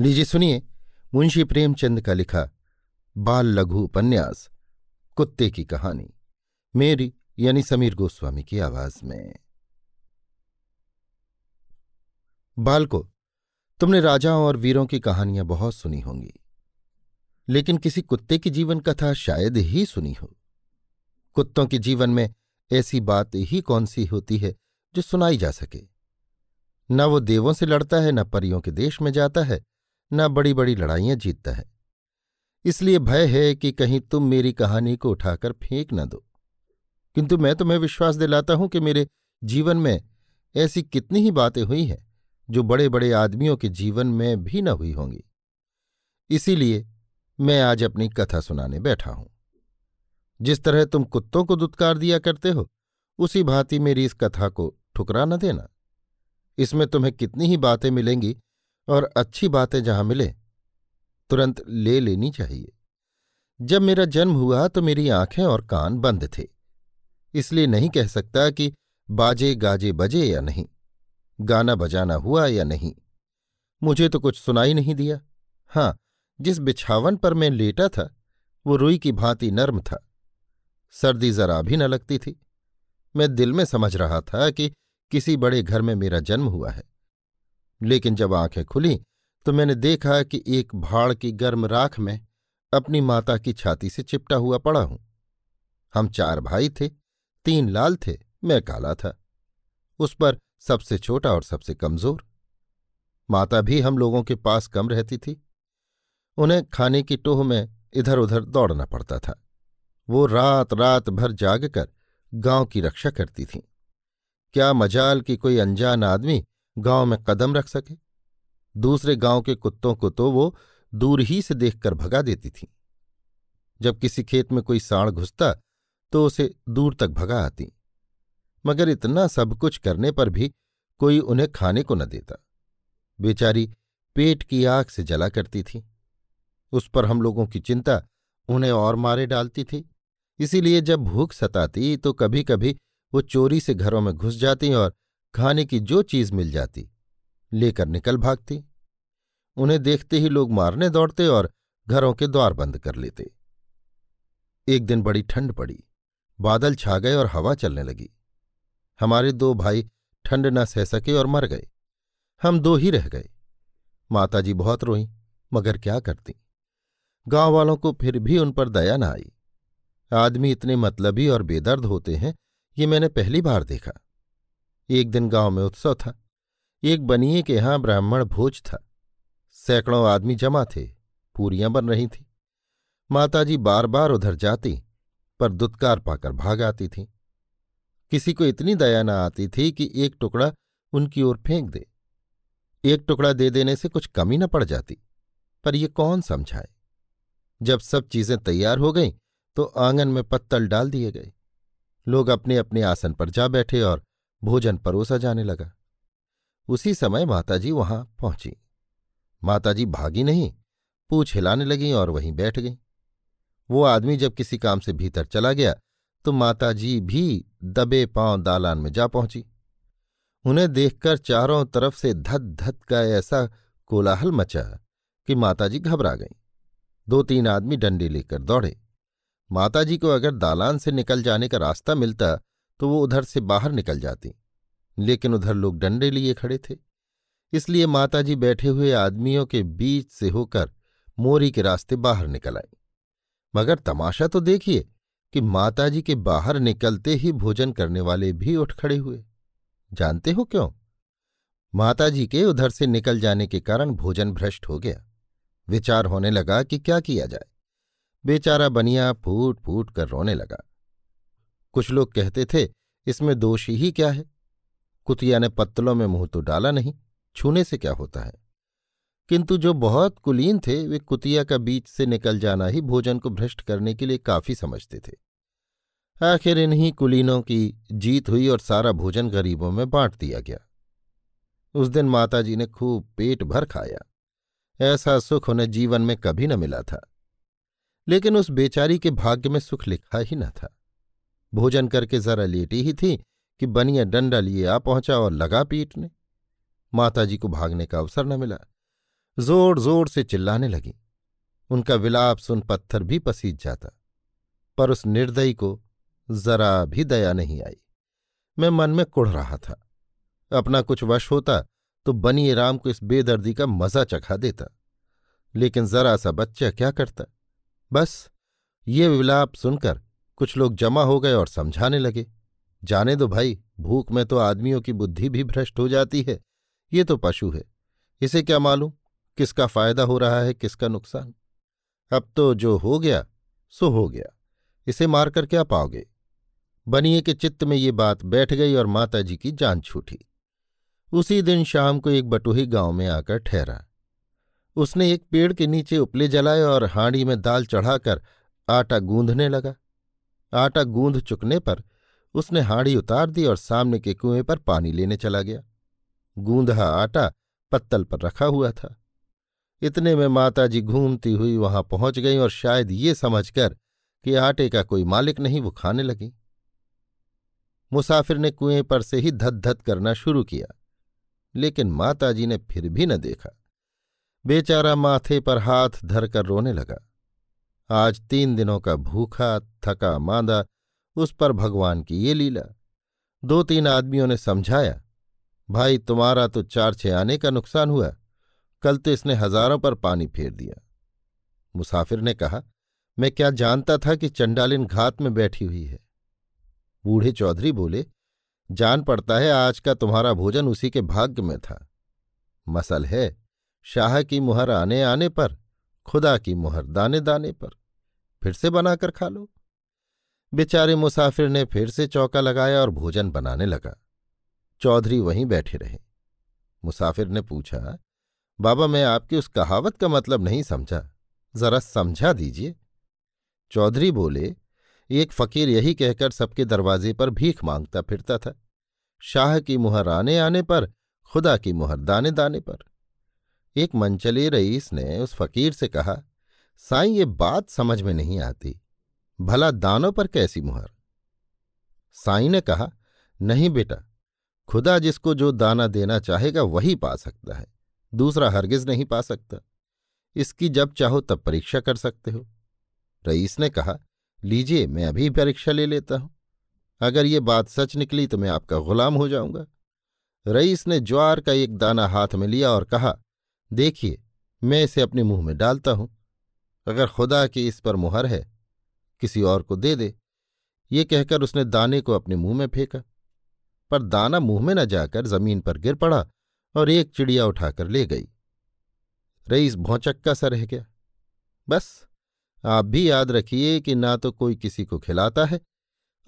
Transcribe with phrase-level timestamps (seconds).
[0.00, 0.62] लीजिए, सुनिए।
[1.14, 2.48] मुंशी प्रेमचंद का लिखा
[3.16, 4.48] बाल लघु उपन्यास,
[5.16, 6.14] कुत्ते की कहानी,
[6.74, 9.36] मेरी यानी समीर गोस्वामी की आवाज़ में।
[12.58, 13.10] बाल को
[13.80, 16.32] तुमने राजाओं और वीरों की कहानियाँ बहुत सुनी होंगी,
[17.48, 20.36] लेकिन किसी कुत्ते की जीवन कथा शायद ही सुनी हो।
[21.36, 22.34] कुत्तों के जीवन में
[22.70, 24.54] ऐसी बात ही कौन सी होती है
[24.94, 25.82] जो सुनाई जा सके?
[26.90, 29.64] न वो देवों से लड़ता है, न परियों के देश में जाता है
[30.12, 31.70] न बड़ी बड़ी लड़ाइयाँ जीतता है।
[32.64, 36.24] इसलिए भय है कि कहीं तुम मेरी कहानी को उठाकर फेंक न दो।
[37.14, 39.06] किंतु मैं तुम्हें विश्वास दिलाता हूँ कि मेरे
[39.44, 40.02] जीवन में
[40.56, 42.12] ऐसी कितनी ही बातें हुई हैं
[42.50, 45.24] जो बड़े बड़े आदमियों के जीवन में भी न हुई होंगी।
[46.30, 46.86] इसीलिए
[47.40, 49.30] मैं आज अपनी कथा सुनाने बैठा हूँ।
[50.42, 52.68] जिस तरह तुम कुत्तों को दुत्कार दिया करते हो,
[53.18, 55.68] उसी भांति मेरी इस कथा को ठुकरा न देना।
[56.58, 58.36] इसमें तुम्हें कितनी ही बातें मिलेंगी
[58.90, 60.34] और अच्छी बातें जहाँ मिले,
[61.30, 62.72] तुरंत ले लेनी चाहिए।
[63.60, 66.46] जब मेरा जन्म हुआ तो मेरी आँखें और कान बंद थे।
[67.34, 68.72] इसलिए नहीं कह सकता कि
[69.10, 70.66] बाजे गाजे बजे या नहीं,
[71.40, 72.94] गाना बजाना हुआ या नहीं।
[73.82, 75.20] मुझे तो कुछ सुनाई नहीं दिया।
[75.70, 75.96] हाँ
[76.40, 78.14] जिस बिछावन पर मैं लेटा था,
[78.66, 80.06] वो रुई की भांति नर्म था।
[80.94, 82.40] सर्दी जरा भी न लगती थी।
[83.16, 84.72] मैं दिल में समझ रहा था कि
[85.12, 86.89] किसी बड़े घर में मेरा जन्म हुआ है।
[87.82, 89.00] लेकिन जब आँखें खुली
[89.46, 92.26] तो मैंने देखा कि एक भाड़ की गर्म राख में
[92.72, 94.98] अपनी माता की छाती से चिपटा हुआ पड़ा हूँ।
[95.94, 96.88] हम चार भाई थे,
[97.44, 99.22] तीन लाल थे, मैं काला था।
[99.98, 102.26] उस पर सबसे छोटा और सबसे कमज़ोर।
[103.30, 105.44] माता भी हम लोगों के पास कम रहती थी।
[106.36, 109.44] उन्हें खाने की टोह में इधर उधर दौड़ना पड़ता था।
[110.08, 111.88] वो रात रात भर जागकर
[112.34, 113.60] गाँव की रक्षा करती थीं।
[114.54, 116.44] क्या मजाल की कोई अनजान आदमी
[116.80, 117.94] गाँव में कदम रख सके।
[118.74, 120.54] दूसरे गाँव के कुत्तों को तो वो
[120.92, 122.68] दूर ही से देखकर भगा देती थी।
[123.80, 125.52] जब किसी खेत में कोई साण घुसता
[126.12, 127.72] तो उसे दूर तक भगा आती।
[128.64, 130.50] मगर इतना सब कुछ करने पर भी
[131.00, 132.36] कोई उन्हें खाने को न देता।
[133.18, 133.66] बेचारी
[134.16, 135.82] पेट की आग से जला करती थी।
[136.72, 138.02] उस पर हम लोगों की चिंता
[138.48, 139.84] उन्हें और मारे डालती थी।
[140.38, 142.76] इसीलिए जब भूख सताती तो कभी कभी
[143.12, 144.94] वो चोरी से घरों में घुस जाती और
[145.34, 146.90] खाने की जो चीज़ मिल जाती,
[147.52, 148.64] लेकर निकल भागती।
[149.56, 151.50] उन्हें देखते ही लोग मारने दौड़ते और
[151.88, 153.30] घरों के द्वार बंद कर लेते।
[154.68, 155.84] एक दिन बड़ी ठंड पड़ी,
[156.40, 158.10] बादल छा गए और हवा चलने लगी।
[159.00, 159.88] हमारे दो भाई
[160.24, 161.68] ठंड न सह सके और मर गए।
[162.42, 163.30] हम दो ही रह गए।
[164.12, 165.10] माताजी बहुत रोई,
[165.52, 166.34] मगर क्या करती?
[167.28, 169.32] गाँव वालों को फिर भी उन पर दया न आई।
[170.12, 172.34] आदमी इतने मतलबी और बेदर्द होते हैं,
[172.78, 173.92] ये मैंने पहली बार देखा।
[174.90, 176.12] एक दिन गाँव में उत्सव था।
[176.82, 178.78] एक बनिए के यहाँ ब्राह्मण भोज था।
[179.50, 180.84] सैकड़ों आदमी जमा थे,
[181.36, 182.24] पूरियाँ बन रही थीं।
[183.10, 184.82] माताजी बार बार उधर जाती,
[185.40, 187.06] पर दुत्कार पाकर भाग आती थीं।
[188.12, 190.52] किसी को इतनी दया न आती थी कि एक टुकड़ा
[190.92, 191.86] उनकी ओर फेंक दे।
[192.84, 194.98] एक टुकड़ा दे देने से कुछ कमी न पड़ जाती,
[195.64, 196.68] पर ये कौन समझाए?
[197.60, 199.12] जब सब चीज़ें तैयार हो गईं
[199.56, 201.32] तो आँगन में पत्तल डाल दिए गए।
[202.06, 204.02] लोग अपने अपने आसन पर जा बैठे और
[204.44, 205.72] भोजन परोसा जाने लगा।
[206.68, 208.56] उसी समय माताजी वहाँ पहुँची।
[209.44, 210.52] माताजी भागी नहीं,
[211.10, 212.78] पूछ हिलाने लगी और वहीं बैठ गई।
[213.70, 215.74] वो आदमी जब किसी काम से भीतर चला गया
[216.24, 219.44] तो माताजी भी दबे पाँव दालान में जा पहुँची।
[220.44, 223.46] उन्हें देखकर चारों तरफ़ से धत धत का ऐसा
[223.86, 224.62] कोलाहल मचा
[225.26, 226.34] कि माताजी घबरा गईं।
[227.08, 228.80] दो तीन आदमी डंडे लेकर दौड़े।
[229.52, 232.38] माताजी को अगर दालान से निकल जाने का रास्ता मिलता
[232.80, 234.34] तो वो उधर से बाहर निकल जाती।
[234.98, 236.76] लेकिन उधर लोग डंडे लिए खड़े थे।
[237.52, 240.70] इसलिए माताजी बैठे हुए आदमियों के बीच से होकर
[241.18, 242.76] मोरी के रास्ते बाहर निकल आई।
[243.56, 244.88] मगर तमाशा तो देखिए
[245.32, 249.24] कि माताजी के बाहर निकलते ही भोजन करने वाले भी उठ खड़े हुए।
[249.92, 250.70] जानते हो क्यों?
[251.74, 255.04] माताजी के उधर से निकल जाने के कारण भोजन भ्रष्ट हो गया।
[255.68, 257.44] विचार होने लगा कि क्या किया जाए।
[258.26, 260.69] बेचारा बनिया फूट फूट कर रोने लगा।
[261.72, 262.68] कुछ लोग कहते थे,
[263.06, 264.24] इसमें दोष ही क्या है?
[265.04, 266.94] कुतिया ने पत्तलों में मुँह तो डाला नहीं,
[267.36, 268.32] छूने से क्या होता है?
[269.28, 273.30] किंतु जो बहुत कुलीन थे, वे कुतिया का बीच से निकल जाना ही भोजन को
[273.30, 275.12] भ्रष्ट करने के लिए काफ़ी समझते थे।
[276.26, 280.58] आखिर इन्हीं कुलीनों की जीत हुई और सारा भोजन गरीबों में बांट दिया गया।
[281.74, 284.12] उस दिन माताजी ने खूब पेट भर खाया।
[284.80, 287.14] ऐसा सुख उन्हें जीवन में कभी न मिला था।
[288.08, 290.79] लेकिन उस बेचारी के भाग्य में सुख लिखा ही न था।
[291.52, 293.16] भोजन करके जरा लेटी ही थी
[293.60, 296.10] कि बनिया डंडा लिए आ पहुँचा और लगा पीटने
[296.92, 298.56] माताजी को भागने का अवसर न मिला।
[299.38, 300.94] ज़ोर ज़ोर से चिल्लाने लगी।
[301.70, 303.88] उनका विलाप सुन पत्थर भी पसीज जाता,
[304.78, 305.80] पर उस निर्दयी को
[306.28, 307.76] जरा भी दया नहीं आई।
[308.58, 309.80] मैं मन में कुढ़ रहा था।
[310.50, 311.60] अपना कुछ वश होता
[312.06, 314.64] तो बनी राम को इस बेदर्दी का मज़ा चखा देता,
[315.54, 317.24] लेकिन जरा सा बच्चा क्या करता?
[317.90, 318.28] बस
[318.86, 320.00] ये विलाप सुनकर
[320.40, 322.26] कुछ लोग जमा हो गए और समझाने लगे,
[322.84, 326.38] जाने दो भाई, भूख में तो आदमियों की बुद्धि भी भ्रष्ट हो जाती है,
[326.92, 327.64] ये तो पशु है,
[328.20, 328.92] इसे क्या मालूम,
[329.38, 331.34] किसका फ़ायदा हो रहा है, किसका नुकसान?
[332.10, 333.24] अब तो जो हो गया,
[333.70, 334.24] सो हो गया,
[334.86, 336.06] इसे मारकर क्या पाओगे?
[336.86, 340.18] बनिए के चित्त में ये बात बैठ गई और माताजी की जान छूटी।
[341.12, 343.84] उसी दिन शाम को एक बटुही गाँव में आकर ठहरा।
[344.76, 348.22] उसने एक पेड़ के नीचे उपले जलाए और हांडी में दाल चढ़ाकर
[348.68, 349.74] आटा गूंधने लगा।
[350.52, 351.82] आटा गूंध चुकने पर
[352.34, 355.62] उसने हाड़ी उतार दी और सामने के कुएँ पर पानी लेने चला गया।
[356.36, 357.30] गूंधा आटा
[357.72, 358.94] पत्तल पर रखा हुआ था।
[359.82, 363.76] इतने में माताजी घूमती हुई वहाँ पहुँच गई और शायद ये समझकर
[364.24, 366.32] कि आटे का कोई मालिक नहीं, वो खाने लगी।
[367.92, 370.74] मुसाफिर ने कुएँ पर से ही धद धद करना शुरू किया,
[371.54, 373.56] लेकिन माताजी ने फिर भी न देखा।
[374.44, 377.09] बेचारा माथे पर हाथ धरकर रोने लगा।
[377.92, 380.64] आज तीन दिनों का भूखा, थका मांदा
[381.16, 382.62] उस पर भगवान की ये लीला।
[383.44, 385.02] दो तीन आदमियों ने समझाया,
[385.70, 388.16] भाई, तुम्हारा तो चार छह आने का नुकसान हुआ।
[388.82, 390.86] कल तो इसने हज़ारों पर पानी फेर दिया।
[391.76, 392.62] मुसाफिर ने कहा,
[393.18, 395.98] मैं क्या जानता था कि चंडालिन घात में बैठी हुई है?
[397.04, 398.06] बूढ़े चौधरी बोले,
[398.70, 401.88] जान पड़ता है, आज का तुम्हारा भोजन उसी के भाग्य में था।
[402.68, 403.42] मसल है,
[403.82, 405.56] शाह की मुहर आने आने पर,
[406.06, 407.79] खुदा की मुहर दाने दाने पर।
[408.42, 409.50] फिर से बनाकर खा लो।
[410.54, 414.02] बेचारे मुसाफिर ने फिर से चौका लगाया और भोजन बनाने लगा।
[414.80, 415.98] चौधरी वहीं बैठे रहे।
[416.84, 417.98] मुसाफिर ने पूछा,
[418.60, 421.10] बाबा, मैं आपकी उस कहावत का मतलब नहीं समझा।
[421.56, 422.76] जरा समझा दीजिए।
[423.70, 424.56] चौधरी बोले,
[425.10, 428.62] एक फकीर यही कहकर सबके दरवाजे पर भीख माँगता फिरता था।
[429.20, 430.92] शाह की मुहर आने आने पर,
[431.32, 432.78] खुदा की मुहर दाने दाने पर।
[433.76, 436.22] एक मंचले रईस ने उस फकीर से कहा
[436.82, 438.80] साईं, ये बात समझ में नहीं आती।
[439.40, 440.90] भला दानों पर कैसी मुहर?
[442.12, 442.90] साई ने कहा,
[443.42, 443.96] नहीं बेटा,
[444.68, 447.66] खुदा जिसको जो दाना देना चाहेगा वही पा सकता है,
[448.14, 449.56] दूसरा हरगिज नहीं पा सकता।
[450.36, 452.46] इसकी जब चाहो तब परीक्षा कर सकते हो।
[453.26, 453.98] रईस ने कहा,
[454.44, 456.30] लीजिए, मैं अभी परीक्षा ले लेता हूँ।
[457.00, 459.66] अगर ये बात सच निकली तो मैं आपका गुलाम हो जाऊँगा।
[460.46, 463.18] रईस ने ज्वार का एक दाना हाथ में लिया और कहा,
[463.72, 464.22] देखिए,
[464.64, 466.16] मैं इसे अपने मुँह में डालता हूँ।
[466.86, 468.58] अगर खुदा की इस पर मुहर है,
[469.20, 470.14] किसी और को दे दे।
[470.92, 473.02] ये कहकर उसने दाने को अपने मुँह में फेंका।
[473.90, 476.26] पर दाना मुँह में न जाकर ज़मीन पर गिर पड़ा
[476.76, 478.28] और एक चिड़िया उठाकर ले गई।
[479.48, 480.86] रईस भौचक्का सा रह गया।
[481.68, 482.06] बस,
[482.64, 485.60] आप भी याद रखिए कि ना तो कोई किसी को खिलाता है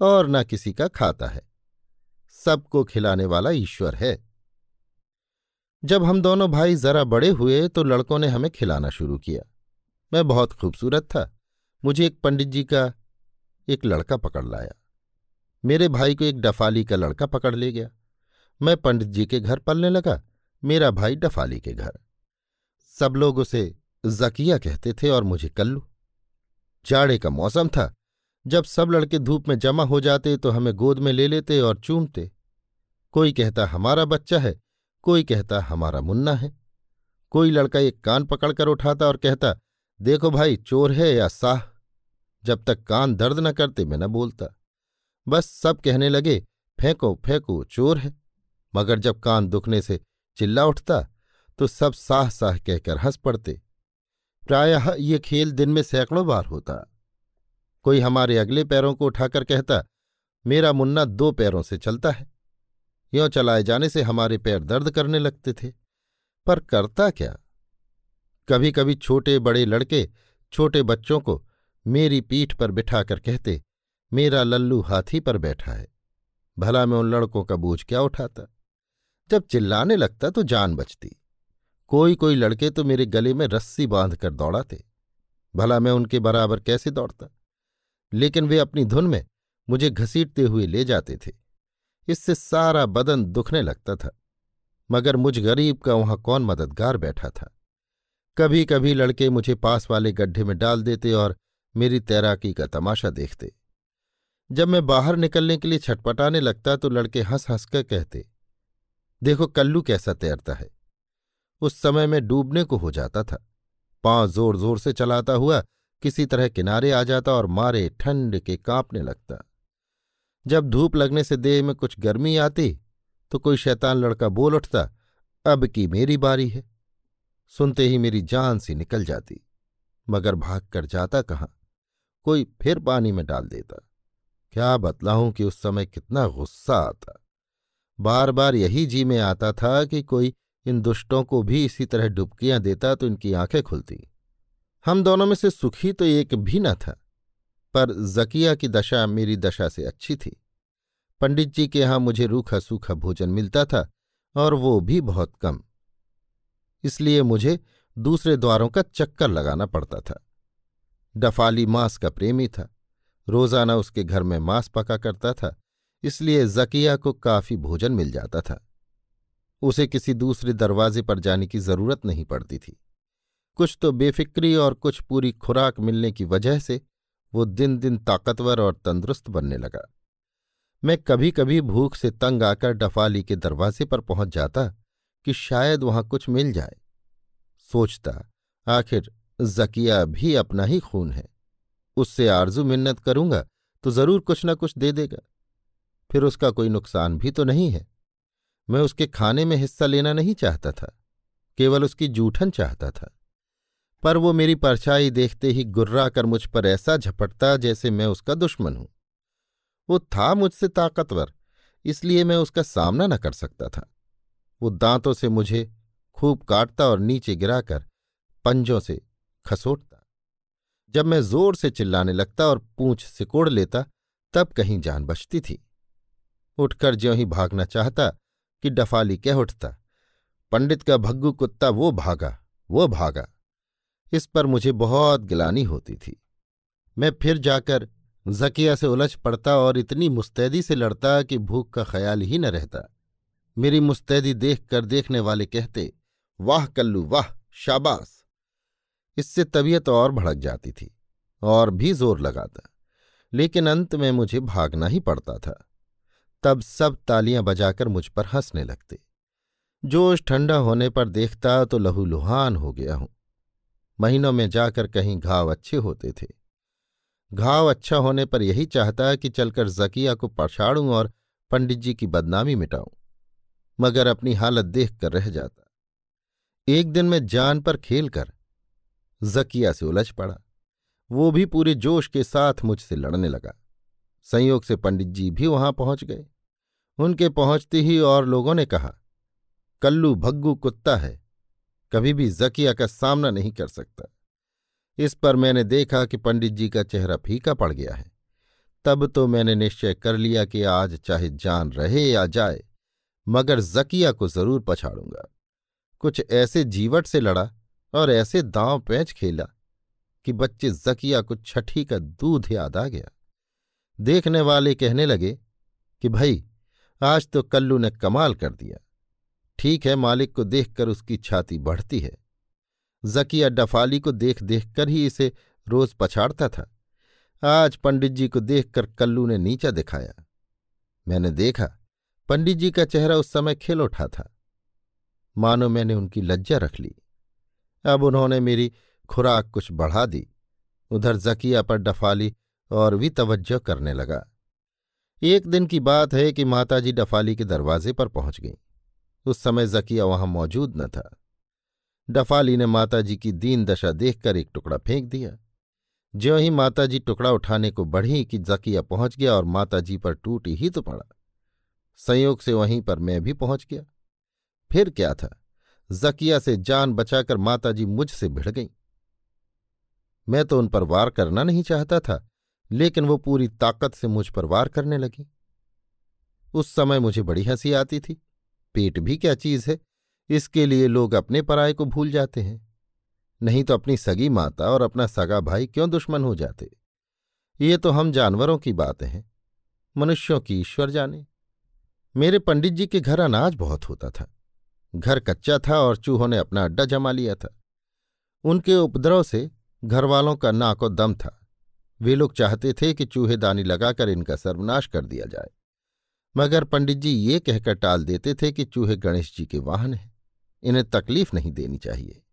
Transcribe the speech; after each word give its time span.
और 0.01 0.27
ना 0.27 0.43
किसी 0.43 0.73
का 0.73 0.87
खाता 0.87 1.27
है। 1.27 1.41
सबको 2.29 2.83
खिलाने 2.83 3.25
वाला 3.25 3.51
ईश्वर 3.51 3.95
है। 3.95 4.29
जब 5.85 6.03
हम 6.03 6.21
दोनों 6.21 6.51
भाई 6.51 6.75
जरा 6.75 7.03
बड़े 7.03 7.29
हुए 7.29 7.67
तो 7.67 7.83
लड़कों 7.83 8.19
ने 8.19 8.27
हमें 8.27 8.51
खिलाना 8.51 8.89
शुरू 8.89 9.17
किया। 9.17 9.52
मैं 10.13 10.27
बहुत 10.27 10.53
खूबसूरत 10.53 11.03
था। 11.03 11.39
मुझे 11.85 12.05
एक 12.05 12.19
पंडित 12.21 12.47
जी 12.47 12.63
का 12.63 12.93
एक 13.67 13.85
लड़का 13.85 14.17
पकड़ 14.17 14.45
लाया। 14.45 14.73
मेरे 15.65 15.87
भाई 15.87 16.15
को 16.15 16.23
एक 16.23 16.41
डफाली 16.41 16.83
का 16.85 16.95
लड़का 16.95 17.25
पकड़ 17.25 17.55
ले 17.55 17.71
गया। 17.71 17.89
मैं 18.61 18.75
पंडित 18.77 19.07
जी 19.07 19.25
के 19.25 19.39
घर 19.39 19.59
पलने 19.59 19.89
लगा, 19.89 20.21
मेरा 20.63 20.91
भाई 20.91 21.15
डफाली 21.15 21.59
के 21.59 21.73
घर। 21.73 21.91
सब 22.87 23.13
लोग 23.15 23.37
उसे 23.37 23.75
जकिया 24.05 24.57
कहते 24.57 24.93
थे 24.93 25.09
और 25.09 25.23
मुझे 25.23 25.49
कल्लू। 25.49 25.87
जाड़े 26.85 27.19
का 27.19 27.29
मौसम 27.29 27.67
था। 27.67 27.93
जब 28.47 28.63
सब 28.63 28.89
लड़के 28.89 29.19
धूप 29.19 29.47
में 29.47 29.59
जमा 29.59 29.83
हो 29.83 29.99
जाते 30.01 30.37
तो 30.37 30.51
हमें 30.51 30.73
गोद 30.73 30.99
में 30.99 31.13
ले 31.13 31.27
लेते 31.27 31.59
और 31.61 31.79
चूमते। 31.79 32.31
कोई 33.11 33.33
कहता, 33.33 33.65
हमारा 33.65 34.05
बच्चा 34.05 34.39
है। 34.39 34.59
कोई 35.01 35.23
कहता, 35.23 35.61
हमारा 35.61 36.01
मुन्ना 36.01 36.33
है। 36.33 36.57
कोई 37.29 37.51
लड़का 37.51 37.79
एक 37.79 38.01
कान 38.01 38.23
पकड़कर 38.23 38.67
उठाता 38.67 39.05
और 39.05 39.17
कहता 39.17 39.55
देखो 40.03 40.29
भाई, 40.31 40.55
चोर 40.57 40.91
है 40.91 41.13
या 41.15 41.27
साह। 41.27 41.61
जब 42.43 42.63
तक 42.63 42.83
कान 42.83 43.15
दर्द 43.15 43.39
न 43.39 43.51
करते, 43.51 43.85
मैं 43.85 43.97
न 43.97 44.07
बोलता। 44.07 44.45
बस 45.27 45.45
सब 45.45 45.81
कहने 45.81 46.09
लगे, 46.09 46.39
फेंको 46.81 47.21
फेंको, 47.25 47.63
चोर 47.63 47.97
है। 47.97 48.21
मगर 48.75 48.99
जब 48.99 49.19
कान 49.19 49.47
दुखने 49.47 49.81
से 49.81 49.99
चिल्ला 50.37 50.65
उठता 50.65 51.07
तो 51.59 51.67
सब 51.67 51.93
साह 51.93 52.29
साह 52.29 52.57
कहकर 52.57 52.97
हंस 52.97 53.17
पड़ते। 53.17 53.61
प्रायः 54.47 54.95
ये 54.99 55.19
खेल 55.19 55.51
दिन 55.51 55.69
में 55.69 55.83
सैकड़ों 55.83 56.27
बार 56.27 56.45
होता। 56.45 56.75
कोई 57.83 57.99
हमारे 57.99 58.37
अगले 58.37 58.63
पैरों 58.63 58.93
को 58.95 59.05
उठाकर 59.05 59.43
कहता, 59.43 59.83
मेरा 60.47 60.73
मुन्ना 60.73 61.05
दो 61.05 61.31
पैरों 61.31 61.61
से 61.63 61.77
चलता 61.77 62.11
है। 62.11 62.31
यों 63.13 63.29
चलाए 63.29 63.63
जाने 63.63 63.89
से 63.89 64.01
हमारे 64.01 64.37
पैर 64.37 64.63
दर्द 64.63 64.91
करने 64.91 65.19
लगते 65.19 65.53
थे। 65.53 65.73
पर 66.45 66.59
करता 66.59 67.09
क्या? 67.09 67.37
कभी 68.47 68.71
कभी 68.71 68.95
छोटे 68.95 69.39
बड़े 69.39 69.65
लड़के 69.65 70.09
छोटे 70.51 70.83
बच्चों 70.83 71.19
को 71.19 71.47
मेरी 71.87 72.21
पीठ 72.21 72.53
पर 72.53 72.71
बिठाकर 72.71 73.19
कहते, 73.19 73.63
मेरा 74.13 74.43
लल्लू 74.43 74.81
हाथी 74.81 75.19
पर 75.19 75.37
बैठा 75.37 75.71
है। 75.71 75.87
भला 76.59 76.85
मैं 76.85 76.97
उन 76.97 77.11
लड़कों 77.11 77.43
का 77.43 77.55
बोझ 77.55 77.83
क्या 77.83 78.01
उठाता? 78.01 78.55
जब 79.29 79.43
चिल्लाने 79.47 79.95
लगता 79.95 80.29
तो 80.29 80.43
जान 80.43 80.75
बचती। 80.75 81.21
कोई 81.87 82.15
कोई 82.15 82.35
लड़के 82.35 82.69
तो 82.69 82.83
मेरे 82.83 83.05
गले 83.05 83.33
में 83.33 83.47
रस्सी 83.47 83.87
बाँध 83.87 84.15
कर 84.15 84.33
दौड़ाते। 84.33 84.83
भला 85.55 85.79
मैं 85.79 85.91
उनके 85.91 86.19
बराबर 86.19 86.59
कैसे 86.59 86.91
दौड़ता? 86.91 87.35
लेकिन 88.13 88.47
वे 88.47 88.59
अपनी 88.59 88.85
धुन 88.85 89.07
में 89.07 89.25
मुझे 89.69 89.89
घसीटते 89.89 90.41
हुए 90.41 90.67
ले 90.67 90.85
जाते 90.85 91.17
थे। 91.17 91.31
इससे 92.07 92.35
सारा 92.35 92.85
बदन 92.85 93.25
दुखने 93.25 93.61
लगता 93.61 93.95
था। 93.95 94.19
मगर 94.91 95.15
मुझ 95.15 95.39
गरीब 95.39 95.77
का 95.77 95.93
वहाँ 95.93 96.17
कौन 96.17 96.45
मददगार 96.45 96.97
बैठा 96.97 97.29
था? 97.29 97.59
कभी 98.37 98.63
कभी 98.65 98.93
लड़के 98.93 99.29
मुझे 99.29 99.55
पास 99.55 99.87
वाले 99.89 100.11
गड्ढे 100.11 100.43
में 100.43 100.57
डाल 100.57 100.81
देते 100.81 101.11
और 101.13 101.35
मेरी 101.75 101.99
तैराकी 102.01 102.53
का 102.53 102.65
तमाशा 102.67 103.09
देखते। 103.11 103.51
जब 104.49 104.67
मैं 104.67 104.85
बाहर 104.85 105.15
निकलने 105.15 105.57
के 105.57 105.67
लिए 105.67 105.79
छटपटाने 105.79 106.39
लगता 106.39 106.75
तो 106.75 106.89
लड़के 106.89 107.21
हंस 107.21 107.49
हंस 107.49 107.65
कर 107.65 107.83
कहते, 107.83 108.25
देखो 109.21 109.47
कल्लू 109.49 109.81
कैसा 109.81 110.13
तैरता 110.15 110.53
है। 110.53 110.69
उस 111.61 111.81
समय 111.81 112.07
में 112.07 112.25
डूबने 112.27 112.63
को 112.63 112.77
हो 112.77 112.91
जाता 112.91 113.23
था। 113.23 113.45
पाँव 114.03 114.27
ज़ोर 114.29 114.57
ज़ोर 114.57 114.79
से 114.79 114.93
चलाता 114.93 115.33
हुआ 115.35 115.61
किसी 116.03 116.25
तरह 116.25 116.47
किनारे 116.49 116.91
आ 116.91 117.03
जाता 117.03 117.33
और 117.33 117.47
मारे 117.51 117.89
ठंड 117.99 118.39
के 118.39 118.57
कांपने 118.57 119.01
लगता। 119.01 119.43
जब 120.45 120.69
धूप 120.69 120.95
लगने 120.95 121.23
से 121.23 121.37
देह 121.37 121.63
में 121.63 121.75
कुछ 121.75 121.99
गर्मी 121.99 122.35
आती 122.39 122.71
तो 123.31 123.39
कोई 123.39 123.57
शैतान 123.59 123.97
लड़का 123.97 124.27
बोल 124.29 124.55
उठता, 124.55 124.89
अब 125.45 125.65
की 125.67 125.87
मेरी 125.87 126.17
बारी 126.19 126.49
है। 126.49 126.71
सुनते 127.57 127.87
ही 127.87 127.97
मेरी 127.97 128.21
जान 128.21 128.59
सी 128.59 128.75
निकल 128.75 129.05
जाती। 129.05 129.39
मगर 130.07 130.35
भाग 130.35 130.67
कर 130.67 130.85
जाता 130.85 131.21
कहाँ? 131.21 131.53
कोई 132.25 132.43
फिर 132.61 132.79
पानी 132.79 133.11
में 133.11 133.25
डाल 133.25 133.45
देता। 133.45 133.77
क्या 134.53 134.77
बतलाऊं 134.77 135.31
कि 135.31 135.43
उस 135.43 135.61
समय 135.61 135.85
कितना 135.85 136.27
गुस्सा 136.27 136.77
आता। 136.77 137.13
बार 137.99 138.31
बार 138.31 138.55
यही 138.55 138.85
जी 138.85 139.03
में 139.03 139.17
आता 139.19 139.51
था 139.53 139.83
कि 139.85 140.01
कोई 140.03 140.33
इन 140.65 140.81
दुष्टों 140.81 141.23
को 141.23 141.41
भी 141.43 141.63
इसी 141.65 141.85
तरह 141.85 142.07
डुबकियाँ 142.07 142.59
देता 142.59 142.93
तो 142.95 143.07
इनकी 143.07 143.33
आँखें 143.33 143.61
खुलती। 143.63 143.97
हम 144.85 145.03
दोनों 145.03 145.25
में 145.25 145.35
से 145.35 145.49
सुखी 145.49 145.91
तो 145.93 146.05
एक 146.05 146.35
भी 146.35 146.59
न 146.59 146.73
था, 146.73 146.91
पर 147.73 147.93
जकिया 148.07 148.55
की 148.55 148.67
दशा 148.67 149.05
मेरी 149.07 149.37
दशा 149.37 149.69
से 149.69 149.83
अच्छी 149.83 150.15
थी। 150.15 150.35
पंडित 151.21 151.49
जी 151.49 151.67
के 151.67 151.79
यहाँ 151.79 151.99
मुझे 151.99 152.25
रूखा 152.25 152.59
सूखा 152.59 152.93
भोजन 152.93 153.29
मिलता 153.29 153.65
था 153.65 153.87
और 154.35 154.53
वो 154.53 154.79
भी 154.79 154.99
बहुत 155.01 155.33
कम। 155.41 155.63
इसलिए 156.83 157.23
मुझे 157.23 157.59
दूसरे 157.97 158.35
द्वारों 158.37 158.69
का 158.69 158.81
चक्कर 158.83 159.27
लगाना 159.27 159.65
पड़ता 159.65 159.99
था। 159.99 160.19
डफाली 161.15 161.65
मांस 161.65 161.97
का 161.97 162.09
प्रेमी 162.09 162.47
था। 162.47 162.69
रोज़ाना 163.27 163.75
उसके 163.75 164.03
घर 164.03 164.23
में 164.23 164.37
मांस 164.39 164.67
पका 164.67 164.97
करता 164.97 165.33
था, 165.33 165.55
इसलिए 166.03 166.45
जकिया 166.47 166.95
को 166.95 167.13
काफ़ी 167.13 167.57
भोजन 167.57 167.91
मिल 167.91 168.11
जाता 168.11 168.41
था। 168.41 168.59
उसे 169.61 169.87
किसी 169.87 170.13
दूसरे 170.13 170.53
दरवाजे 170.53 171.01
पर 171.01 171.19
जाने 171.19 171.47
की 171.47 171.59
ज़रूरत 171.59 172.05
नहीं 172.05 172.25
पड़ती 172.25 172.57
थी। 172.57 172.77
कुछ 173.59 173.77
तो 173.81 173.91
बेफिक्री 173.91 174.55
और 174.55 174.73
कुछ 174.73 175.01
पूरी 175.01 175.31
खुराक 175.31 175.79
मिलने 175.79 176.11
की 176.11 176.25
वजह 176.25 176.59
से 176.59 176.81
वो 177.33 177.45
दिन 177.45 177.77
दिन 177.77 177.97
ताकतवर 177.97 178.59
और 178.59 178.73
तंदुरुस्त 178.85 179.29
बनने 179.29 179.57
लगा। 179.57 179.81
मैं 180.83 180.97
कभी 180.97 181.31
कभी 181.31 181.59
भूख 181.61 181.95
से 181.95 182.11
तंग 182.11 182.43
आकर 182.43 182.73
डफाली 182.73 183.23
के 183.23 183.35
दरवाजे 183.35 183.85
पर 183.85 184.01
पहुँच 184.01 184.27
जाता 184.27 184.61
कि 185.27 185.33
शायद 185.33 185.83
वहाँ 185.83 186.03
कुछ 186.05 186.27
मिल 186.29 186.51
जाए। 186.53 186.75
सोचता, 187.67 188.11
आखिर 188.67 189.11
जकिया 189.39 190.03
भी 190.07 190.33
अपना 190.35 190.63
ही 190.65 190.79
खून 190.81 191.11
है। 191.11 191.27
उससे 191.97 192.27
आरज़ू 192.29 192.63
मिन्नत 192.63 192.99
करूँगा 192.99 193.45
तो 193.83 193.91
ज़रूर 193.91 194.19
कुछ 194.21 194.45
न 194.45 194.53
कुछ 194.55 194.77
दे 194.77 194.91
देगा। 194.91 195.17
फिर 196.09 196.23
उसका 196.23 196.49
कोई 196.51 196.69
नुकसान 196.69 197.17
भी 197.17 197.31
तो 197.31 197.43
नहीं 197.43 197.69
है। 197.71 197.85
मैं 198.69 198.81
उसके 198.81 199.07
खाने 199.07 199.45
में 199.45 199.55
हिस्सा 199.57 199.85
लेना 199.85 200.13
नहीं 200.13 200.33
चाहता 200.35 200.71
था, 200.71 200.87
केवल 201.57 201.83
उसकी 201.83 202.07
जूठन 202.09 202.49
चाहता 202.51 202.91
था। 202.91 203.09
पर 204.03 204.17
वो 204.17 204.33
मेरी 204.33 204.55
परछाई 204.55 205.09
देखते 205.11 205.47
ही 205.47 205.63
गुर्रा 205.65 206.07
कर 206.09 206.25
मुझ 206.25 206.45
पर 206.45 206.65
ऐसा 206.65 206.97
झपटता 206.97 207.55
जैसे 207.57 207.91
मैं 207.91 208.05
उसका 208.07 208.33
दुश्मन 208.35 208.75
हूँ। 208.75 208.87
वो 209.89 209.99
था 209.99 210.33
मुझसे 210.33 210.67
ताकतवर, 210.69 211.33
इसलिए 211.85 212.23
मैं 212.23 212.35
उसका 212.37 212.63
सामना 212.63 213.07
न 213.07 213.17
कर 213.17 213.31
सकता 213.33 213.67
था। 213.67 213.89
वो 214.63 214.69
दांतों 214.69 215.13
से 215.13 215.29
मुझे 215.29 215.75
खूब 216.17 216.43
काटता 216.43 216.85
और 216.87 216.99
नीचे 216.99 217.35
गिराकर 217.35 217.83
पंजों 218.45 218.79
से 218.79 219.01
खसोटता। 219.45 220.03
जब 220.93 221.05
मैं 221.05 221.21
ज़ोर 221.21 221.55
से 221.55 221.69
चिल्लाने 221.69 222.13
लगता 222.13 222.45
और 222.45 222.59
पूंछ 222.77 223.05
सिकोड़ 223.05 223.49
लेता, 223.49 223.83
तब 224.33 224.47
कहीं 224.47 224.79
जान 224.81 225.05
बचती 225.05 225.41
थी। 225.41 225.59
उठकर 226.57 226.95
ज्यों 226.95 227.15
ही 227.15 227.25
भागना 227.25 227.65
चाहता 227.65 228.09
कि 228.63 228.69
डफाली 228.69 229.17
कह 229.17 229.33
उठता, 229.33 229.75
पंडित 230.51 230.83
का 230.83 230.97
भग्गू 230.97 231.31
कुत्ता 231.31 231.69
वो 231.69 231.91
भागा 231.91 232.37
वो 232.69 232.87
भागा। 232.87 233.27
इस 234.11 234.25
पर 234.25 234.45
मुझे 234.45 234.71
बहुत 234.71 235.21
गिलानी 235.21 235.63
होती 235.63 235.95
थी। 235.95 236.21
मैं 236.97 237.11
फिर 237.21 237.37
जाकर 237.37 237.89
जकिया 238.25 238.75
से 238.75 238.87
उलझ 238.87 239.13
पड़ता 239.15 239.57
और 239.57 239.77
इतनी 239.77 240.09
मुस्तैदी 240.09 240.61
से 240.61 240.75
लड़ता 240.75 241.21
कि 241.23 241.37
भूख 241.37 241.73
का 241.73 241.83
ख्याल 241.83 242.21
ही 242.21 242.37
न 242.37 242.45
रहता। 242.45 242.89
मेरी 243.57 243.79
मुस्तैदी 243.79 244.33
देख 244.33 244.65
कर 244.67 244.85
देखने 244.85 245.19
वाले 245.19 245.45
कहते, 245.45 245.91
वाह 246.39 246.65
कल्लू, 246.67 247.03
वाह, 247.03 247.25
शाबाश! 247.55 248.11
इससे 249.17 249.43
तबीयत 249.43 249.89
और 249.89 250.11
भड़क 250.11 250.37
जाती 250.37 250.71
थी 250.71 250.89
और 251.41 251.69
भी 251.71 251.93
ज़ोर 251.93 252.19
लगाता, 252.19 252.61
लेकिन 253.33 253.67
अंत 253.69 253.95
में 253.95 254.11
मुझे 254.11 254.39
भागना 254.41 254.87
ही 254.87 254.99
पड़ता 254.99 255.37
था। 255.37 255.53
तब 256.43 256.61
सब 256.61 256.97
तालियाँ 257.07 257.43
बजाकर 257.43 257.87
मुझ 257.87 258.07
पर 258.07 258.25
हंसने 258.25 258.63
लगते। 258.63 258.99
जोश 259.83 260.23
ठंडा 260.27 260.55
होने 260.57 260.89
पर 260.89 261.09
देखता 261.09 261.63
तो 261.65 261.77
लहूलुहान 261.77 262.55
हो 262.55 262.71
गया 262.73 262.95
हूँ। 262.95 263.07
महीनों 263.99 264.31
में 264.31 264.49
जाकर 264.49 264.87
कहीं 264.87 265.17
घाव 265.19 265.51
अच्छे 265.51 265.77
होते 265.77 266.11
थे। 266.11 266.27
घाव 267.31 267.69
अच्छा 267.69 267.97
होने 267.97 268.25
पर 268.25 268.41
यही 268.41 268.65
चाहता 268.67 269.13
कि 269.15 269.29
चलकर 269.29 269.69
जकिया 269.69 270.13
को 270.13 270.27
पछाड़ूं 270.29 270.87
और 270.89 271.11
पंडित 271.51 271.79
जी 271.79 271.93
की 271.93 272.07
बदनामी 272.07 272.55
मिटाऊं। 272.55 272.91
मगर 273.79 274.07
अपनी 274.07 274.33
हालत 274.33 274.65
देख 274.65 274.97
कर 274.99 275.11
रह 275.11 275.29
जाता। 275.29 275.63
एक 276.67 276.91
दिन 276.91 277.05
मैं 277.05 277.25
जान 277.25 277.59
पर 277.59 277.77
खेलकर 277.77 278.31
जकिया 279.23 279.71
से 279.71 279.85
उलझ 279.85 280.09
पड़ा। 280.11 280.37
वो 281.11 281.31
भी 281.31 281.45
पूरे 281.45 281.73
जोश 281.75 282.07
के 282.07 282.23
साथ 282.23 282.53
मुझसे 282.65 282.95
लड़ने 282.95 283.27
लगा। 283.27 283.53
संयोग 284.23 284.63
से 284.63 284.75
पंडित 284.75 285.07
जी 285.07 285.31
भी 285.31 285.47
वहाँ 285.47 285.71
पहुँच 285.71 286.03
गए। 286.03 286.25
उनके 286.99 287.29
पहुँचते 287.29 287.81
ही 287.81 287.99
और 287.99 288.25
लोगों 288.25 288.53
ने 288.53 288.65
कहा, 288.65 288.93
कल्लू 289.81 290.15
भग्गू 290.15 290.55
कुत्ता 290.55 290.95
है, 290.95 291.21
कभी 291.91 292.13
भी 292.13 292.29
जकिया 292.29 292.73
का 292.73 292.87
सामना 292.87 293.31
नहीं 293.31 293.51
कर 293.51 293.67
सकता। 293.67 294.03
इस 294.97 295.13
पर 295.13 295.35
मैंने 295.35 295.63
देखा 295.63 296.05
कि 296.05 296.17
पंडित 296.17 296.53
जी 296.53 296.69
का 296.69 296.83
चेहरा 296.83 297.17
फीका 297.17 297.53
पड़ 297.53 297.71
गया 297.73 297.95
है। 297.95 298.11
तब 298.85 299.05
तो 299.07 299.27
मैंने 299.27 299.55
निश्चय 299.55 299.93
कर 299.93 300.17
लिया 300.17 300.45
कि 300.45 300.63
आज 300.63 300.95
चाहे 300.95 301.29
जान 301.29 301.71
रहे 301.71 302.01
या 302.01 302.25
जाए 302.25 302.63
मगर 303.27 303.59
जकिया 303.59 304.11
को 304.11 304.27
ज़रूर 304.27 304.63
पछाड़ूँगा। 304.67 305.27
कुछ 305.99 306.21
ऐसे 306.31 306.63
जीवट 306.63 307.07
से 307.07 307.19
लड़ा 307.19 307.51
और 307.93 308.11
ऐसे 308.11 308.41
दांव 308.41 308.79
पैंच 308.79 309.11
खेला 309.11 309.47
कि 310.25 310.33
बच्चे 310.33 310.69
जकिया 310.69 311.21
को 311.21 311.35
छठी 311.35 311.85
का 311.85 311.99
दूध 311.99 312.51
याद 312.51 312.77
आ 312.77 312.87
गया। 312.87 313.09
देखने 313.99 314.41
वाले 314.41 314.75
कहने 314.75 315.05
लगे 315.05 315.39
कि 316.01 316.09
भाई, 316.09 316.43
आज 317.01 317.27
तो 317.27 317.43
कल्लू 317.43 317.77
ने 317.77 317.91
कमाल 317.91 318.35
कर 318.35 318.53
दिया। 318.53 318.77
ठीक 319.59 319.85
है, 319.85 319.95
मालिक 319.95 320.33
को 320.33 320.43
देखकर 320.43 320.87
उसकी 320.87 321.17
छाती 321.17 321.57
बढ़ती 321.57 321.99
है। 321.99 322.17
जकिया 323.05 323.49
डफाली 323.49 323.99
को 323.99 324.11
देख 324.11 324.43
देख 324.43 324.73
कर 324.75 324.89
ही 324.89 325.05
इसे 325.05 325.31
रोज 325.67 325.93
पछाड़ता 325.93 326.49
था। 326.49 326.69
आज 327.43 327.75
पंडित 327.75 328.11
जी 328.11 328.27
को 328.27 328.39
देखकर 328.39 328.85
कल्लू 328.85 329.25
ने 329.25 329.37
नीचा 329.37 329.71
दिखाया। 329.71 330.13
मैंने 331.07 331.31
देखा 331.31 331.82
पंडित 332.29 332.57
जी 332.57 332.71
का 332.71 332.85
चेहरा 332.85 333.15
उस 333.15 333.31
समय 333.31 333.55
खिल 333.55 333.81
उठा 333.81 334.07
था। 334.07 334.37
मानो 335.37 335.69
मैंने 335.69 335.93
उनकी 335.93 336.21
लज्जा 336.21 336.57
रख 336.57 336.79
ली। 336.79 336.95
अब 337.85 338.03
उन्होंने 338.03 338.39
मेरी 338.39 338.71
खुराक 339.09 339.49
कुछ 339.49 339.67
बढ़ा 339.71 340.05
दी। 340.05 340.27
उधर 340.91 341.17
जकिया 341.17 341.61
पर 341.61 341.77
डफाली 341.77 342.33
और 342.71 342.95
भी 342.95 343.09
तवज्जो 343.09 343.59
करने 343.59 343.93
लगा। 343.93 344.31
एक 345.21 345.47
दिन 345.47 345.65
की 345.65 345.79
बात 345.79 346.13
है 346.13 346.31
कि 346.31 346.45
माताजी 346.45 346.91
डफाली 346.91 347.35
के 347.35 347.43
दरवाजे 347.43 347.93
पर 347.93 348.07
पहुँच 348.07 348.39
गई। 348.39 348.53
उस 349.25 349.43
समय 349.43 349.67
जकिया 349.67 350.05
वहाँ 350.05 350.27
मौजूद 350.27 350.77
न 350.77 350.87
था। 350.87 351.17
डफाली 352.09 352.57
ने 352.57 352.65
माताजी 352.65 353.17
की 353.17 353.31
दीन 353.31 353.65
दशा 353.65 353.91
देखकर 353.91 354.37
एक 354.37 354.49
टुकड़ा 354.53 354.77
फेंक 354.77 355.09
दिया। 355.09 355.37
ज्यों 356.15 356.39
ही 356.39 356.49
माताजी 356.49 356.99
टुकड़ा 356.99 357.31
उठाने 357.31 357.71
को 357.71 357.85
बढ़ी 357.85 358.25
कि 358.25 358.37
जकिया 358.37 358.81
पहुँच 358.81 359.17
गया 359.17 359.33
और 359.33 359.45
माताजी 359.45 359.97
पर 359.97 360.13
टूटी 360.13 360.55
ही 360.55 360.69
तो 360.69 360.81
पड़ा। 360.81 361.15
संयोग 361.99 362.41
से 362.41 362.53
वहीं 362.53 362.81
पर 362.81 362.99
मैं 362.99 363.21
भी 363.21 363.33
पहुँच 363.33 363.65
गया। 363.71 363.83
फिर 364.71 364.89
क्या 364.89 365.13
था? 365.13 365.39
जकिया 365.89 366.39
से 366.39 366.55
जान 366.57 366.93
बचाकर 366.93 367.37
माताजी 367.37 367.85
मुझसे 367.85 368.27
भिड़ 368.27 368.49
गई। 368.49 368.69
मैं 370.27 370.45
तो 370.45 370.59
उन 370.59 370.67
पर 370.67 370.83
वार 370.83 371.09
करना 371.09 371.43
नहीं 371.43 371.63
चाहता 371.63 371.99
था, 371.99 372.27
लेकिन 372.71 373.05
वो 373.05 373.17
पूरी 373.17 373.47
ताकत 373.47 373.93
से 373.93 374.07
मुझ 374.07 374.29
पर 374.29 374.45
वार 374.45 374.67
करने 374.67 374.97
लगी। 374.97 375.27
उस 376.53 376.71
समय 376.71 376.99
मुझे 376.99 377.21
बड़ी 377.21 377.43
हँसी 377.43 377.73
आती 377.73 377.99
थी, 377.99 378.21
पेट 378.75 378.99
भी 378.99 379.17
क्या 379.17 379.33
चीज़ 379.35 379.69
है, 379.69 379.79
इसके 380.29 380.65
लिए 380.65 380.87
लोग 380.87 381.13
अपने 381.13 381.41
पराये 381.41 381.73
को 381.73 381.85
भूल 381.85 382.11
जाते 382.11 382.41
हैं। 382.41 382.61
नहीं 383.41 383.63
तो 383.63 383.73
अपनी 383.73 383.97
सगी 383.97 384.29
माता 384.29 384.65
और 384.65 384.81
अपना 384.81 385.07
सगा 385.07 385.39
भाई 385.39 385.67
क्यों 385.67 385.89
दुश्मन 385.89 386.23
हो 386.23 386.35
जाते? 386.35 386.69
ये 387.59 387.77
तो 387.77 387.91
हम 387.91 388.11
जानवरों 388.11 388.57
की 388.57 388.73
बातें 388.73 389.07
हैं, 389.07 389.31
मनुष्यों 389.95 390.39
की 390.39 390.59
ईश्वर 390.59 390.89
जाने। 390.89 391.25
मेरे 392.15 392.39
पंडित 392.39 392.73
जी 392.73 392.87
के 392.87 392.99
घर 392.99 393.19
अनाज 393.19 393.55
बहुत 393.55 393.89
होता 393.89 394.09
था। 394.09 394.35
घर 394.95 395.19
कच्चा 395.19 395.59
था 395.59 395.79
और 395.79 395.97
चूहों 395.97 396.27
ने 396.27 396.37
अपना 396.37 396.63
अड्डा 396.63 396.85
जमा 396.85 397.11
लिया 397.11 397.35
था। 397.35 397.59
उनके 398.43 398.75
उपद्रव 398.75 399.23
से 399.23 399.51
घरवालों 399.85 400.35
का 400.35 400.51
नाको 400.51 400.89
दम 400.89 401.15
था। 401.15 401.47
वे 402.01 402.15
लोग 402.15 402.33
चाहते 402.33 402.73
थे 402.73 402.93
कि 402.93 403.05
चूहेदानी 403.05 403.63
लगाकर 403.63 404.09
इनका 404.09 404.35
सर्वनाश 404.35 404.87
कर 404.87 405.05
दिया 405.05 405.25
जाए। 405.25 405.49
मगर 406.37 406.63
पंडित 406.63 406.97
जी 406.97 407.09
ये 407.09 407.39
कहकर 407.39 407.73
टाल 407.73 408.03
देते 408.03 408.33
थे 408.33 408.51
कि 408.51 408.65
चूहे 408.65 408.95
गणेश 408.95 409.37
जी 409.37 409.45
के 409.45 409.59
वाहन 409.59 409.93
हैं। 409.93 410.17
इन्हें 410.63 410.89
तकलीफ़ 410.89 411.31
नहीं 411.33 411.51
देनी 411.51 411.77
चाहिए। 411.77 412.23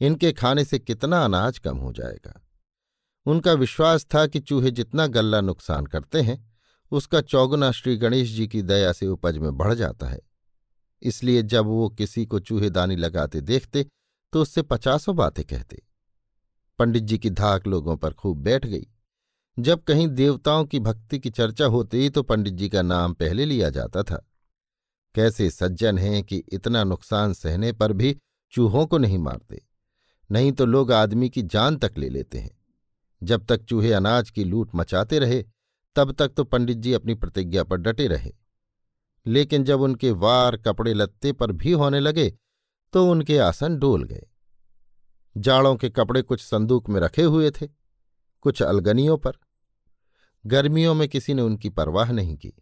इनके 0.00 0.32
खाने 0.32 0.64
से 0.64 0.78
कितना 0.78 1.24
अनाज 1.24 1.58
कम 1.58 1.76
हो 1.76 1.92
जाएगा। 1.92 2.48
उनका 3.26 3.52
विश्वास 3.52 4.06
था 4.14 4.26
कि 4.26 4.40
चूहे 4.40 4.70
जितना 4.70 5.06
गल्ला 5.06 5.40
नुकसान 5.40 5.86
करते 5.86 6.22
हैं 6.22 6.45
उसका 6.92 7.20
चौगुना 7.20 7.70
श्री 7.70 7.96
गणेश 7.96 8.30
जी 8.30 8.46
की 8.48 8.62
दया 8.62 8.92
से 8.92 9.06
उपज 9.06 9.38
में 9.38 9.56
बढ़ 9.56 9.74
जाता 9.74 10.08
है। 10.08 10.20
इसलिए 11.02 11.42
जब 11.42 11.66
वो 11.66 11.88
किसी 11.88 12.26
को 12.26 12.40
चूहेदानी 12.40 12.96
लगाते 12.96 13.40
देखते 13.40 13.86
तो 14.32 14.42
उससे 14.42 14.62
पचासों 14.62 15.16
बातें 15.16 15.44
कहते। 15.44 15.82
पंडित 16.78 17.02
जी 17.02 17.18
की 17.18 17.30
धाक 17.30 17.66
लोगों 17.66 17.96
पर 17.96 18.12
खूब 18.12 18.38
बैठ 18.38 18.66
गई। 18.66 18.86
जब 19.58 19.82
कहीं 19.82 20.08
देवताओं 20.08 20.64
की 20.64 20.78
भक्ति 20.80 21.18
की 21.18 21.30
चर्चा 21.30 21.66
होती 21.66 22.08
तो 22.10 22.22
पंडित 22.22 22.54
जी 22.54 22.68
का 22.68 22.82
नाम 22.82 23.12
पहले 23.12 23.44
लिया 23.44 23.70
जाता 23.70 24.02
था। 24.02 24.24
कैसे 25.14 25.50
सज्जन 25.50 25.98
हैं 25.98 26.22
कि 26.24 26.36
इतना 26.48 26.84
नुकसान 26.84 27.32
सहने 27.32 27.72
पर 27.72 27.92
भी 27.92 28.16
चूहों 28.52 28.86
को 28.86 28.98
नहीं 28.98 29.18
मारते। 29.18 29.62
नहीं 30.30 30.52
तो 30.52 30.66
लोग 30.66 30.92
आदमी 30.92 31.28
की 31.30 31.42
जान 31.42 31.76
तक 31.76 31.94
ले 31.98 32.08
लेते 32.08 32.38
हैं। 32.38 32.50
जब 33.22 33.46
तक 33.46 33.64
चूहे 33.64 33.92
अनाज 33.92 34.30
की 34.30 34.44
लूट 34.44 34.70
मचाते 34.74 35.18
रहे 35.18 35.44
तब 35.96 36.12
तक 36.12 36.28
तो 36.28 36.44
पंडित 36.44 36.78
जी 36.78 36.92
अपनी 36.92 37.14
प्रतिज्ञा 37.14 37.64
पर 37.64 37.76
डटे 37.76 38.06
रहे। 38.06 38.32
लेकिन 39.26 39.64
जब 39.64 39.80
उनके 39.80 40.10
वार 40.10 40.56
कपड़े 40.56 40.94
लत्ते 40.94 41.32
पर 41.32 41.52
भी 41.52 41.72
होने 41.72 42.00
लगे 42.00 42.30
तो 42.92 43.10
उनके 43.10 43.38
आसन 43.38 43.76
डोल 43.78 44.04
गए। 44.04 44.26
जाड़ों 45.36 45.74
के 45.76 45.90
कपड़े 45.90 46.22
कुछ 46.22 46.40
संदूक 46.40 46.88
में 46.88 47.00
रखे 47.00 47.22
हुए 47.22 47.50
थे, 47.50 47.68
कुछ 48.40 48.62
अलगनियों 48.62 49.16
पर। 49.18 49.32
गर्मियों 50.44 50.94
में 50.94 51.08
किसी 51.08 51.34
ने 51.34 51.42
उनकी 51.42 51.68
परवाह 51.68 52.12
नहीं 52.12 52.36
की। 52.36 52.52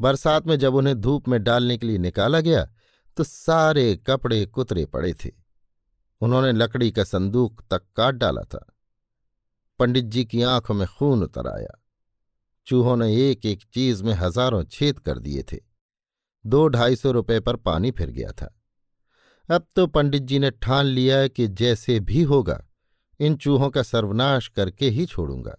बरसात 0.00 0.46
में 0.46 0.58
जब 0.58 0.74
उन्हें 0.74 1.00
धूप 1.00 1.28
में 1.28 1.42
डालने 1.42 1.78
के 1.78 1.86
लिए 1.86 1.98
निकाला 1.98 2.40
गया 2.40 2.64
तो 3.16 3.24
सारे 3.24 3.96
कपड़े 3.96 4.44
कुतरे 4.46 4.84
पड़े 4.86 5.12
थे। 5.14 5.30
उन्होंने 6.20 6.52
लकड़ी 6.52 6.90
का 6.90 7.04
संदूक 7.04 7.62
तक 7.70 7.82
काट 7.96 8.14
डाला 8.14 8.42
था। 8.42 8.66
पंडित 9.78 10.04
जी 10.04 10.24
की 10.24 10.42
आँखों 10.42 10.74
में 10.74 10.86
खून 10.88 11.22
उतर 11.22 11.46
आया। 11.48 11.80
चूहों 12.66 12.96
ने 12.96 13.30
एक 13.30 13.46
एक 13.46 13.62
चीज़ 13.74 14.02
में 14.04 14.12
हज़ारों 14.14 14.64
छेद 14.64 14.98
कर 14.98 15.18
दिए 15.18 15.42
थे। 15.42 15.58
दो 16.46 16.68
ढाई 16.68 16.96
सौ 16.96 17.10
रुपये 17.10 17.40
पर 17.40 17.56
पानी 17.56 17.90
फिर 17.90 18.10
गया 18.10 18.32
था। 18.32 18.60
अब 19.48 19.66
तो 19.76 19.86
पंडित 19.86 20.22
जी 20.22 20.38
ने 20.38 20.50
ठान 20.50 20.86
लिया 20.86 21.26
कि 21.28 21.48
जैसे 21.48 22.00
भी 22.00 22.22
होगा, 22.22 22.66
इन 23.20 23.36
चूहों 23.36 23.70
का 23.70 23.82
सर्वनाश 23.82 24.48
करके 24.48 24.88
ही 24.88 25.06
छोड़ूँगा। 25.06 25.56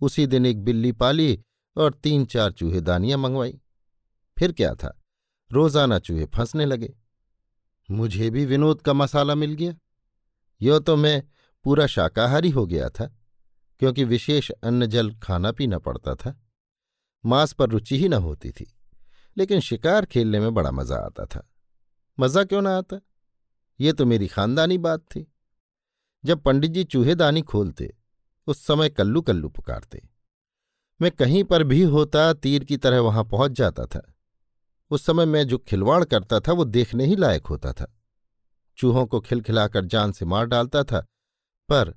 उसी 0.00 0.26
दिन 0.26 0.46
एक 0.46 0.64
बिल्ली 0.64 0.92
पाली 0.92 1.38
और 1.76 1.92
तीन 1.92 2.24
चार 2.24 2.52
चूहेदानियाँ 2.52 3.18
मंगवाई। 3.18 3.60
फिर 4.38 4.52
क्या 4.52 4.74
था? 4.74 5.02
रोज़ाना 5.52 5.98
चूहे 5.98 6.26
फंसने 6.26 6.64
लगे। 6.64 6.94
मुझे 7.90 8.30
भी 8.30 8.44
विनोद 8.46 8.82
का 8.82 8.92
मसाला 8.92 9.34
मिल 9.34 9.52
गया। 9.52 9.74
यो 10.62 10.78
तो 10.78 10.96
मैं 10.96 11.22
पूरा 11.64 11.86
शाकाहारी 11.86 12.50
हो 12.50 12.66
गया 12.66 12.88
था। 12.88 13.15
क्योंकि 13.80 14.04
विशेष 14.04 14.50
अन्न 14.50 14.86
जल 14.86 15.12
खाना 15.14 15.52
पीना 15.52 15.78
पड़ता 15.78 16.14
था। 16.14 16.34
मांस 17.24 17.52
पर 17.52 17.68
रुचि 17.68 17.98
ही 17.98 18.08
न 18.08 18.14
होती 18.14 18.50
थी, 18.50 18.66
लेकिन 19.36 19.60
शिकार 19.60 20.04
खेलने 20.04 20.40
में 20.40 20.52
बड़ा 20.54 20.70
मज़ा 20.70 20.96
आता 20.96 21.26
था। 21.26 21.46
मज़ा 22.18 22.44
क्यों 22.44 22.62
ना 22.62 22.76
आता? 22.78 23.00
ये 23.80 23.92
तो 23.92 24.06
मेरी 24.06 24.28
खानदानी 24.28 24.78
बात 24.78 25.00
थी। 25.06 25.26
जब 26.24 26.42
पंडित 26.42 26.70
जी 26.70 26.84
चूहेदानी 26.84 27.42
खोलते, 27.42 27.92
उस 28.46 28.64
समय 28.66 28.88
कल्लू 28.88 29.22
कल्लू 29.22 29.48
पुकारते। 29.48 30.02
मैं 31.00 31.10
कहीं 31.10 31.42
पर 31.44 31.64
भी 31.64 31.82
होता, 31.82 32.32
तीर 32.32 32.64
की 32.64 32.76
तरह 32.76 33.00
वहाँ 33.00 33.24
पहुँच 33.24 33.52
जाता 33.52 33.86
था। 33.86 34.02
उस 34.90 35.04
समय 35.06 35.26
मैं 35.26 35.46
जो 35.46 35.58
खिलवाड़ 35.58 36.04
करता 36.04 36.40
था, 36.40 36.52
वो 36.52 36.64
देखने 36.64 37.06
ही 37.06 37.16
लायक 37.16 37.46
होता 37.46 37.72
था। 37.72 37.92
चूहों 38.78 39.06
को 39.06 39.20
खिलखिलाकर 39.20 39.84
जान 39.84 40.12
से 40.12 40.24
मार 40.24 40.46
डालता 40.46 40.82
था, 40.84 41.00
पर 41.68 41.94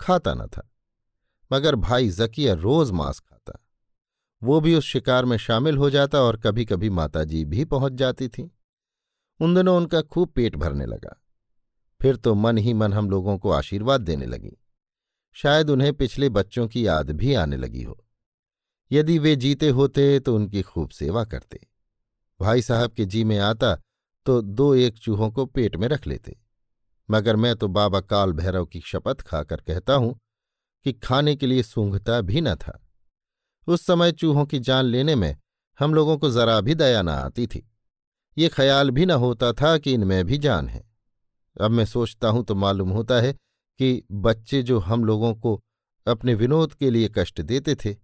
खाता 0.00 0.34
न 0.34 0.46
था। 0.46 0.68
मगर 1.52 1.74
भाई 1.74 2.08
जकिया 2.08 2.54
रोज 2.54 2.90
मांस 2.90 3.18
खाता। 3.20 3.58
वो 4.42 4.60
भी 4.60 4.74
उस 4.74 4.84
शिकार 4.84 5.24
में 5.24 5.36
शामिल 5.36 5.76
हो 5.76 5.90
जाता 5.90 6.20
और 6.20 6.36
कभी 6.36 6.64
कभी 6.64 6.90
माताजी 6.90 7.44
भी 7.44 7.64
पहुँच 7.64 7.92
जाती 7.92 8.28
थीं। 8.28 8.48
उन 9.40 9.54
दिनों 9.54 9.76
उनका 9.76 10.02
खूब 10.02 10.28
पेट 10.28 10.56
भरने 10.56 10.86
लगा। 10.86 11.20
फिर 12.00 12.16
तो 12.16 12.34
मन 12.34 12.58
ही 12.58 12.74
मन 12.74 12.92
हम 12.92 13.10
लोगों 13.10 13.38
को 13.38 13.50
आशीर्वाद 13.50 14.00
देने 14.00 14.26
लगी। 14.26 14.56
शायद 15.36 15.70
उन्हें 15.70 15.92
पिछले 15.92 16.28
बच्चों 16.28 16.66
की 16.68 16.86
याद 16.86 17.10
भी 17.10 17.34
आने 17.34 17.56
लगी 17.56 17.82
हो। 17.82 18.04
यदि 18.90 19.18
वे 19.18 19.36
जीते 19.36 19.68
होते 19.68 20.20
तो 20.20 20.34
उनकी 20.36 20.62
खूब 20.62 20.90
सेवा 20.90 21.24
करते। 21.24 21.60
भाई 22.40 22.62
साहब 22.62 22.92
के 22.92 23.04
जी 23.04 23.24
में 23.24 23.38
आता 23.38 23.74
तो 24.26 24.40
दो 24.42 24.74
एक 24.74 24.98
चूहों 24.98 25.30
को 25.30 25.46
पेट 25.46 25.76
में 25.76 25.88
रख 25.88 26.06
लेते। 26.06 26.36
मगर 27.10 27.36
मैं 27.36 27.56
तो 27.56 27.68
बाबा 27.68 28.00
काल 28.00 28.32
भैरव 28.32 28.66
की 28.66 28.80
शपथ 28.80 29.20
खाकर 29.20 29.60
कहता 29.60 29.94
हूँ 29.94 30.18
कि 30.84 30.92
खाने 30.92 31.36
के 31.36 31.46
लिए 31.46 31.62
सूंघता 31.62 32.20
भी 32.20 32.40
न 32.40 32.54
था। 32.54 32.86
उस 33.66 33.86
समय 33.86 34.12
चूहों 34.12 34.46
की 34.46 34.58
जान 34.58 34.84
लेने 34.84 35.14
में 35.14 35.36
हम 35.80 35.94
लोगों 35.94 36.18
को 36.18 36.30
जरा 36.30 36.60
भी 36.60 36.74
दया 36.74 37.02
न 37.02 37.08
आती 37.08 37.46
थी। 37.46 37.70
ये 38.38 38.48
ख्याल 38.48 38.90
भी 38.90 39.06
न 39.06 39.10
होता 39.10 39.52
था 39.52 39.78
कि 39.78 39.92
इनमें 39.92 40.24
भी 40.24 40.38
जान 40.38 40.68
है। 40.68 40.90
अब 41.60 41.70
मैं 41.70 41.84
सोचता 41.84 42.28
हूँ 42.28 42.44
तो 42.44 42.54
मालूम 42.54 42.90
होता 42.90 43.14
है 43.14 43.32
कि 43.78 44.02
बच्चे 44.12 44.62
जो 44.62 44.78
हम 44.78 45.04
लोगों 45.04 45.34
को 45.34 45.62
अपने 46.06 46.34
विनोद 46.34 46.74
के 46.74 46.90
लिए 46.90 47.10
कष्ट 47.18 47.40
देते 47.40 47.74
थे, 47.74 47.96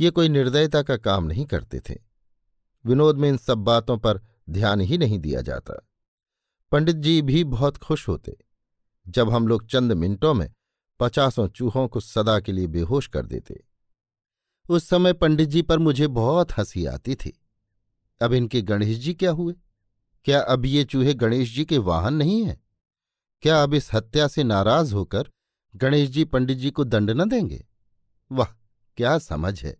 ये 0.00 0.10
कोई 0.10 0.28
निर्दयता 0.28 0.82
का 0.82 0.96
काम 0.96 1.24
नहीं 1.24 1.46
करते 1.46 1.80
थे। 1.80 1.94
विनोद 2.86 3.16
में 3.16 3.28
इन 3.28 3.36
सब 3.36 3.58
बातों 3.58 3.98
पर 3.98 4.20
ध्यान 4.50 4.80
ही 4.80 4.98
नहीं 4.98 5.18
दिया 5.18 5.40
जाता। 5.40 5.88
पंडित 6.72 6.96
जी 6.96 7.22
भी 7.22 7.44
बहुत 7.44 7.76
खुश 7.76 8.08
होते। 8.08 8.36
जब 9.08 9.30
हम 9.30 9.48
लोग 9.48 9.66
चंद 9.66 9.92
मिनटों 9.92 10.34
में 10.34 10.52
पचासों 11.00 11.48
चूहों 11.48 11.88
को 11.88 12.00
सदा 12.00 12.38
के 12.40 12.52
लिए 12.52 12.66
बेहोश 12.66 13.06
कर 13.06 13.26
देते। 13.26 13.64
उस 14.68 14.88
समय 14.88 15.12
पंडित 15.12 15.48
जी 15.48 15.62
पर 15.62 15.78
मुझे 15.78 16.06
बहुत 16.06 16.52
हँसी 16.52 16.84
आती 16.86 17.14
थी। 17.14 17.32
अब 18.20 18.32
इनके 18.32 18.62
गणेश 18.62 18.98
जी 18.98 19.14
क्या 19.14 19.30
हुए? 19.30 19.54
क्या 20.24 20.40
अब 20.40 20.66
ये 20.66 20.84
चूहे 20.84 21.14
गणेश 21.14 21.54
जी 21.54 21.64
के 21.64 21.78
वाहन 21.78 22.14
नहीं 22.14 22.44
हैं? 22.44 22.60
क्या 23.42 23.62
अब 23.62 23.74
इस 23.74 23.92
हत्या 23.94 24.28
से 24.28 24.44
नाराज़ 24.44 24.94
होकर 24.94 25.30
गणेश 25.76 26.08
जी 26.10 26.24
पंडित 26.24 26.58
जी 26.58 26.70
को 26.70 26.84
दंड 26.84 27.10
न 27.10 27.28
देंगे? 27.28 27.64
वाह, 28.30 28.48
क्या 28.96 29.18
समझ 29.18 29.62
है। 29.64 29.76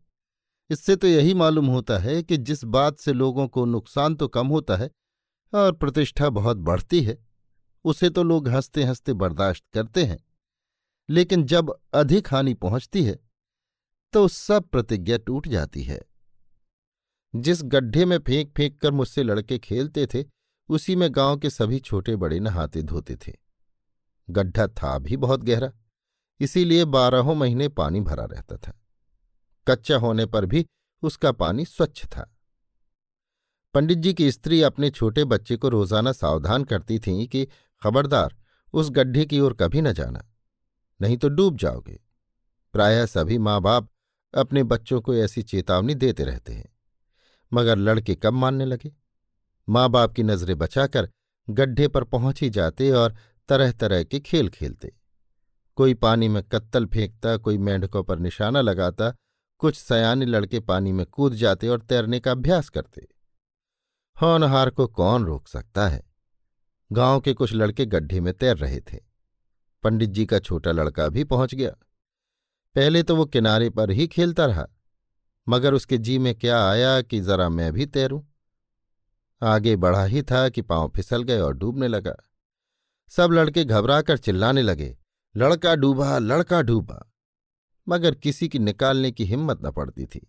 इससे 0.70 0.96
तो 0.96 1.06
यही 1.06 1.34
मालूम 1.34 1.66
होता 1.66 1.98
है 1.98 2.22
कि 2.22 2.36
जिस 2.36 2.64
बात 2.64 2.98
से 2.98 3.12
लोगों 3.12 3.46
को 3.48 3.64
नुकसान 3.64 4.14
तो 4.14 4.28
कम 4.28 4.46
होता 4.46 4.76
है 4.76 4.90
और 5.52 5.72
प्रतिष्ठा 5.72 6.28
बहुत 6.30 6.56
बढ़ती 6.56 7.02
है, 7.02 7.18
उसे 7.84 8.10
तो 8.10 8.22
लोग 8.22 8.48
हँसते 8.48 8.84
हँसते 8.84 9.12
बर्दाश्त 9.12 9.64
करते 9.72 10.04
हैं। 10.04 10.18
लेकिन 11.10 11.44
जब 11.44 11.74
अधिक 11.94 12.32
हानि 12.32 12.54
पहुँचती 12.54 13.04
है 13.04 13.18
तो 14.12 14.28
सब 14.28 14.68
प्रतिज्ञा 14.68 15.16
टूट 15.16 15.48
जाती 15.48 15.82
है। 15.82 16.00
जिस 17.34 17.62
गड्ढे 17.62 18.04
में 18.04 18.18
फेंक 18.18 18.52
फेंक 18.56 18.80
कर 18.80 18.90
मुझसे 18.90 19.22
लड़के 19.22 19.58
खेलते 19.58 20.06
थे, 20.06 20.24
उसी 20.68 20.96
में 20.96 21.08
गाँव 21.14 21.36
के 21.36 21.50
सभी 21.50 21.78
छोटे 21.78 22.16
बड़े 22.16 22.40
नहाते 22.40 22.82
धोते 22.82 23.16
थे। 23.16 23.32
गड्ढा 24.30 24.66
था 24.66 24.98
भी 24.98 25.16
बहुत 25.16 25.44
गहरा, 25.44 25.72
इसीलिए 26.40 26.84
बारहों 26.84 27.34
महीने 27.34 27.68
पानी 27.68 28.00
भरा 28.00 28.24
रहता 28.24 28.56
था। 28.56 28.82
कच्चा 29.68 29.96
होने 29.96 30.26
पर 30.26 30.46
भी 30.46 30.66
उसका 31.02 31.32
पानी 31.32 31.64
स्वच्छ 31.64 32.04
था। 32.06 32.36
पंडित 33.74 33.98
जी 33.98 34.14
की 34.14 34.32
स्त्री 34.32 34.62
अपने 34.62 34.90
छोटे 34.90 35.24
बच्चे 35.24 35.56
को 35.56 35.68
रोज़ाना 35.68 36.12
सावधान 36.12 36.64
करती 36.64 36.98
थी 36.98 37.26
कि, 37.26 37.48
खबरदार, 37.82 38.36
उस 38.72 38.90
गड्ढे 38.90 39.24
की 39.24 39.40
ओर 39.40 39.54
कभी 39.54 39.80
न 39.80 39.92
जाना। 39.92 40.29
नहीं 41.02 41.16
तो 41.16 41.28
डूब 41.28 41.56
जाओगे। 41.56 42.00
प्रायः 42.72 43.06
सभी 43.06 43.38
माँ 43.38 43.60
बाप 43.60 43.90
अपने 44.34 44.62
बच्चों 44.62 45.00
को 45.00 45.14
ऐसी 45.14 45.42
चेतावनी 45.42 45.94
देते 45.94 46.24
रहते 46.24 46.52
हैं। 46.52 46.76
मगर 47.52 47.76
लड़के 47.76 48.14
कब 48.14 48.32
मानने 48.32 48.64
लगे? 48.64 48.92
माँ 49.68 49.88
बाप 49.88 50.12
की 50.12 50.22
नज़रें 50.22 50.58
बचाकर 50.58 51.10
गड्ढे 51.50 51.88
पर 51.88 52.04
पहुँच 52.04 52.40
ही 52.40 52.50
जाते 52.50 52.90
और 52.90 53.16
तरह 53.48 53.72
तरह 53.72 54.04
के 54.04 54.20
खेल 54.20 54.48
खेलते। 54.48 54.96
कोई 55.76 55.94
पानी 55.94 56.28
में 56.28 56.42
कत्तल 56.42 56.86
फेंकता, 56.86 57.36
कोई 57.36 57.58
मेंढकों 57.58 58.04
पर 58.04 58.18
निशाना 58.18 58.60
लगाता, 58.60 59.14
कुछ 59.58 59.76
सयाने 59.76 60.26
लड़के 60.26 60.60
पानी 60.60 60.92
में 60.92 61.06
कूद 61.06 61.34
जाते 61.34 61.68
और 61.68 61.80
तैरने 61.80 62.20
का 62.20 62.30
अभ्यास 62.30 62.68
करते। 62.68 63.08
होनहार 64.22 64.70
को 64.70 64.86
कौन 64.86 65.24
रोक 65.24 65.48
सकता 65.48 65.88
है? 65.88 66.02
गाँव 66.92 67.20
के 67.20 67.34
कुछ 67.34 67.52
लड़के 67.54 67.86
गड्ढे 67.86 68.20
में 68.20 68.34
तैर 68.34 68.56
रहे 68.56 68.80
थे। 68.80 69.09
पंडित 69.84 70.10
जी 70.10 70.26
का 70.26 70.38
छोटा 70.38 70.72
लड़का 70.72 71.08
भी 71.08 71.24
पहुँच 71.24 71.54
गया। 71.54 71.70
पहले 72.76 73.02
तो 73.02 73.16
वो 73.16 73.24
किनारे 73.26 73.70
पर 73.70 73.90
ही 73.90 74.06
खेलता 74.06 74.46
रहा, 74.46 74.66
मगर 75.46 75.74
उसके 75.74 75.98
जी 75.98 76.18
में 76.18 76.34
क्या 76.34 76.64
आया 76.64 77.00
कि 77.02 77.20
जरा 77.20 77.48
मैं 77.48 77.72
भी 77.72 77.86
तैरूं। 77.86 78.20
आगे 79.42 79.76
बढ़ा 79.76 80.04
ही 80.04 80.22
था 80.22 80.48
कि 80.48 80.62
पाँव 80.62 80.88
फिसल 80.88 81.22
गए 81.22 81.40
और 81.40 81.54
डूबने 81.54 81.88
लगा। 81.88 82.14
सब 83.12 83.30
लड़के 83.32 83.64
घबराकर 83.64 84.18
चिल्लाने 84.18 84.62
लगे, 84.62 84.96
लड़का 85.34 85.74
डूबा 85.74 86.18
लड़का 86.18 86.60
डूबा। 86.62 87.06
मगर 87.86 88.14
किसी 88.14 88.48
की 88.48 88.58
निकालने 88.58 89.10
की 89.12 89.24
हिम्मत 89.24 89.64
न 89.64 89.70
पड़ती 89.70 90.06
थी। 90.06 90.26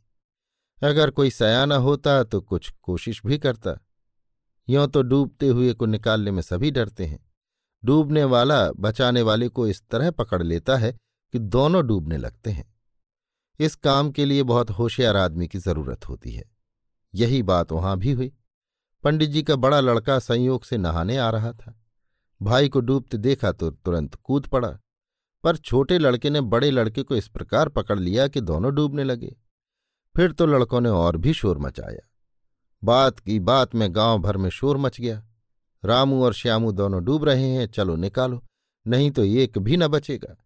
अगर 0.81 1.09
कोई 1.09 1.29
सयाना 1.29 1.75
होता 1.77 2.23
तो 2.23 2.41
कुछ 2.41 2.69
कोशिश 2.81 3.21
भी 3.25 3.37
करता। 3.37 3.77
यों 4.67 4.87
तो 4.87 5.01
डूबते 5.01 5.47
हुए 5.47 5.73
को 5.73 5.85
निकालने 5.85 6.31
में 6.31 6.41
सभी 6.41 6.71
डरते 6.71 7.05
हैं। 7.05 7.19
डूबने 7.83 8.23
वाला, 8.23 8.71
बचाने 8.71 9.21
वाले 9.21 9.47
को 9.47 9.67
इस 9.67 9.81
तरह 9.91 10.11
पकड़ 10.11 10.41
लेता 10.43 10.77
है 10.77 10.91
कि 11.33 11.39
दोनों 11.39 11.85
डूबने 11.87 12.17
लगते 12.17 12.51
हैं। 12.51 12.69
इस 13.59 13.75
काम 13.75 14.11
के 14.11 14.25
लिए 14.25 14.43
बहुत 14.43 14.69
होशियार 14.69 15.17
आदमी 15.17 15.47
की 15.47 15.57
ज़रूरत 15.57 16.07
होती 16.09 16.31
है। 16.31 16.43
यही 17.13 17.41
बात 17.43 17.71
वहाँ 17.71 17.97
भी 17.97 18.11
हुई। 18.11 18.31
पंडित 19.03 19.29
जी 19.29 19.43
का 19.43 19.55
बड़ा 19.55 19.79
लड़का 19.79 20.17
संयोग 20.19 20.63
से 20.63 20.77
नहाने 20.77 21.17
आ 21.17 21.29
रहा 21.29 21.51
था। 21.53 21.73
भाई 22.41 22.69
को 22.69 22.79
डूबते 22.79 23.17
देखा 23.17 23.51
तो 23.51 23.69
तुरंत 23.71 24.15
कूद 24.15 24.47
पड़ा, 24.47 24.69
पर 25.43 25.57
छोटे 25.57 25.97
लड़के 25.97 26.29
ने 26.29 26.41
बड़े 26.41 26.71
लड़के 26.71 27.03
को 27.03 27.15
इस 27.15 27.27
प्रकार 27.27 27.69
पकड़ 27.69 27.99
लिया 27.99 28.27
कि 28.27 28.41
दोनों 28.41 28.73
डूबने 28.75 29.03
लगे। 29.03 29.35
फिर 30.15 30.31
तो 30.31 30.45
लड़कों 30.45 30.81
ने 30.81 30.89
और 30.89 31.17
भी 31.17 31.33
शोर 31.33 31.57
मचाया। 31.57 32.07
बात 32.83 33.19
की 33.19 33.39
बात 33.39 33.75
में 33.75 33.87
गाँव 33.95 34.19
भर 34.19 34.37
में 34.37 34.49
शोर 34.49 34.77
मच 34.77 34.99
गया। 35.01 35.23
रामू 35.85 36.23
और 36.23 36.33
श्यामू 36.33 36.71
दोनों 36.71 37.03
डूब 37.03 37.23
रहे 37.23 37.49
हैं, 37.49 37.67
चलो 37.67 37.95
निकालो, 37.95 38.43
नहीं 38.87 39.11
तो 39.11 39.23
एक 39.23 39.57
भी 39.57 39.77
न 39.77 39.87
बचेगा। 39.87 40.45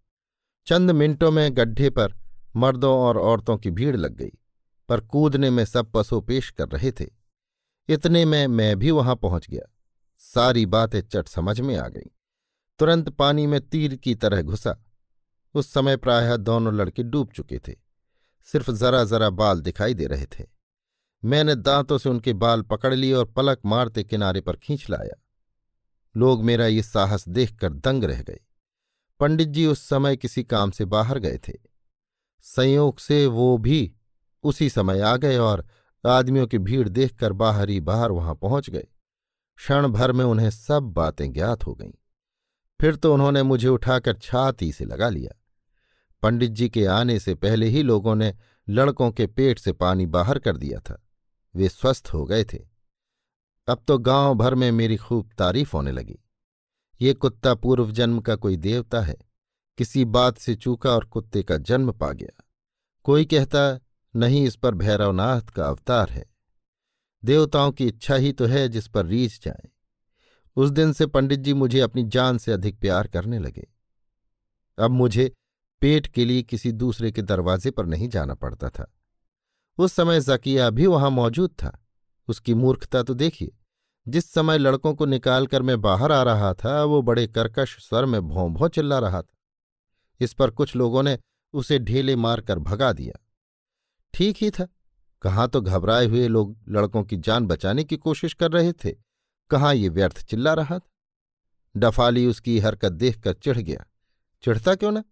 चंद 0.66 0.92
मिनटों 0.92 1.32
में 1.32 1.58
गड्ढे 1.58 1.90
पर 1.90 2.14
मर्दों 2.56 3.00
और 3.00 3.18
औरतों 3.18 3.58
की 3.58 3.72
भीड़ 3.72 3.98
लग 3.98 4.14
गई, 4.14 4.32
पर 4.90 5.00
कूदने 5.00 5.50
में 5.50 5.66
सब 5.66 5.92
पसो 5.92 6.22
पेश 6.22 6.50
कर 6.50 6.70
रहे 6.70 6.92
थे। 6.92 7.06
इतने 7.90 8.26
में 8.26 8.48
मैं 8.48 8.80
भी 8.80 8.92
वहाँ 8.92 9.16
पहुँच 9.16 9.50
गया। 9.50 9.72
सारी 10.18 10.66
बातें 10.66 11.02
चट 11.02 11.28
समझ 11.28 11.62
में 11.62 11.78
आ 11.78 11.88
गई। 11.88 12.12
तुरंत 12.80 13.10
पानी 13.10 13.48
में 13.48 13.70
तीर 13.70 13.96
की 13.96 14.16
तरह 14.16 14.42
घुसा। 14.42 14.84
उस 15.54 15.74
समय 15.74 15.98
प्रायः 15.98 16.36
दोनों 16.38 16.74
लड़के 16.74 17.04
डूब 17.04 17.32
चुके 17.32 17.60
थे। 17.60 17.76
सिर्फ़ 18.44 18.72
जरा 18.72 19.04
जरा 19.04 19.30
बाल 19.30 19.62
दिखाई 19.62 19.94
दे 19.94 20.06
रहे 20.06 20.26
थे। 20.26 20.44
मैंने 21.26 21.56
दांतों 21.56 21.98
से 21.98 22.10
उनके 22.10 22.34
बाल 22.34 22.62
पकड़ 22.62 22.94
लिए 22.94 23.14
और 23.14 23.26
पलक 23.26 23.60
मारते 23.66 24.04
किनारे 24.04 24.42
पर 24.42 24.56
खींच 24.56 24.90
लाया। 24.90 25.25
लोग 26.18 26.44
मेरा 26.44 26.68
ये 26.68 26.84
साहस 26.84 27.30
देखकर 27.30 27.74
दंग 27.74 28.04
रह 28.04 28.22
गए। 28.22 28.40
पंडित 29.20 29.48
जी 29.48 29.66
उस 29.66 29.90
समय 29.90 30.18
किसी 30.18 30.44
काम 30.44 30.72
से 30.72 30.86
बाहर 30.86 31.20
गए 31.20 31.40
थे। 31.48 31.54
संयोग 32.42 33.00
से 33.00 33.26
वो 33.26 33.58
भी 33.58 33.94
उसी 34.44 34.70
समय 34.70 35.02
आ 35.02 35.18
गए 35.18 35.38
और 35.38 35.66
आदमियों 36.06 36.48
की 36.48 36.58
भीड़ 36.58 36.90
देखकर 36.90 37.34
बाहर 37.34 37.70
ही 37.70 37.80
बाहर 37.80 38.12
वहाँ 38.12 38.36
पहुँच 38.36 38.70
गए। 38.70 38.88
क्षण 39.56 39.88
भर 39.88 40.12
में 40.12 40.26
उन्हें 40.26 40.50
सब 40.50 40.84
बातें 40.84 41.34
ज्ञात 41.34 41.66
हो 41.66 41.76
गईं। 41.76 41.92
फिर 42.82 42.96
तो 42.96 43.14
उन्होंने 43.14 43.44
मुझे 43.44 43.68
उठाकर 43.68 44.14
छाती 44.14 44.72
से 44.72 44.86
लगा 44.86 45.10
लिया। 45.10 45.42
पंडित 46.22 46.52
जी 46.52 46.70
के 46.70 46.86
आने 46.86 47.20
से 47.20 47.36
पहले 47.36 47.66
ही 47.66 47.84
लोगों 47.84 48.16
ने 48.16 48.34
लड़कों 48.70 49.12
के 49.12 49.28
पेट 49.28 49.60
से 49.60 49.74
पानी 49.74 50.06
बाहर 50.06 50.40
कर 50.40 50.58
दिया 50.58 50.80
था। 50.80 51.08
वे 51.56 51.70
स्वस्थ 51.70 52.10
हो 52.14 52.26
गए 52.26 52.44
थे। 52.44 52.75
अब 53.68 53.84
तो 53.88 53.98
गाँव 53.98 54.36
भर 54.36 54.56
में 54.56 54.72
मेरी 54.72 54.98
खूब 54.98 55.30
तारीफ़ 55.38 55.72
होने 55.74 55.92
लगी। 55.92 56.20
ये 57.02 57.14
कुत्ता 57.14 57.56
पूर्व 57.56 57.92
जन्म 57.92 58.20
का 58.20 58.36
कोई 58.36 58.58
देवता 58.58 59.02
है, 59.02 59.18
किसी 59.78 60.06
बात 60.06 60.38
से 60.38 60.56
चूका 60.56 60.90
और 60.90 61.06
कुत्ते 61.06 61.44
का 61.44 61.58
जन्म 61.58 61.92
पा 61.92 62.12
गया। 62.12 62.44
कोई 63.04 63.26
कहता, 63.26 63.80
नहीं, 64.16 64.48
इस 64.48 64.56
पर 64.56 64.76
भैरवनाथ 64.76 65.42
का 65.42 65.66
अवतार 65.66 66.10
है। 66.10 66.26
देवताओं 67.26 67.72
की 67.72 67.88
इच्छा 67.88 68.16
ही 68.16 68.34
तो 68.34 68.46
है 68.46 68.70
जिस 68.70 68.88
पर 68.88 69.06
रीछ 69.06 69.46
जाए। 69.46 69.70
उस 70.56 70.70
दिन 70.70 70.94
से 70.94 71.06
पंडित 71.06 71.40
जी 71.40 71.54
मुझे 71.54 71.80
अपनी 71.80 72.04
जान 72.04 72.38
से 72.38 72.52
अधिक 72.52 72.80
प्यार 72.80 73.08
करने 73.08 73.40
लगे। 73.40 73.68
अब 74.80 74.92
मुझे 74.92 75.34
पेट 75.82 76.08
के 76.08 76.26
लिए 76.26 76.44
किसी 76.44 76.72
दूसरे 76.72 77.12
के 77.12 77.22
दरवाजे 77.22 77.72
पर 77.72 77.86
नहीं 77.86 78.10
जाना 78.10 78.34
पड़ता 78.34 78.70
था। 78.70 78.94
उस 79.78 79.94
समय 79.94 80.20
जकिया 80.20 80.70
भी 80.70 80.86
वहाँ 80.88 81.10
मौजूद 81.10 81.50
था। 81.50 81.85
उसकी 82.28 82.54
मूर्खता 82.54 83.04
तो 83.04 83.14
देखिए। 83.14 83.56
जिस 84.08 84.32
समय 84.32 84.58
लड़कों 84.58 84.96
को 84.96 85.06
निकालकर 85.06 85.62
मैं 85.62 85.82
बाहर 85.82 86.12
आ 86.12 86.24
रहा 86.24 86.54
था, 86.54 86.84
वो 86.84 87.02
बड़े 87.02 87.28
कर्कश 87.28 87.88
स्वर 87.88 88.06
में 88.06 88.22
भों 88.22 88.54
भों 88.54 88.68
चिल्ला 88.68 89.00
रहा 89.00 89.22
था। 89.22 89.38
इस 90.20 90.34
पर 90.34 90.50
कुछ 90.50 90.76
लोगों 90.76 91.04
ने 91.04 91.20
उसे 91.54 91.80
ढेले 91.80 92.16
मारकर 92.16 92.60
भगा 92.60 92.94
दिया। 92.94 93.26
ठीक 94.14 94.38
ही 94.42 94.52
था। 94.52 94.68
कहाँ 95.22 95.48
तो 95.48 95.62
घबराए 95.62 96.06
हुए 96.06 96.28
लोग 96.28 96.58
लड़कों 96.68 97.04
की 97.04 97.18
जान 97.18 97.48
बचाने 97.48 97.84
की 97.84 97.98
कोशिश 97.98 98.34
कर 98.34 98.52
रहे 98.52 98.74
थे। 98.74 98.96
कहाँ 99.50 99.76
ये 99.76 99.90
व्यर्थ 99.90 100.26
चिल्ला 100.26 100.54
रहा 100.54 100.80
था। 100.80 100.90
डफाली 101.78 102.26
उसकी 102.26 102.60
हरकत 102.60 102.92
देखकर 102.92 103.34
चिढ़ 103.34 103.58
गया। 103.58 103.86
चिढ़ता 104.44 104.76
क्यों 104.76 104.92
ना? 104.92 105.04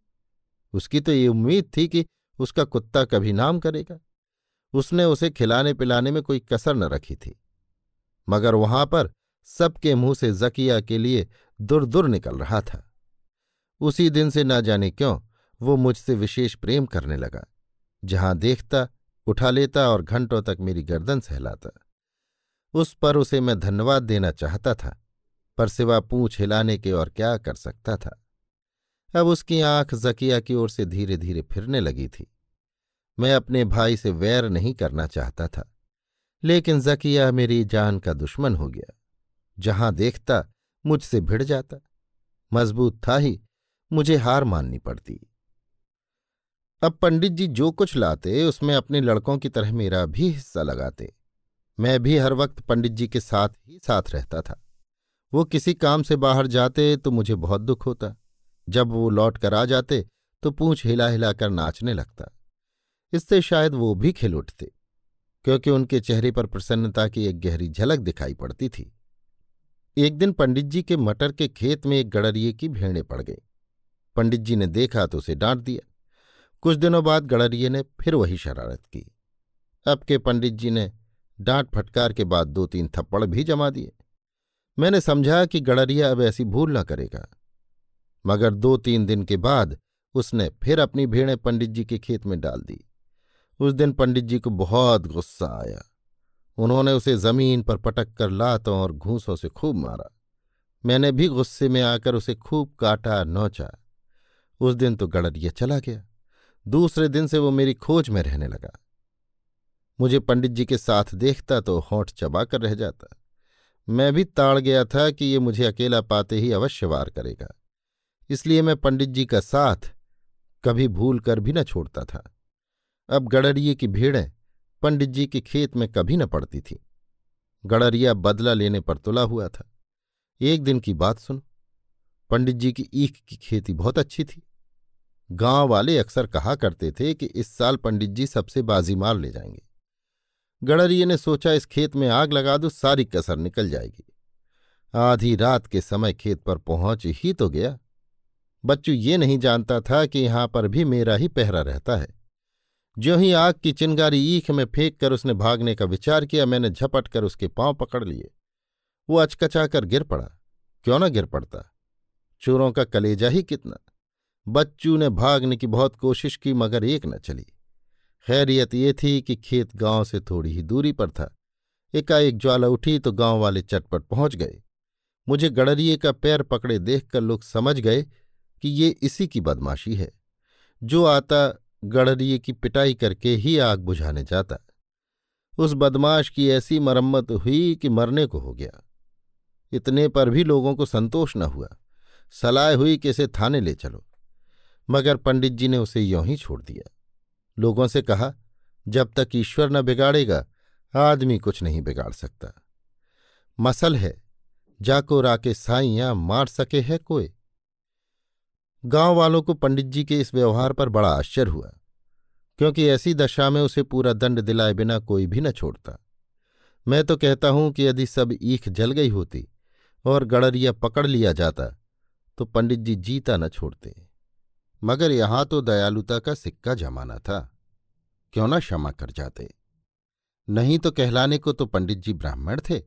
उसकी 0.73 0.99
तो 0.99 1.11
ये 1.11 1.27
उम्मीद 1.27 1.71
थी 1.77 1.87
कि 1.87 2.05
उसका 2.39 2.63
कुत्ता 2.63 3.05
कभी 3.05 3.33
नाम 3.33 3.59
करेगा। 3.59 3.99
उसने 4.73 5.05
उसे 5.05 5.29
खिलाने 5.29 5.73
पिलाने 5.73 6.11
में 6.11 6.21
कोई 6.23 6.39
कसर 6.39 6.75
न 6.75 6.83
रखी 6.83 7.15
थी। 7.15 7.39
मगर 8.27 8.55
वहाँ 8.55 8.85
पर 8.85 9.11
सबके 9.47 9.95
मुँह 9.95 10.13
से 10.13 10.31
जकिया 10.33 10.79
के 10.81 10.97
लिए 10.97 11.27
दुर 11.59 11.85
दुर 11.85 12.07
निकल 12.07 12.37
रहा 12.37 12.61
था। 12.61 12.89
उसी 13.81 14.09
दिन 14.09 14.29
से 14.29 14.43
न 14.43 14.61
जाने 14.61 14.91
क्यों 14.91 15.19
वो 15.61 15.75
मुझसे 15.75 16.15
विशेष 16.15 16.55
प्रेम 16.55 16.85
करने 16.85 17.17
लगा, 17.17 17.45
जहाँ 18.03 18.37
देखता, 18.37 18.87
उठा 19.27 19.49
लेता 19.49 19.89
और 19.89 20.01
घंटों 20.01 20.41
तक 20.41 20.57
मेरी 20.59 20.83
गर्दन 20.83 21.19
सहलाता। 21.19 21.69
उस 22.73 22.93
पर 22.93 23.17
उसे 23.17 23.41
मैं 23.41 23.59
धन्यवाद 23.59 24.03
देना 24.03 24.31
चाहता 24.31 24.73
था, 24.73 24.97
पर 25.57 25.69
सिवा 25.69 25.99
पूछ 25.99 26.39
हिलाने 26.39 26.77
के 26.77 26.91
और 26.91 27.09
क्या 27.09 27.37
कर 27.37 27.55
सकता 27.55 27.97
था। 27.97 28.19
अब 29.15 29.27
उसकी 29.27 29.61
आँख 29.61 29.93
जकिया 29.95 30.39
की 30.39 30.53
ओर 30.53 30.69
से 30.69 30.85
धीरे 30.85 31.17
धीरे 31.17 31.41
फिरने 31.41 31.79
लगी 31.79 32.07
थी। 32.07 32.32
मैं 33.17 33.33
अपने 33.33 33.63
भाई 33.65 33.97
से 33.97 34.11
वैर 34.11 34.49
नहीं 34.49 34.73
करना 34.73 35.07
चाहता 35.07 35.47
था, 35.47 35.69
लेकिन 36.43 36.79
जकिया 36.81 37.31
मेरी 37.31 37.63
जान 37.65 37.99
का 37.99 38.13
दुश्मन 38.13 38.55
हो 38.55 38.67
गया। 38.67 38.93
जहाँ 39.57 39.93
देखता, 39.95 40.45
मुझसे 40.85 41.21
भिड़ 41.21 41.43
जाता। 41.43 41.77
मज़बूत 42.51 42.99
था 43.07 43.17
ही, 43.17 43.39
मुझे 43.91 44.15
हार 44.17 44.43
माननी 44.43 44.79
पड़ती। 44.79 45.19
अब 46.81 46.93
पंडित 46.93 47.31
जी 47.31 47.47
जो 47.49 47.71
कुछ 47.71 47.95
लाते, 47.95 48.43
उसमें 48.43 48.73
अपने 48.75 49.01
लड़कों 49.01 49.37
की 49.37 49.49
तरह 49.49 49.71
मेरा 49.73 50.05
भी 50.05 50.29
हिस्सा 50.29 50.63
लगाते। 50.63 51.13
मैं 51.77 51.99
भी 52.03 52.17
हर 52.17 52.33
वक्त 52.33 52.59
पंडित 52.61 52.91
जी 52.91 53.07
के 53.07 53.19
साथ 53.19 53.49
ही 53.49 53.79
साथ 53.83 54.09
रहता 54.09 54.41
था। 54.41 54.59
वो 55.33 55.43
किसी 55.45 55.73
काम 55.73 56.03
से 56.03 56.15
बाहर 56.17 56.47
जाते 56.47 56.95
तो 56.97 57.11
मुझे 57.11 57.35
बहुत 57.37 57.61
दुख 57.61 57.85
होता। 57.85 58.15
जब 58.67 58.87
वो 58.87 59.09
लौट 59.09 59.37
कर 59.37 59.53
आ 59.53 59.63
जाते 59.65 60.05
तो 60.43 60.51
पूछ 60.51 60.85
हिला 60.85 61.07
हिलाकर 61.07 61.49
नाचने 61.49 61.93
लगता। 61.93 62.25
इससे 63.13 63.41
शायद 63.41 63.73
वो 63.73 63.93
भी 63.95 64.11
खिल 64.13 64.35
उठते, 64.35 64.71
क्योंकि 65.45 65.69
उनके 65.69 65.99
चेहरे 65.99 66.31
पर 66.31 66.45
प्रसन्नता 66.45 67.07
की 67.07 67.25
एक 67.25 67.39
गहरी 67.39 67.67
झलक 67.69 67.99
दिखाई 67.99 68.33
पड़ती 68.33 68.69
थी। 68.69 68.91
एक 69.97 70.17
दिन 70.17 70.31
पंडित 70.31 70.65
जी 70.65 70.81
के 70.83 70.97
मटर 70.97 71.31
के 71.31 71.47
खेत 71.47 71.85
में 71.85 71.97
एक 71.97 72.09
गड़रिए 72.09 72.53
की 72.53 72.69
भेड़ें 72.69 73.03
पड़ 73.03 73.21
गई। 73.21 73.41
पंडित 74.15 74.41
जी 74.41 74.55
ने 74.55 74.67
देखा 74.67 75.05
तो 75.05 75.17
उसे 75.17 75.35
डांट 75.35 75.59
दिया। 75.59 75.89
कुछ 76.63 76.77
दिनों 76.77 77.03
बाद 77.03 77.25
गड़रिए 77.25 77.69
ने 77.69 77.81
फिर 78.01 78.15
वही 78.15 78.37
शरारत 78.37 78.85
की। 78.85 79.05
अब 79.85 80.03
के 80.03 80.17
पंडित 80.17 80.53
जी 80.53 80.69
ने 80.71 80.91
डांट 81.39 81.69
फटकार 81.75 82.13
के 82.13 82.23
बाद 82.23 82.47
दो 82.47 82.65
तीन 82.67 82.87
थप्पड़ 82.87 83.23
भी 83.25 83.43
जमा 83.43 83.69
दिए। 83.69 83.91
मैंने 84.77 85.01
समझा 85.01 85.45
कि 85.45 85.59
गड़रिया 85.59 86.11
अब 86.11 86.21
ऐसी 86.21 86.43
भूल 86.45 86.77
न 86.77 86.83
करेगा। 86.83 87.27
मगर 88.25 88.53
दो 88.53 88.75
तीन 88.77 89.05
दिन 89.05 89.23
के 89.23 89.37
बाद 89.37 89.77
उसने 90.15 90.49
फिर 90.63 90.79
अपनी 90.79 91.05
भेड़ें 91.07 91.37
पंडित 91.37 91.69
जी 91.69 91.85
के 91.85 91.99
खेत 91.99 92.25
में 92.25 92.39
डाल 92.41 92.61
दी। 92.61 92.79
उस 93.59 93.73
दिन 93.73 93.91
पंडित 93.91 94.23
जी 94.23 94.39
को 94.39 94.49
बहुत 94.49 95.07
गुस्सा 95.07 95.63
आया। 95.65 95.91
उन्होंने 96.57 96.91
उसे 96.91 97.17
ज़मीन 97.17 97.63
पर 97.63 97.77
पटक 97.77 98.13
कर 98.13 98.29
लातों 98.29 98.79
और 98.79 98.91
घूसों 98.91 99.35
से 99.35 99.49
खूब 99.49 99.75
मारा। 99.75 100.19
मैंने 100.85 101.11
भी 101.11 101.27
गुस्से 101.27 101.69
में 101.69 101.81
आकर 101.81 102.15
उसे 102.15 102.35
खूब 102.35 102.75
काटा, 102.79 103.23
नोचा। 103.23 103.71
उस 104.59 104.75
दिन 104.75 104.95
तो 104.95 105.07
गड़रिया 105.07 105.51
चला 105.51 105.79
गया। 105.79 106.03
दूसरे 106.67 107.07
दिन 107.07 107.27
से 107.27 107.37
वो 107.37 107.51
मेरी 107.51 107.73
खोज 107.73 108.09
में 108.09 108.23
रहने 108.23 108.47
लगा। 108.47 108.83
मुझे 109.99 110.19
पंडित 110.19 110.51
जी 110.51 110.65
के 110.65 110.77
साथ 110.77 111.03
देखता 111.15 111.61
तो 111.61 111.79
होंठ 111.79 112.11
चबा 112.11 112.43
कर 112.43 112.61
रह 112.61 112.75
जाता। 112.75 113.07
मैं 113.89 114.13
भी 114.13 114.23
ताड़ 114.23 114.59
गया 114.59 114.85
था 114.85 115.11
कि 115.11 115.25
ये 115.25 115.39
मुझे 115.39 115.65
अकेला 115.65 116.01
पाते 116.01 116.39
ही 116.39 116.51
अवश्य 116.51 116.85
वार 116.85 117.09
करेगा। 117.09 117.47
इसलिए 118.29 118.61
मैं 118.61 118.75
पंडित 118.75 119.09
जी 119.09 119.25
का 119.25 119.39
साथ 119.39 119.75
कभी 120.63 120.87
भूल 120.87 121.19
कर 121.19 121.39
भी 121.39 121.53
न 121.53 121.63
छोड़ता 121.63 122.03
था। 122.03 122.32
अब 123.09 123.27
गड़रिए 123.27 123.75
की 123.75 123.87
भीड़ें 123.87 124.31
पंडित 124.81 125.09
जी 125.09 125.27
के 125.27 125.41
खेत 125.41 125.75
में 125.75 125.91
कभी 125.91 126.17
न 126.17 126.25
पड़ती 126.25 126.61
थी। 126.61 126.85
गड़रिया 127.65 128.13
बदला 128.13 128.53
लेने 128.53 128.79
पर 128.79 128.97
तुला 128.97 129.21
हुआ 129.21 129.47
था। 129.47 129.71
एक 130.41 130.63
दिन 130.63 130.79
की 130.79 130.93
बात 130.93 131.19
सुनो। 131.19 131.41
पंडित 132.29 132.55
जी 132.55 132.73
की 132.73 132.89
ईख 132.93 133.21
की 133.27 133.35
खेती 133.35 133.73
बहुत 133.73 133.99
अच्छी 133.99 134.23
थी। 134.23 134.43
गाँव 135.31 135.67
वाले 135.67 135.97
अक्सर 135.97 136.27
कहा 136.27 136.55
करते 136.55 136.91
थे 136.91 137.13
कि 137.13 137.25
इस 137.25 137.57
साल 137.57 137.75
पंडित 137.75 138.09
जी 138.09 138.27
सबसे 138.27 138.61
बाजी 138.61 138.95
मार 138.95 139.17
ले 139.17 139.31
जाएँगे। 139.31 139.63
गड़रिए 140.63 141.05
ने 141.05 141.17
सोचा, 141.17 141.53
इस 141.53 141.65
खेत 141.65 141.95
में 141.95 142.09
आग 142.09 142.33
लगा 142.33 142.57
दो, 142.57 142.69
सारी 142.69 143.05
कसर 143.05 143.37
निकल 143.37 143.69
जाएगी। 143.69 144.13
आधी 144.95 145.35
रात 145.35 145.67
के 145.67 145.81
समय 145.81 146.13
खेत 146.13 146.43
पर 146.43 146.57
पहुँच 146.57 147.05
ही 147.05 147.33
तो 147.33 147.49
गया। 147.49 147.79
बच्चू 148.65 148.91
ये 148.91 149.17
नहीं 149.17 149.39
जानता 149.39 149.81
था 149.81 150.05
कि 150.05 150.19
यहाँ 150.19 150.47
पर 150.47 150.67
भी 150.67 150.85
मेरा 150.85 151.15
ही 151.15 151.27
पहरा 151.27 151.61
रहता 151.61 151.95
है। 151.95 152.22
जो 152.99 153.17
ही 153.17 153.31
आग 153.31 153.53
की 153.53 153.71
चिंगारी 153.71 154.37
ईख 154.37 154.51
में 154.51 154.65
फेंक 154.65 154.99
कर 154.99 155.11
उसने 155.11 155.33
भागने 155.33 155.75
का 155.75 155.85
विचार 155.85 156.25
किया, 156.25 156.45
मैंने 156.45 156.69
झपट 156.69 157.07
कर 157.07 157.23
उसके 157.23 157.47
पाँव 157.47 157.73
पकड़ 157.73 158.03
लिए। 158.03 158.31
वो 159.09 159.17
अचकचा 159.17 159.67
कर 159.67 159.85
गिर 159.85 160.03
पड़ा। 160.03 160.25
क्यों 160.83 160.99
ना 160.99 161.07
गिर 161.07 161.25
पड़ता? 161.25 161.75
चोरों 162.41 162.71
का 162.71 162.83
कलेजा 162.83 163.29
ही 163.29 163.43
कितना? 163.43 163.77
बच्चू 164.47 164.97
ने 164.97 165.09
भागने 165.09 165.57
की 165.57 165.67
बहुत 165.67 165.95
कोशिश 165.95 166.37
की, 166.37 166.53
मगर 166.53 166.83
एक 166.83 167.05
न 167.05 167.17
चली। 167.17 167.45
खैरियत 168.27 168.73
ये 168.73 168.93
थी 168.93 169.21
कि 169.21 169.35
खेत 169.35 169.75
गाँव 169.75 170.03
से 170.03 170.19
थोड़ी 170.19 170.51
ही 170.51 170.61
दूरी 170.61 170.91
पर 170.91 171.09
था। 171.09 171.35
एकाएक 171.93 172.37
ज्वाला 172.37 172.67
उठी 172.67 172.99
तो 172.99 173.11
गाँव 173.11 173.39
वाले 173.39 173.61
चटपट 173.61 174.01
पहुँच 174.01 174.35
गए। 174.35 174.61
मुझे 175.29 175.49
गड़रिए 175.49 175.97
का 175.97 176.11
पैर 176.11 176.41
पकड़े 176.41 176.79
देखकर 176.79 177.21
लोग 177.21 177.43
समझ 177.43 177.79
गए 177.79 178.03
कि 178.61 178.69
ये 178.69 178.89
इसी 178.89 179.27
की 179.27 179.41
बदमाशी 179.41 179.95
है। 179.95 180.11
जो 180.83 181.05
आता 181.05 181.62
गड़रिए 181.83 182.39
की 182.39 182.51
पिटाई 182.51 182.93
करके 182.93 183.35
ही 183.35 183.57
आग 183.57 183.79
बुझाने 183.79 184.23
जाता। 184.23 184.57
उस 185.57 185.73
बदमाश 185.73 186.29
की 186.29 186.49
ऐसी 186.49 186.79
मरम्मत 186.79 187.31
हुई 187.31 187.75
कि 187.75 187.89
मरने 187.89 188.25
को 188.25 188.39
हो 188.39 188.53
गया। 188.53 188.87
इतने 189.71 190.07
पर 190.07 190.29
भी 190.29 190.43
लोगों 190.43 190.75
को 190.75 190.85
संतोष 190.85 191.37
न 191.37 191.41
हुआ। 191.41 191.69
सलाह 192.31 192.73
हुई 192.73 192.97
कि 192.97 193.09
इसे 193.09 193.27
थाने 193.27 193.61
ले 193.61 193.75
चलो। 193.75 194.05
मगर 194.89 195.17
पंडित 195.17 195.53
जी 195.53 195.67
ने 195.67 195.77
उसे 195.77 196.01
यों 196.01 196.25
ही 196.25 196.37
छोड़ 196.37 196.63
दिया। 196.63 196.91
लोगों 197.59 197.87
से 197.87 198.01
कहा, 198.01 198.33
जब 198.87 199.13
तक 199.15 199.29
ईश्वर 199.35 199.69
न 199.69 199.81
बिगाड़ेगा, 199.81 200.47
आदमी 200.95 201.37
कुछ 201.37 201.63
नहीं 201.63 201.81
बिगाड़ 201.81 202.13
सकता। 202.13 202.61
मसल 203.59 203.95
है, 203.95 204.23
जाको 204.81 205.21
राके 205.21 205.53
साइया 205.53 206.13
मार 206.13 206.47
सके 206.47 206.81
है 206.81 206.97
कोई? 206.97 207.33
गाँव 208.83 209.15
वालों 209.15 209.41
को 209.41 209.53
पंडित 209.53 209.85
जी 209.85 210.03
के 210.05 210.19
इस 210.19 210.33
व्यवहार 210.33 210.73
पर 210.73 210.89
बड़ा 210.89 211.09
आश्चर्य 211.09 211.51
हुआ, 211.51 211.71
क्योंकि 212.59 212.87
ऐसी 212.87 213.13
दशा 213.13 213.49
में 213.49 213.61
उसे 213.61 213.83
पूरा 213.83 214.13
दंड 214.13 214.41
दिलाए 214.41 214.73
बिना 214.73 214.97
कोई 215.01 215.27
भी 215.27 215.41
न 215.41 215.51
छोड़ता। 215.51 215.97
मैं 216.87 217.03
तो 217.03 217.17
कहता 217.17 217.49
हूँ 217.49 217.71
कि 217.71 217.87
यदि 217.87 218.05
सब 218.05 218.33
ईख 218.33 218.69
जल 218.69 218.91
गई 218.91 219.09
होती 219.09 219.47
और 220.05 220.25
गड़रिया 220.25 220.71
पकड़ 220.73 221.05
लिया 221.07 221.31
जाता 221.33 221.69
तो 222.37 222.45
पंडित 222.45 222.79
जी 222.79 222.95
जीता 222.97 223.37
न 223.37 223.47
छोड़ते। 223.49 223.95
मगर 224.81 225.11
यहाँ 225.11 225.45
तो 225.45 225.61
दयालुता 225.61 226.19
का 226.19 226.33
सिक्का 226.33 226.73
जमाना 226.75 227.17
था, 227.17 227.39
क्यों 228.33 228.47
न 228.47 228.59
क्षमा 228.59 228.91
कर 228.91 229.11
जाते? 229.11 229.49
नहीं 230.47 230.77
तो 230.79 230.91
कहलाने 230.91 231.37
को 231.37 231.51
तो 231.51 231.65
पंडित 231.65 231.97
जी 231.97 232.13
ब्राह्मण 232.13 232.59
थे, 232.59 232.79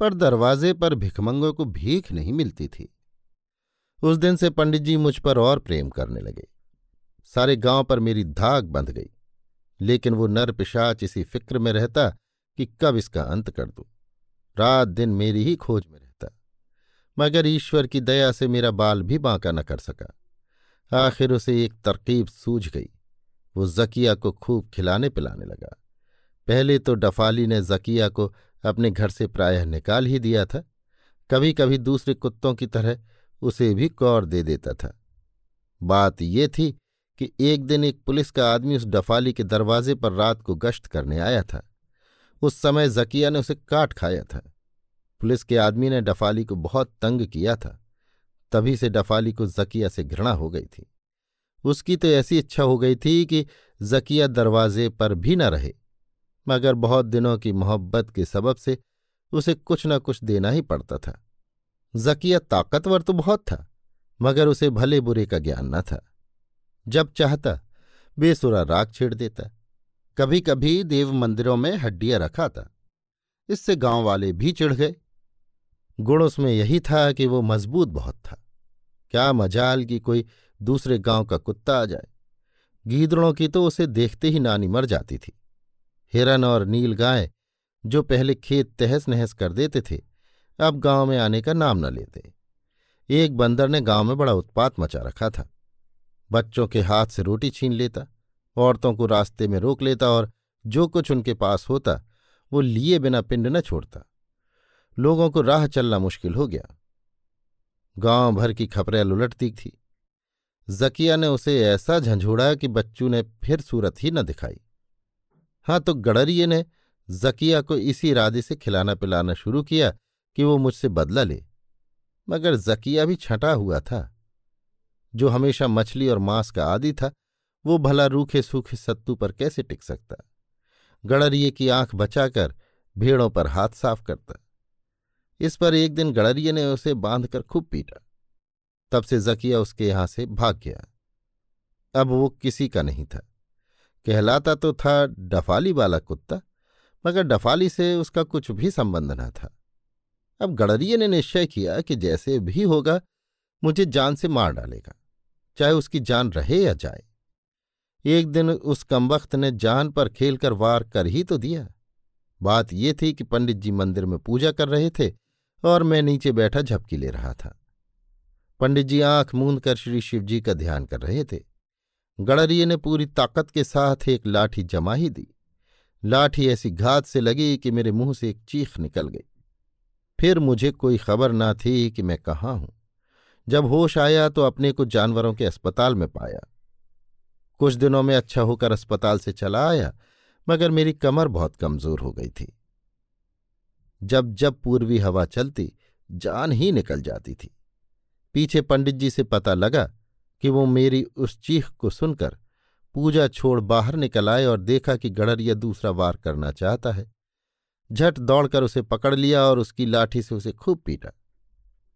पर 0.00 0.14
दरवाजे 0.14 0.72
पर 0.72 0.94
भिखमंगों 0.94 1.52
को 1.52 1.64
भीख 1.66 2.12
नहीं 2.12 2.32
मिलती 2.32 2.68
थी। 2.68 2.94
उस 4.02 4.16
दिन 4.16 4.36
से 4.36 4.50
पंडित 4.50 4.82
जी 4.82 4.96
मुझ 4.96 5.18
पर 5.18 5.38
और 5.38 5.58
प्रेम 5.58 5.88
करने 5.90 6.20
लगे। 6.20 6.46
सारे 7.30 7.56
गाँव 7.56 7.84
पर 7.84 8.00
मेरी 8.00 8.24
धाक 8.24 8.64
बंध 8.64 8.90
गई, 8.90 9.10
लेकिन 9.80 10.14
वो 10.14 10.26
नर 10.26 10.52
पिशाच 10.52 11.02
इसी 11.02 11.24
फ़िक्र 11.24 11.58
में 11.58 11.72
रहता 11.72 12.08
कि 12.58 12.66
कब 12.80 12.96
इसका 12.96 13.22
अंत 13.22 13.50
कर 13.50 13.66
दूँ। 13.66 13.84
रात 14.56 14.88
दिन 14.88 15.10
मेरी 15.10 15.44
ही 15.44 15.56
खोज 15.56 15.84
में 15.90 15.98
रहता, 15.98 16.28
मगर 17.16 17.46
ईश्वर 17.46 17.86
की 17.86 18.00
दया 18.00 18.30
से 18.32 18.48
मेरा 18.48 18.70
बाल 18.72 19.02
भी 19.02 19.18
बांका 19.18 19.52
न 19.52 19.62
कर 19.62 19.78
सका। 19.78 20.14
आखिर 20.92 21.32
उसे 21.32 21.64
एक 21.64 21.74
तरकीब 21.84 22.26
सूझ 22.26 22.68
गई। 22.68 22.88
वो 23.56 23.66
जकिया 23.66 24.14
को 24.14 24.32
खूब 24.32 24.68
खिलाने 24.70 25.08
पिलाने 25.08 25.44
लगा। 25.44 25.74
पहले 26.48 26.78
तो 26.78 26.94
डफाली 26.94 27.46
ने 27.46 27.60
जकिया 27.62 28.08
को 28.08 28.32
अपने 28.64 28.90
घर 28.90 29.10
से 29.10 29.26
प्रायः 29.26 29.64
निकाल 29.64 30.06
ही 30.06 30.18
दिया 30.18 30.44
था। 30.46 30.62
कभी 31.30 31.52
कभी 31.52 31.78
दूसरे 31.78 32.14
कुत्तों 32.14 32.54
की 32.54 32.66
तरह 32.66 32.98
उसे 33.42 33.74
भी 33.74 33.88
कौर 33.88 34.24
दे 34.24 34.42
देता 34.42 34.72
था। 34.72 35.00
बात 35.82 36.22
ये 36.22 36.48
थी 36.48 36.70
कि 37.18 37.32
एक 37.40 37.64
दिन 37.64 37.84
एक 37.84 38.00
पुलिस 38.06 38.30
का 38.30 38.52
आदमी 38.54 38.76
उस 38.76 38.84
डफाली 38.84 39.32
के 39.32 39.44
दरवाजे 39.44 39.94
पर 39.94 40.12
रात 40.12 40.42
को 40.42 40.54
गश्त 40.54 40.86
करने 40.86 41.18
आया 41.18 41.42
था। 41.42 41.68
उस 42.42 42.54
समय 42.54 42.88
जकिया 42.88 43.30
ने 43.30 43.38
उसे 43.38 43.54
काट 43.54 43.92
खाया 43.92 44.22
था। 44.24 44.52
पुलिस 45.20 45.42
के 45.44 45.56
आदमी 45.56 45.90
ने 45.90 46.00
डफाली 46.00 46.44
को 46.44 46.54
बहुत 46.54 46.92
तंग 47.02 47.26
किया 47.26 47.56
था। 47.56 47.84
तभी 48.52 48.76
से 48.76 48.88
डफाली 48.88 49.32
को 49.32 49.46
जकिया 49.46 49.88
से 49.88 50.04
घृणा 50.04 50.30
हो 50.30 50.50
गई 50.50 50.64
थी। 50.64 50.86
उसकी 51.64 51.96
तो 51.96 52.08
ऐसी 52.08 52.38
इच्छा 52.38 52.62
हो 52.62 52.78
गई 52.78 52.96
थी 52.96 53.26
कि 53.26 53.46
जकिया 53.82 54.26
दरवाजे 54.26 54.88
पर 54.88 55.14
भी 55.14 55.36
न 55.36 55.42
रहे, 55.42 55.74
मगर 56.48 56.74
बहुत 56.74 57.06
दिनों 57.06 57.38
की 57.38 57.52
मोहब्बत 57.52 58.10
के 58.10 58.24
सबब 58.24 58.56
से 58.56 58.78
उसे 59.32 59.54
कुछ 59.54 59.82
न 59.86 59.98
कुछ 59.98 60.24
देना 60.24 60.50
ही 60.50 60.60
पड़ता 60.60 60.98
था। 60.98 61.27
जकिया 61.98 62.38
ताकतवर 62.38 63.02
तो 63.02 63.12
बहुत 63.12 63.40
था, 63.40 63.66
मगर 64.20 64.48
उसे 64.48 64.70
भले 64.70 65.00
बुरे 65.00 65.26
का 65.26 65.38
ज्ञान 65.38 65.74
न 65.74 65.80
था। 65.82 66.04
जब 66.86 67.12
चाहता, 67.12 67.60
बेसुरा 68.18 68.62
राग 68.62 68.92
छेड़ 68.92 69.14
देता 69.14 69.48
कभी 70.18 70.40
कभी 70.40 70.82
देव 70.84 71.12
मंदिरों 71.12 71.56
में 71.56 71.76
हड्डियाँ 71.76 72.18
रखा 72.20 72.48
था 72.48 72.74
इससे 73.48 73.76
गाँव 73.76 74.02
वाले 74.02 74.32
भी 74.32 74.52
चिढ़ 74.52 74.72
गए। 74.72 74.94
गुण 75.98 76.22
उसमें 76.22 76.52
यही 76.52 76.80
था 76.80 77.12
कि 77.12 77.26
वो 77.26 77.40
मज़बूत 77.42 77.88
बहुत 77.88 78.14
था। 78.14 78.42
क्या 79.10 79.32
मजाल 79.32 79.84
कि 79.84 79.98
कोई 80.00 80.24
दूसरे 80.60 80.98
गाँव 80.98 81.24
का 81.24 81.36
कुत्ता 81.36 81.78
आ 81.78 81.84
जाए। 81.84 82.08
गीदड़ों 82.86 83.32
की 83.32 83.48
तो 83.48 83.64
उसे 83.64 83.86
देखते 83.86 84.28
ही 84.28 84.40
नानी 84.40 84.68
मर 84.68 84.84
जाती 84.84 85.18
थी। 85.18 85.32
हिरन 86.12 86.44
और 86.44 86.64
नील 86.64 86.92
गाय, 86.92 87.30
जो 87.86 88.02
पहले 88.02 88.34
खेत 88.34 88.74
तहस 88.78 89.08
नहस 89.08 89.32
कर 89.32 89.52
देते 89.52 89.80
थे 89.80 90.07
अब 90.60 90.78
गाँव 90.78 91.06
में 91.06 91.18
आने 91.18 91.40
का 91.40 91.52
नाम 91.52 91.86
न 91.86 91.94
लेते। 91.94 92.32
एक 93.10 93.36
बंदर 93.36 93.68
ने 93.68 93.80
गाँव 93.80 94.04
में 94.04 94.16
बड़ा 94.16 94.32
उत्पात 94.32 94.80
मचा 94.80 94.98
रखा 94.98 95.30
था। 95.30 95.50
बच्चों 96.32 96.68
के 96.68 96.80
हाथ 96.80 97.06
से 97.06 97.22
रोटी 97.22 97.50
छीन 97.50 97.72
लेता, 97.72 98.06
औरतों 98.56 98.94
को 98.94 99.06
रास्ते 99.06 99.48
में 99.48 99.58
रोक 99.58 99.82
लेता 99.82 100.08
और 100.08 100.32
जो 100.66 100.88
कुछ 100.88 101.10
उनके 101.10 101.34
पास 101.34 101.68
होता, 101.68 102.04
वो 102.52 102.60
लिए 102.60 102.98
बिना 102.98 103.22
पिंड 103.22 103.46
न 103.46 103.60
छोड़ता। 103.60 104.10
लोगों 104.98 105.30
को 105.30 105.40
राह 105.40 105.66
चलना 105.66 105.98
मुश्किल 105.98 106.34
हो 106.34 106.46
गया। 106.46 106.78
गाँव 107.98 108.34
भर 108.34 108.52
की 108.52 108.66
खपरेल 108.66 109.12
उलटती 109.12 109.50
थी। 109.50 109.82
जकिया 110.70 111.16
ने 111.16 111.26
उसे 111.26 111.64
ऐसा 111.64 111.98
झंझोड़ा 111.98 112.54
कि 112.54 112.68
बच्चू 112.68 113.08
ने 113.08 113.22
फिर 113.22 113.60
सूरत 113.60 114.02
ही 114.02 114.10
न 114.10 114.22
दिखाई। 114.22 114.60
हाँ 115.62 115.80
तो 115.80 115.94
गड़रिये 115.94 116.46
ने 116.46 116.64
जकिया 117.10 117.60
को 117.60 117.76
इसी 117.76 118.10
इरादे 118.10 118.42
से 118.42 118.56
खिलाना 118.56 118.94
पिलाना 118.94 119.34
शुरू 119.34 119.62
किया 119.62 119.96
कि 120.38 120.44
वो 120.44 120.58
मुझसे 120.58 120.88
बदला 120.88 121.22
ले, 121.22 121.44
मगर 122.28 122.56
जकिया 122.56 123.04
भी 123.04 123.16
छटा 123.16 123.52
हुआ 123.52 123.80
था। 123.80 124.16
जो 125.14 125.28
हमेशा 125.28 125.68
मछली 125.68 126.08
और 126.08 126.18
मांस 126.18 126.50
का 126.50 126.66
आदि 126.66 126.92
था, 126.92 127.12
वो 127.66 127.78
भला 127.78 128.06
रूखे 128.06 128.42
सूखे 128.42 128.76
सत्तू 128.76 129.14
पर 129.14 129.32
कैसे 129.32 129.62
टिक 129.62 129.82
सकता? 129.82 130.30
गड़रिये 131.04 131.50
की 131.50 131.68
आँख 131.68 131.94
बचाकर 131.94 132.54
भेड़ों 132.98 133.30
पर 133.30 133.46
हाथ 133.46 133.68
साफ़ 133.68 134.02
करता। 134.02 134.46
इस 135.40 135.56
पर 135.56 135.74
एक 135.74 135.94
दिन 135.94 136.12
गड़रिये 136.12 136.52
ने 136.52 136.66
उसे 136.66 136.94
बांधकर 136.94 137.42
खूब 137.42 137.64
पीटा। 137.64 138.06
तब 138.90 139.02
से 139.02 139.20
जकिया 139.20 139.60
उसके 139.60 139.88
यहाँ 139.88 140.06
से 140.06 140.26
भाग 140.26 140.58
गया। 140.58 140.94
अब 142.00 142.06
वो 142.06 142.28
किसी 142.28 142.68
का 142.68 142.82
नहीं 142.82 143.06
था। 143.06 143.32
कहलाता 144.06 144.54
तो 144.54 144.72
था 144.72 145.06
डफाली 145.06 145.72
वाला 145.72 145.98
कुत्ता, 145.98 146.40
मगर 147.06 147.22
डफाली 147.22 147.68
से 147.68 147.94
उसका 147.94 148.22
कुछ 148.22 148.50
भी 148.50 148.70
संबंध 148.70 149.12
न 149.12 149.30
था। 149.30 149.54
अब 150.40 150.54
गड़रिये 150.54 150.96
ने 150.96 151.08
निश्चय 151.08 151.46
किया 151.46 151.80
कि 151.80 151.96
जैसे 151.96 152.38
भी 152.38 152.62
होगा, 152.62 153.00
मुझे 153.62 153.84
जान 153.86 154.14
से 154.14 154.28
मार 154.28 154.52
डालेगा, 154.52 154.94
चाहे 155.58 155.72
उसकी 155.72 156.00
जान 156.00 156.30
रहे 156.30 156.62
या 156.62 156.72
जाए। 156.72 157.02
एक 158.04 158.26
दिन 158.26 158.50
उस 158.50 158.82
कमबख्त 158.82 159.34
ने 159.34 159.50
जान 159.52 159.90
पर 159.90 160.08
खेलकर 160.08 160.52
वार 160.52 160.84
कर 160.84 161.06
ही 161.06 161.22
तो 161.24 161.38
दिया। 161.38 161.66
बात 162.40 162.72
ये 162.72 162.92
थी 162.92 163.12
कि 163.12 163.24
पंडित 163.24 163.56
जी 163.56 163.70
मंदिर 163.70 164.06
में 164.06 164.18
पूजा 164.18 164.52
कर 164.52 164.68
रहे 164.68 164.90
थे 164.90 165.12
और 165.64 165.82
मैं 165.82 166.02
नीचे 166.02 166.32
बैठा 166.32 166.60
झपकी 166.62 166.96
ले 166.96 167.10
रहा 167.10 167.32
था। 167.34 167.58
पंडित 168.60 168.86
जी 168.86 169.00
आँख 169.00 169.34
मूंद 169.34 169.60
कर 169.60 169.76
श्री 169.76 170.00
शिवजी 170.00 170.40
का 170.40 170.54
ध्यान 170.54 170.84
कर 170.84 171.00
रहे 171.00 171.24
थे। 171.24 171.40
गड़रिये 172.18 172.66
ने 172.66 172.76
पूरी 172.76 173.06
ताकत 173.06 173.50
के 173.50 173.64
साथ 173.64 174.08
एक 174.08 174.26
लाठी 174.26 174.62
जमा 174.62 174.94
ही 174.94 175.10
दी। 175.10 175.26
लाठी 176.02 176.48
ऐसी 176.48 176.70
घात 176.70 177.06
से 177.06 177.20
लगी 177.20 177.56
कि 177.56 177.70
मेरे 177.70 177.92
मुँह 177.92 178.12
से 178.14 178.30
एक 178.30 178.40
चीख 178.48 178.78
निकल 178.78 179.08
गई। 179.08 179.24
फिर 180.18 180.38
मुझे 180.38 180.70
कोई 180.70 180.98
खबर 180.98 181.32
ना 181.32 181.54
थी 181.54 181.90
कि 181.90 182.02
मैं 182.02 182.18
कहाँ 182.18 182.54
हूँ। 182.56 182.72
जब 183.48 183.66
होश 183.66 183.98
आया 183.98 184.28
तो 184.28 184.42
अपने 184.42 184.72
को 184.72 184.84
जानवरों 184.84 185.34
के 185.34 185.44
अस्पताल 185.44 185.94
में 185.94 186.08
पाया। 186.08 186.40
कुछ 187.60 187.74
दिनों 187.74 188.02
में 188.02 188.16
अच्छा 188.16 188.42
होकर 188.42 188.72
अस्पताल 188.72 189.18
से 189.18 189.32
चला 189.32 189.68
आया, 189.68 189.92
मगर 190.48 190.70
मेरी 190.70 190.92
कमर 190.92 191.28
बहुत 191.28 191.56
कमज़ोर 191.56 192.00
हो 192.00 192.12
गई 192.12 192.28
थी। 192.28 192.52
जब 194.02 194.34
जब 194.34 194.60
पूर्वी 194.60 194.98
हवा 194.98 195.24
चलती, 195.24 195.72
जान 196.10 196.52
ही 196.52 196.72
निकल 196.72 197.00
जाती 197.00 197.34
थी। 197.34 197.56
पीछे 198.34 198.60
पंडित 198.60 198.94
जी 198.94 199.10
से 199.10 199.22
पता 199.22 199.54
लगा 199.54 199.84
कि 200.42 200.48
वो 200.48 200.66
मेरी 200.66 201.02
उस 201.02 201.38
चीख 201.40 201.68
को 201.68 201.90
सुनकर 201.90 202.36
पूजा 202.94 203.28
छोड़ 203.28 203.60
बाहर 203.60 203.96
निकल 203.96 204.28
आए 204.28 204.44
और 204.44 204.60
देखा 204.60 204.96
कि 204.96 205.10
गड़रिया 205.10 205.54
दूसरा 205.54 205.90
वार 205.90 206.16
करना 206.16 206.52
चाहता 206.52 206.92
है। 206.92 207.17
झट 207.92 208.18
दौड़कर 208.18 208.62
उसे 208.62 208.82
पकड़ 208.82 209.14
लिया 209.14 209.42
और 209.42 209.58
उसकी 209.58 209.86
लाठी 209.86 210.22
से 210.22 210.34
उसे 210.34 210.52
खूब 210.52 210.78
पीटा। 210.78 211.10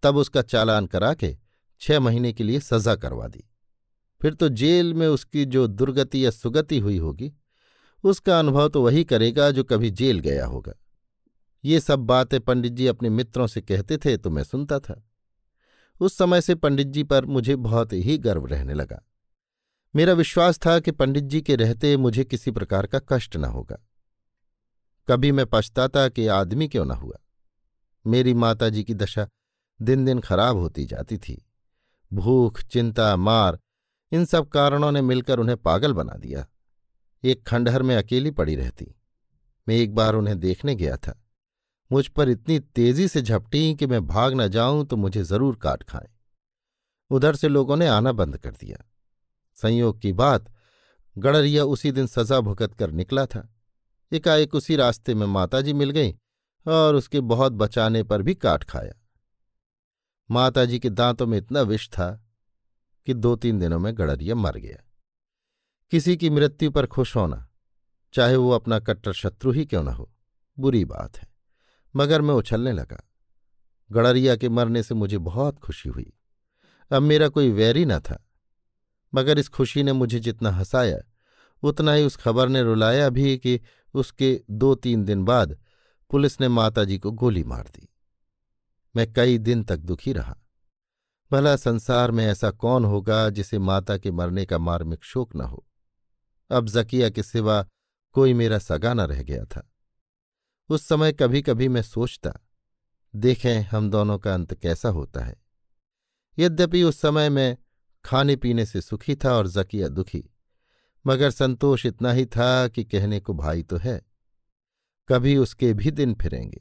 तब 0.03 0.17
उसका 0.17 0.43
चालान 0.43 0.87
करा 0.87 1.15
के 1.15 1.37
छह 1.81 2.01
महीने 2.01 2.33
के 2.33 2.45
लिए 2.45 2.61
सजा 2.61 2.95
करवा 2.95 3.29
दी। 3.29 3.45
फिर 4.21 4.35
तो 4.35 4.49
जेल 4.49 4.95
में 4.95 5.07
उसकी 5.07 5.45
जो 5.45 5.67
दुर्गति 5.67 6.27
या 6.27 6.31
सुगति 6.31 6.79
हुई 6.79 6.99
होगी, 6.99 7.33
उसका 8.05 8.39
अनुभव 8.39 8.69
तो 8.69 8.83
वही 8.83 9.05
करेगा 9.05 9.51
जो 9.51 9.65
कभी 9.65 9.91
जेल 9.91 10.19
गया 10.19 10.47
होगा। 10.47 10.73
ये 11.65 11.81
सब 11.81 11.99
बातें 11.99 12.41
पंडित 12.41 12.73
जी 12.73 12.87
अपने 12.87 13.11
मित्रों 13.11 13.47
से 13.47 13.61
कहते 13.61 13.97
थे 13.97 14.17
तो 14.17 14.31
मैं 14.31 14.45
सुनता 14.45 14.79
था। 14.79 15.03
उस 16.01 16.19
समय 16.19 16.41
से 16.41 16.55
पंडित 16.55 16.87
जी 16.87 17.03
पर 17.03 17.25
मुझे 17.25 17.57
बहुत 17.57 17.93
ही 17.93 18.19
गर्व 18.19 18.47
रहने 18.47 18.75
लगा। 18.75 19.03
मेरा 19.97 20.13
विश्वास 20.13 20.59
था 20.59 20.79
कि 20.81 20.91
पंडित 20.91 21.25
जी 21.25 21.41
के 21.41 21.57
रहते 21.57 21.97
मुझे 21.97 22.25
किसी 22.25 22.51
प्रकार 22.51 22.87
का 22.87 23.01
कष्ट 23.09 23.37
न 23.37 23.45
होगा। 23.45 23.79
कभी 25.09 25.33
मैं 25.33 25.47
पछताता 25.47 26.09
कि 26.09 26.27
आदमी 26.27 26.69
क्यों 26.69 26.85
न 26.85 26.91
हुआ। 26.91 27.17
मेरी 28.07 28.35
माता 28.35 28.69
जी 28.69 28.85
की 28.85 28.95
दशा 28.95 29.29
दिन 29.83 30.05
दिन 30.05 30.21
खराब 30.21 30.57
होती 30.57 30.85
जाती 30.85 31.19
थी। 31.19 31.47
भूख, 32.13 32.63
चिंता, 32.63 33.17
मार, 33.17 33.59
इन 34.13 34.25
सब 34.25 34.49
कारणों 34.49 34.93
ने 34.93 35.03
मिलकर 35.03 35.39
उन्हें 35.39 35.57
पागल 35.57 35.93
बना 35.93 36.13
दिया। 36.13 36.47
एक 37.25 37.47
खंडहर 37.47 37.83
में 37.83 37.97
अकेली 37.97 38.31
पड़ी 38.31 38.55
रहती। 38.55 38.95
मैं 39.69 39.75
एक 39.75 39.95
बार 39.95 40.15
उन्हें 40.15 40.41
देखने 40.41 40.75
गया 40.75 40.97
था। 40.97 41.25
मुझ 41.93 42.09
पर 42.09 42.29
इतनी 42.29 42.59
तेज़ी 42.59 43.09
से 43.09 43.23
झपटी 43.23 43.75
कि 43.75 43.87
मैं 43.87 44.07
भाग 44.07 44.35
न 44.35 44.49
जाऊँ 44.49 44.87
तो 44.87 44.97
मुझे 44.97 45.23
ज़रूर 45.23 45.57
काट 45.57 45.83
खाए। 45.83 46.09
उधर 47.11 47.37
से 47.37 47.49
लोगों 47.49 47.77
ने 47.77 47.87
आना 47.87 48.13
बंद 48.13 48.37
कर 48.37 48.51
दिया। 48.51 48.91
संयोग 49.55 50.01
की 50.01 50.13
बात, 50.13 50.53
गड़रिया 51.19 51.65
उसी 51.65 51.93
दिन 51.93 52.07
सजा 52.07 52.41
भुगत 52.41 52.75
कर 52.75 52.91
निकला 52.91 53.27
था। 53.27 53.52
एकाएक 54.13 54.55
उसी 54.55 54.77
रास्ते 54.77 55.15
में 55.15 55.27
माताजी 55.27 55.73
मिल 55.73 55.91
गई 55.91 56.13
और 56.67 56.95
उसके 56.95 57.21
बहुत 57.21 57.53
बचाने 57.53 58.03
पर 58.03 58.23
भी 58.23 58.35
काट 58.35 58.65
खाया। 58.65 58.93
माताजी 60.31 60.79
के 60.79 60.91
दांतों 60.91 61.27
में 61.27 61.39
इतना 61.39 61.63
विष 61.63 61.89
था 61.89 62.11
कि 63.07 63.15
दो 63.15 63.37
तीन 63.37 63.59
दिनों 63.61 63.79
में 63.79 63.99
गड़रिया 63.99 64.35
मर 64.35 64.57
गया। 64.57 64.85
किसी 65.91 66.17
की 66.17 66.31
मृत्यु 66.31 66.71
पर 66.71 66.87
खुश 66.87 67.17
होना, 67.17 67.49
चाहे 68.15 68.37
वो 68.37 68.51
अपना 68.51 68.79
कट्टर 68.79 69.13
शत्रु 69.13 69.53
ही 69.53 69.65
क्यों 69.67 69.83
न 69.83 69.89
हो, 69.89 70.11
बुरी 70.59 70.85
बात 70.85 71.17
है, 71.17 71.29
मगर 71.97 72.21
मैं 72.21 72.35
उछलने 72.35 72.73
लगा। 72.73 73.03
गड़रिया 73.91 74.37
के 74.37 74.49
मरने 74.49 74.83
से 74.83 74.95
मुझे 74.95 75.19
बहुत 75.19 75.59
खुशी 75.59 75.89
हुई। 75.89 76.13
अब 76.91 77.03
मेरा 77.03 77.29
कोई 77.29 77.51
वैरी 77.51 77.85
न 77.85 77.99
था, 77.99 78.29
मगर 79.15 79.39
इस 79.39 79.49
खुशी 79.49 79.83
ने 79.83 79.93
मुझे 79.93 80.21
जितना 80.21 80.51
हंसाया, 80.51 80.99
उतना 81.63 81.93
ही 81.93 82.05
उस 82.05 82.17
खबर 82.17 82.49
ने 82.49 82.63
रुलाया 82.63 83.09
भी 83.09 83.37
कि 83.39 83.61
उसके 83.95 84.45
दो 84.51 84.75
तीन 84.75 85.05
दिन 85.05 85.25
बाद 85.25 85.59
पुलिस 86.11 86.41
ने 86.41 86.49
माताजी 86.49 86.99
को 86.99 87.11
गोली 87.11 87.45
मार 87.45 87.69
दी। 87.69 87.89
मैं 88.97 89.13
कई 89.13 89.39
दिन 89.39 89.65
तक 89.65 89.77
दुखी 89.77 90.13
रहा। 90.13 90.39
भला 91.33 91.57
संसार 91.57 92.11
में 92.11 92.27
ऐसा 92.27 92.51
कौन 92.51 92.85
होगा 92.85 93.31
जिसे 93.31 93.59
माता 93.59 93.99
के 93.99 94.11
मरने 94.11 94.47
का 94.47 94.59
मार्मिक 94.59 95.05
शोक 95.05 95.37
न 95.37 95.41
हो? 95.41 95.67
अब 96.51 96.67
जकिया 96.67 97.11
के 97.11 97.23
सिवा 97.23 97.67
कोई 98.13 98.35
मेरा 98.35 98.59
सगा 98.59 98.95
न 98.95 99.01
रह 99.01 99.23
गया 99.23 99.45
था। 99.45 99.73
उस 100.69 100.89
समय 100.89 101.13
कभी 101.13 101.43
कभी 101.43 101.69
मैं 101.69 101.83
सोचता, 101.83 102.33
देखें, 103.17 103.63
हम 103.63 103.91
दोनों 103.91 104.19
का 104.19 104.35
अंत 104.35 104.55
कैसा 104.55 104.89
होता 104.89 105.25
है? 105.25 105.43
यद्यपि 106.39 106.83
उस 106.83 107.01
समय 107.01 107.29
मैं 107.29 107.59
खाने 108.05 108.37
पीने 108.37 108.67
से 108.67 108.81
सुखी 108.81 109.17
था 109.17 109.33
और 109.33 109.47
जकिया 109.47 109.89
दुखी। 109.89 110.32
मगर 111.05 111.31
संतोष 111.31 111.87
इतना 111.87 112.13
ही 112.13 112.25
था 112.27 112.69
कि 112.69 112.85
कहने 112.85 113.21
को 113.21 113.35
भाई 113.35 113.63
तो 113.63 113.77
है। 113.77 114.01
कभी 115.09 115.37
उसके 115.37 115.73
भी 115.75 115.91
दिन 115.91 116.15
फिरेंगे। 116.15 116.61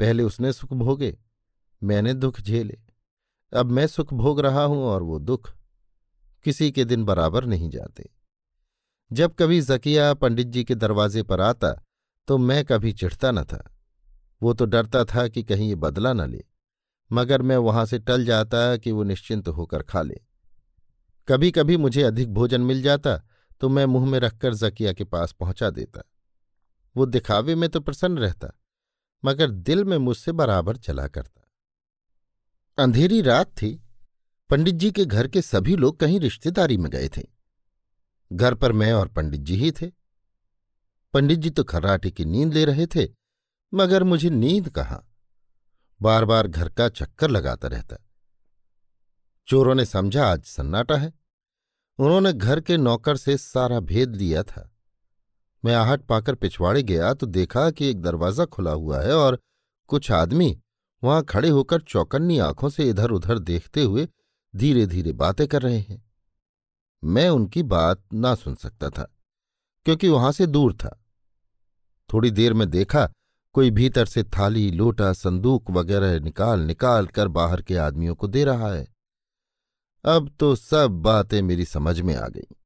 पहले 0.00 0.22
उसने 0.22 0.52
सुख 0.52 0.72
भोगे, 0.72 1.16
मैंने 1.82 2.14
दुख 2.14 2.40
झेले। 2.40 2.78
अब 3.52 3.70
मैं 3.70 3.86
सुख 3.86 4.12
भोग 4.14 4.40
रहा 4.40 4.62
हूँ 4.62 4.82
और 4.84 5.02
वो 5.02 5.18
दुख 5.18 5.52
किसी 6.44 6.70
के 6.72 6.84
दिन 6.84 7.04
बराबर 7.04 7.44
नहीं 7.44 7.70
जाते। 7.70 8.08
जब 9.10 9.34
कभी 9.34 9.60
जकिया 9.60 10.12
पंडित 10.14 10.46
जी 10.46 10.64
के 10.64 10.74
दरवाजे 10.74 11.22
पर 11.22 11.40
आता 11.40 11.72
तो 12.28 12.38
मैं 12.38 12.64
कभी 12.64 12.92
चिढ़ता 12.92 13.30
न 13.30 13.44
था। 13.44 13.64
वो 14.42 14.52
तो 14.54 14.64
डरता 14.64 15.04
था 15.04 15.26
कि 15.28 15.42
कहीं 15.42 15.68
ये 15.68 15.74
बदला 15.76 16.12
न 16.12 16.28
ले, 16.30 16.42
मगर 17.10 17.42
मैं 17.42 17.56
वहाँ 17.58 17.84
से 17.86 17.98
टल 17.98 18.24
जाता 18.24 18.76
कि 18.76 18.92
वो 18.92 19.02
निश्चिंत 19.02 19.48
होकर 19.48 19.82
खा 19.82 20.02
ले। 20.02 20.20
कभी 21.28 21.50
कभी 21.50 21.76
मुझे 21.76 22.02
अधिक 22.02 22.32
भोजन 22.34 22.60
मिल 22.60 22.82
जाता 22.82 23.16
तो 23.60 23.68
मैं 23.68 23.84
मुँह 23.86 24.06
में 24.06 24.18
रखकर 24.18 24.54
जकिया 24.54 24.92
के 24.92 25.04
पास 25.04 25.32
पहुँचा 25.32 25.70
देता। 25.70 26.02
वो 26.96 27.06
दिखावे 27.06 27.54
में 27.54 27.68
तो 27.68 27.80
प्रसन्न 27.80 28.18
रहता, 28.18 28.52
मगर 29.24 29.50
दिल 29.50 29.84
में 29.84 29.96
मुझसे 29.98 30.32
बराबर 30.32 30.76
चला 30.76 31.06
करता। 31.08 31.42
अंधेरी 32.78 33.20
रात 33.22 33.50
थी। 33.52 33.74
पंडित 34.50 34.74
जी 34.74 34.90
के 34.90 35.04
घर 35.04 35.28
के 35.28 35.42
सभी 35.42 35.76
लोग 35.76 35.98
कहीं 36.00 36.20
रिश्तेदारी 36.20 36.76
में 36.76 36.90
गए 36.90 37.08
थे। 37.08 37.22
घर 38.30 38.54
पर 38.54 38.72
मैं 38.72 38.92
और 38.92 39.08
पंडित 39.08 39.40
जी 39.40 39.56
ही 39.56 39.70
थे। 39.72 39.90
पंडित 41.14 41.38
जी 41.38 41.50
तो 41.50 41.64
खर्राटे 41.64 42.10
की 42.10 42.24
नींद 42.24 42.54
ले 42.54 42.64
रहे 42.64 42.86
थे, 42.86 43.08
मगर 43.72 44.04
मुझे 44.04 44.30
नींद 44.30 44.68
कहाँ? 44.68 45.02
बार 46.00 46.24
बार 46.24 46.48
घर 46.48 46.68
का 46.68 46.88
चक्कर 46.88 47.30
लगाता 47.30 47.68
रहता। 47.68 47.96
चोरों 49.48 49.74
ने 49.74 49.84
समझा, 49.84 50.26
आज 50.26 50.44
सन्नाटा 50.44 50.96
है। 50.96 51.12
उन्होंने 51.98 52.32
घर 52.32 52.60
के 52.60 52.76
नौकर 52.76 53.16
से 53.16 53.36
सारा 53.36 53.80
भेद 53.82 54.16
लिया 54.16 54.42
था। 54.42 54.70
मैं 55.64 55.74
आहट 55.74 56.02
पाकर 56.02 56.34
पिछवाड़े 56.34 56.82
गया 56.82 57.12
तो 57.14 57.26
देखा 57.26 57.70
कि 57.70 57.88
एक 57.90 58.00
दरवाज़ा 58.02 58.44
खुला 58.46 58.72
हुआ 58.72 59.00
है 59.02 59.14
और 59.14 59.38
कुछ 59.90 60.10
आदमी 60.12 60.56
वहाँ 61.02 61.22
खड़े 61.24 61.48
होकर 61.48 61.80
चौकन्नी 61.82 62.38
आँखों 62.38 62.68
से 62.68 62.88
इधर 62.90 63.10
उधर 63.10 63.38
देखते 63.40 63.82
हुए 63.82 64.06
धीरे 64.54 64.86
धीरे 64.86 65.12
बातें 65.14 65.46
कर 65.48 65.62
रहे 65.62 65.78
हैं। 65.78 66.02
मैं 67.02 67.28
उनकी 67.28 67.62
बात 67.64 68.02
ना 68.14 68.34
सुन 68.34 68.54
सकता 68.54 68.90
था, 68.90 69.10
क्योंकि 69.86 70.08
वहाँ 70.08 70.32
से 70.32 70.46
दूर 70.46 70.74
था। 70.74 70.98
थोड़ी 72.10 72.30
देर 72.30 72.54
में 72.54 72.68
देखा, 72.70 73.08
कोई 73.54 73.70
भीतर 73.70 74.06
से 74.06 74.22
थाली, 74.24 74.70
लोटा, 74.70 75.12
संदूक 75.12 75.70
वगैरह 75.70 76.18
निकाल 76.20 76.60
निकाल 76.60 77.06
कर 77.06 77.28
बाहर 77.28 77.62
के 77.62 77.76
आदमियों 77.78 78.14
को 78.14 78.26
दे 78.28 78.44
रहा 78.44 78.72
है। 78.72 78.86
अब 80.06 80.36
तो 80.40 80.56
सब 80.56 80.90
बातें 80.90 81.42
मेरी 81.42 81.64
समझ 81.64 82.00
में 82.00 82.14
आ 82.16 82.28
गई। 82.28 82.56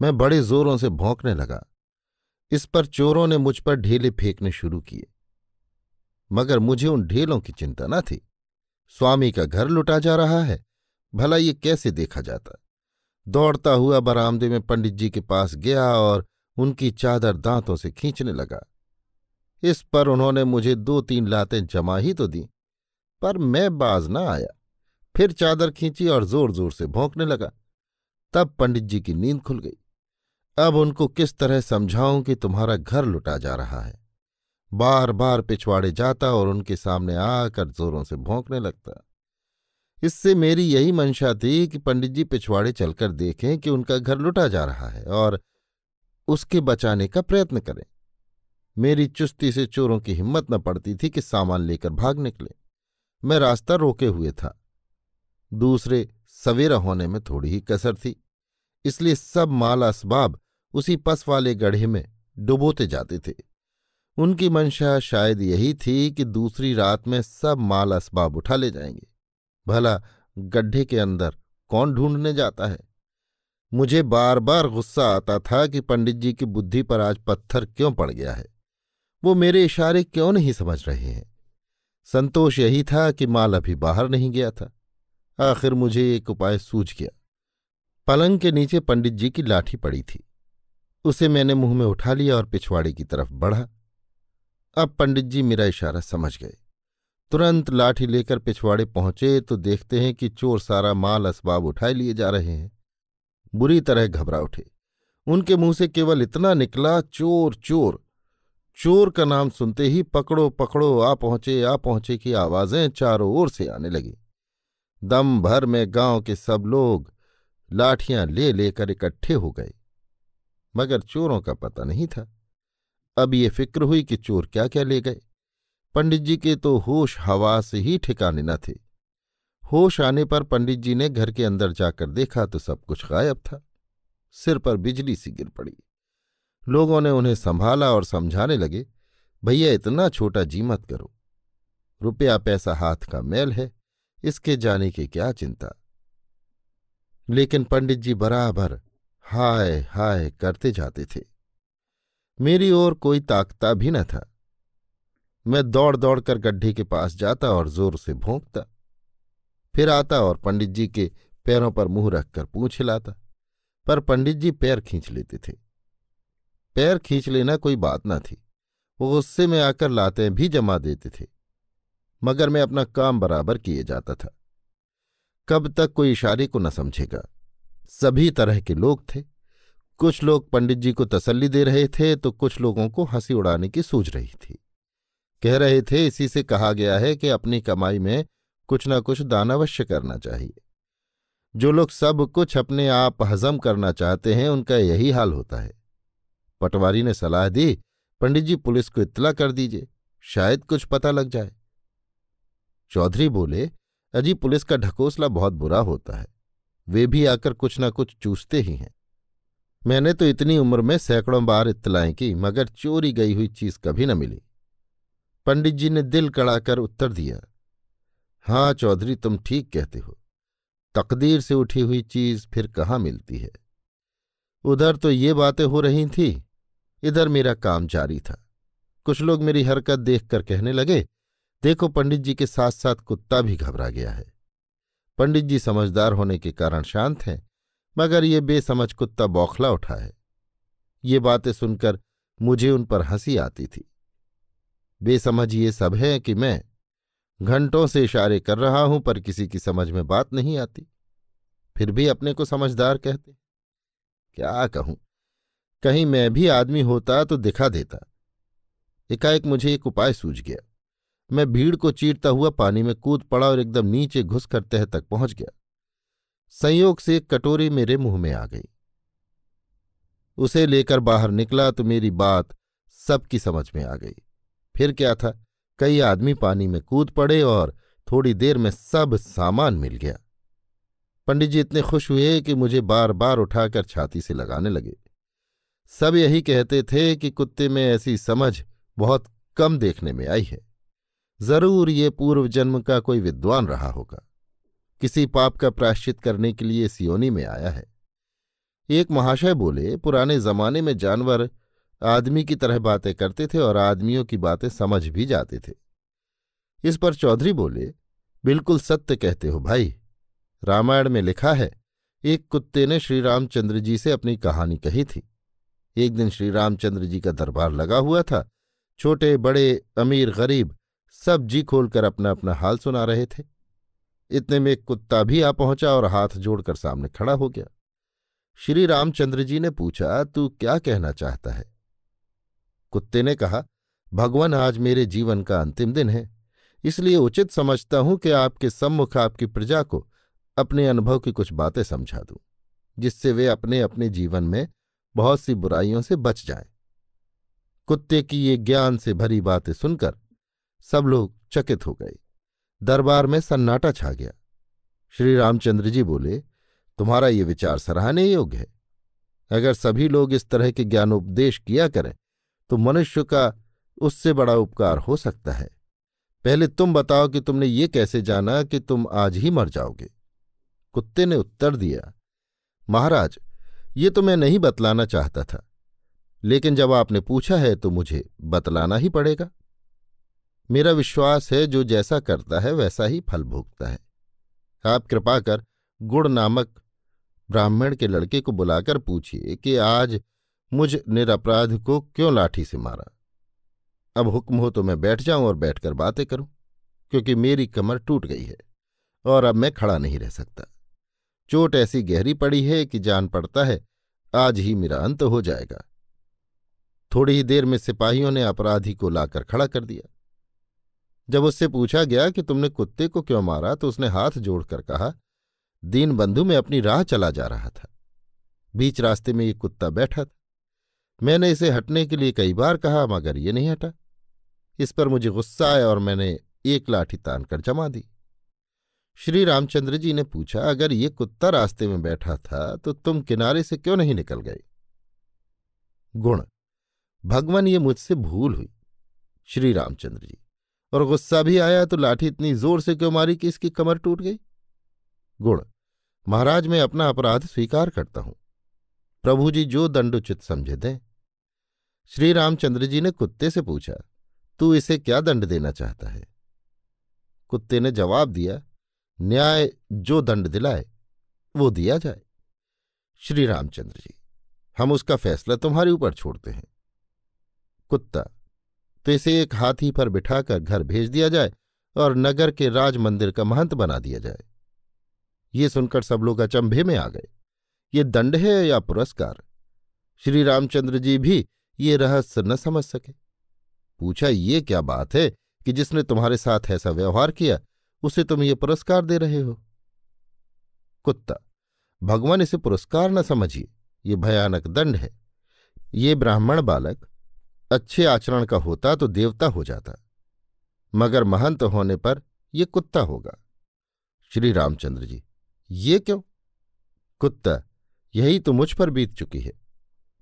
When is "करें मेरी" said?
47.60-49.06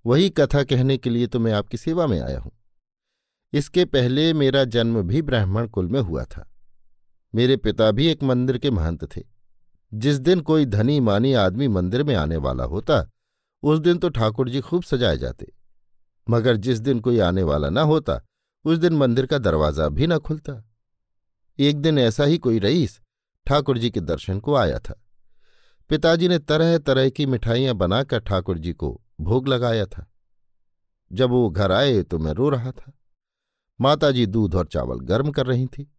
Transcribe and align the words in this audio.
वही 0.04 0.30
कथा 0.30 0.62
कहने 0.64 0.96
के 0.98 1.10
लिए 1.10 1.26
तो 1.26 1.40
मैं 1.40 1.52
आपकी 1.52 1.76
सेवा 1.76 2.06
में 2.06 2.20
आया 2.20 2.38
हूँ। 2.38 2.52
इसके 3.52 3.84
पहले 3.84 4.32
मेरा 4.32 4.64
जन्म 4.66 5.02
भी 5.02 5.22
ब्राह्मण 5.22 5.66
कुल 5.68 5.88
में 5.88 6.00
हुआ 6.00 6.24
था। 6.24 6.48
मेरे 7.34 7.56
पिता 7.56 7.90
भी 7.90 8.06
एक 8.06 8.22
मंदिर 8.22 8.58
के 8.58 8.70
महंत 8.70 9.04
थे। 9.16 9.22
जिस 9.92 10.18
दिन 10.18 10.40
कोई 10.40 10.66
धनी 10.66 10.98
मानी 11.00 11.32
आदमी 11.34 11.68
मंदिर 11.68 12.02
में 12.02 12.14
आने 12.14 12.36
वाला 12.36 12.64
होता, 12.64 13.10
उस 13.62 13.78
दिन 13.78 13.98
तो 13.98 14.08
ठाकुर 14.08 14.48
जी 14.48 14.60
खूब 14.60 14.82
सजाए 14.82 15.18
जाते। 15.18 15.52
मगर 16.30 16.56
जिस 16.56 16.78
दिन 16.78 17.00
कोई 17.00 17.18
आने 17.18 17.42
वाला 17.42 17.70
न 17.70 17.78
होता, 17.78 18.20
उस 18.64 18.78
दिन 18.78 18.92
मंदिर 18.92 19.26
का 19.26 19.38
दरवाज़ा 19.38 19.88
भी 19.88 20.06
न 20.06 20.18
खुलता। 20.18 20.68
एक 21.58 21.80
दिन 21.80 21.98
ऐसा 21.98 22.24
ही 22.24 22.38
कोई 22.38 22.58
रईस 22.58 23.00
ठाकुर 23.46 23.78
जी 23.78 23.90
के 23.90 24.00
दर्शन 24.00 24.40
को 24.40 24.54
आया 24.54 24.78
था। 24.78 25.04
पिताजी 25.88 26.28
ने 26.28 26.38
तरह 26.38 26.78
तरह 26.78 27.10
की 27.10 27.26
मिठाइयाँ 27.26 27.74
बनाकर 27.74 28.18
ठाकुर 28.18 28.58
जी 28.58 28.72
को 28.72 29.02
भोग 29.20 29.48
लगाया 29.48 29.86
था। 29.86 30.12
जब 31.12 31.30
वो 31.30 31.50
घर 31.50 31.72
आए 31.72 32.02
तो 32.02 32.18
मैं 32.18 32.32
रो 32.32 32.48
रहा 32.48 32.72
था। 32.72 32.92
माताजी 33.80 34.26
दूध 34.26 34.54
और 34.54 34.66
चावल 34.66 35.00
गर्म 35.00 35.30
कर 35.30 35.46
रही 35.46 35.66
थी। 35.66 35.92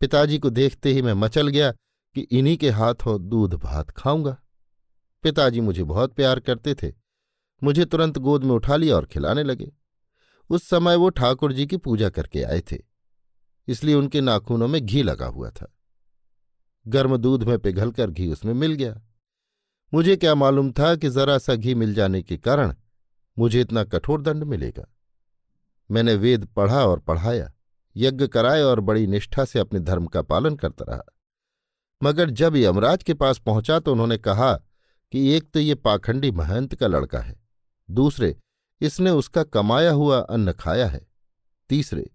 पिताजी 0.00 0.38
को 0.38 0.50
देखते 0.50 0.92
ही 0.92 1.02
मैं 1.02 1.14
मचल 1.14 1.48
गया 1.48 1.72
कि 2.14 2.20
इन्हीं 2.20 2.56
के 2.56 2.70
हाथों 2.70 3.28
दूध 3.28 3.54
भात 3.54 3.90
खाऊँगा। 3.90 4.36
पिताजी 5.22 5.60
मुझे 5.60 5.84
बहुत 5.84 6.12
प्यार 6.12 6.40
करते 6.40 6.74
थे। 6.74 6.99
मुझे 7.62 7.84
तुरंत 7.84 8.18
गोद 8.18 8.44
में 8.44 8.54
उठा 8.54 8.76
लिया 8.76 8.96
और 8.96 9.06
खिलाने 9.06 9.42
लगे। 9.42 9.70
उस 10.50 10.68
समय 10.68 10.96
वो 10.96 11.08
ठाकुर 11.10 11.52
जी 11.52 11.66
की 11.66 11.76
पूजा 11.78 12.08
करके 12.10 12.42
आए 12.42 12.60
थे, 12.62 12.78
इसलिए 13.68 13.94
उनके 13.94 14.20
नाखूनों 14.20 14.68
में 14.68 14.80
घी 14.80 15.02
लगा 15.02 15.26
हुआ 15.26 15.50
था। 15.50 15.72
गर्म 16.86 17.16
दूध 17.16 17.42
में 17.44 17.58
पिघलकर 17.58 18.10
घी 18.10 18.28
उसमें 18.28 18.52
मिल 18.54 18.72
गया। 18.74 19.00
मुझे 19.92 20.16
क्या 20.16 20.34
मालूम 20.34 20.70
था 20.72 20.94
कि 20.96 21.08
जरा 21.10 21.36
सा 21.38 21.54
घी 21.54 21.74
मिल 21.74 21.94
जाने 21.94 22.22
के 22.22 22.36
कारण 22.38 22.74
मुझे 23.36 23.60
इतना 23.60 23.84
कठोर 23.84 24.22
दंड 24.22 24.44
मिलेगा। 24.44 24.86
मैंने 25.90 26.14
वेद 26.14 26.44
पढ़ा 26.46 26.84
और 26.86 26.98
पढ़ाया, 27.00 27.52
यज्ञ 27.96 28.26
कराए 28.26 28.62
और 28.62 28.80
बड़ी 28.80 29.06
निष्ठा 29.06 29.44
से 29.44 29.58
अपने 29.58 29.80
धर्म 29.80 30.06
का 30.06 30.22
पालन 30.22 30.56
करता 30.56 30.84
रहा। 30.88 31.02
मगर 32.00 32.30
जब 32.32 32.56
यमराज 32.56 33.02
के 33.02 33.14
पास 33.14 33.38
पहुँचा 33.38 33.78
तो 33.78 33.92
उन्होंने 33.92 34.18
कहा 34.18 34.52
कि 35.12 35.28
एक 35.30 35.50
तो 35.50 35.60
ये 35.60 35.74
पाखंडी 35.76 36.30
महंत 36.32 36.74
का 36.74 36.86
लड़का 36.86 37.18
है। 37.18 37.39
दूसरे, 37.90 38.40
इसने 38.80 39.10
उसका 39.10 39.42
कमाया 39.42 39.92
हुआ 39.92 40.20
अन्न 40.20 40.52
खाया 40.52 40.88
है। 40.88 41.06
तीसरे, 41.68 42.10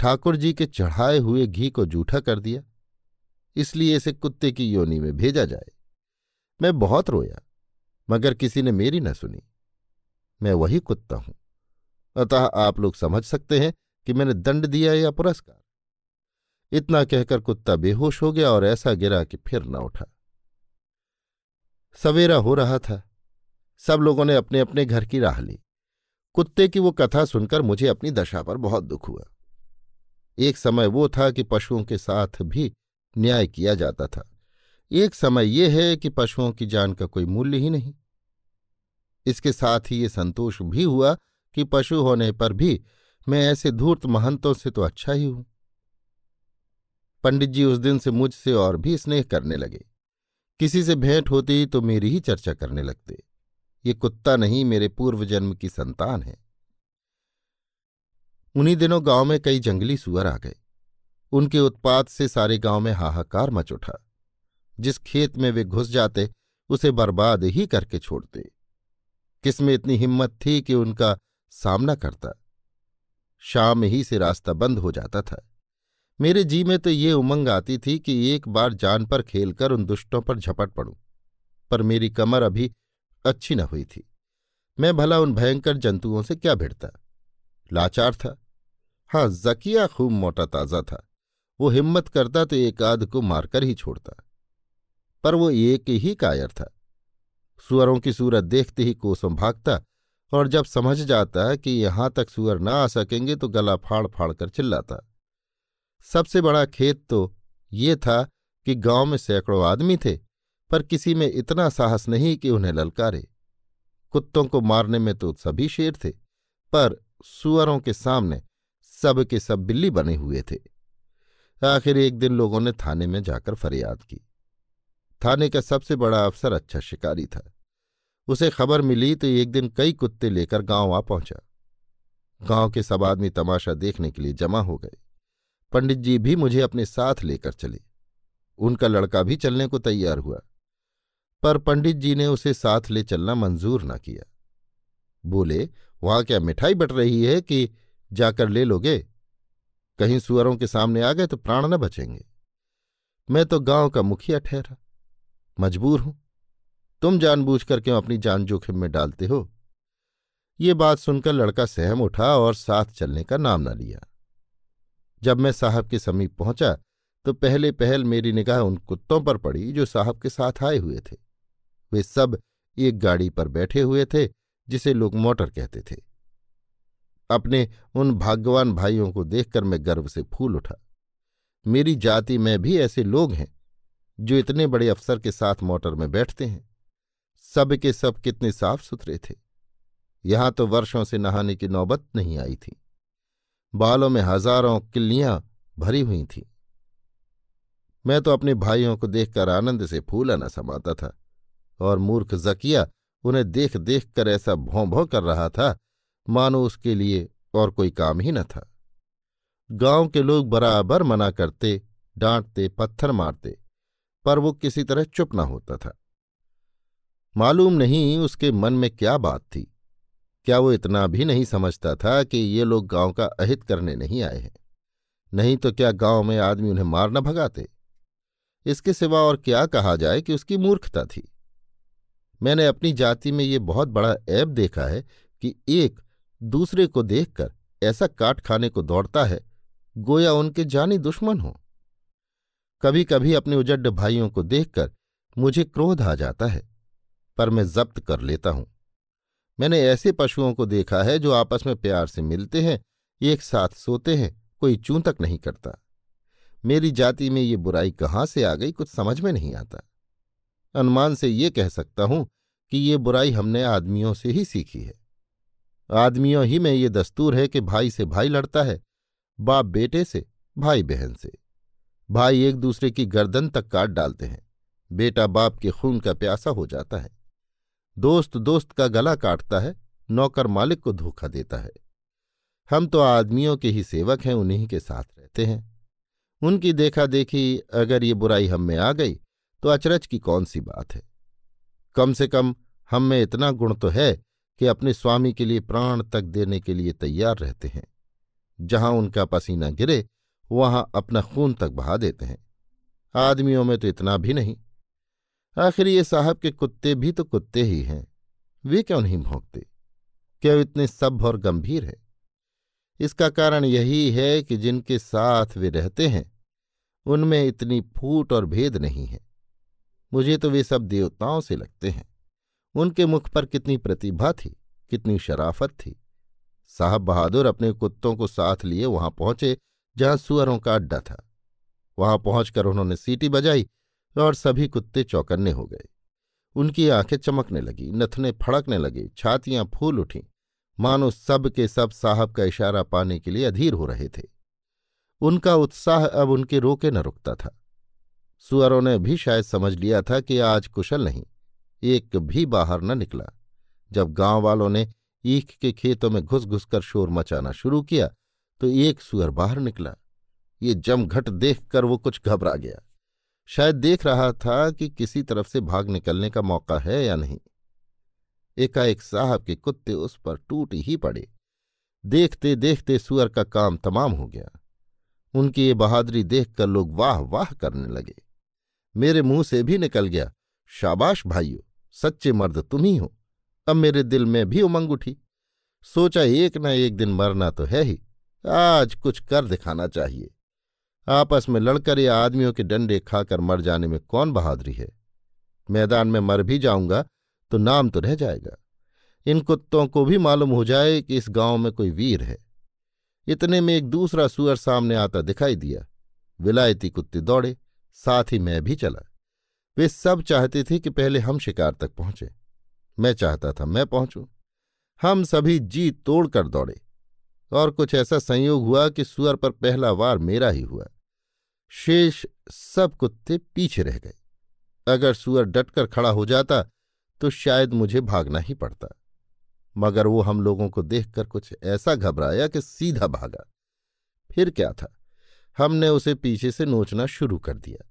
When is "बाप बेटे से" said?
269.38-270.24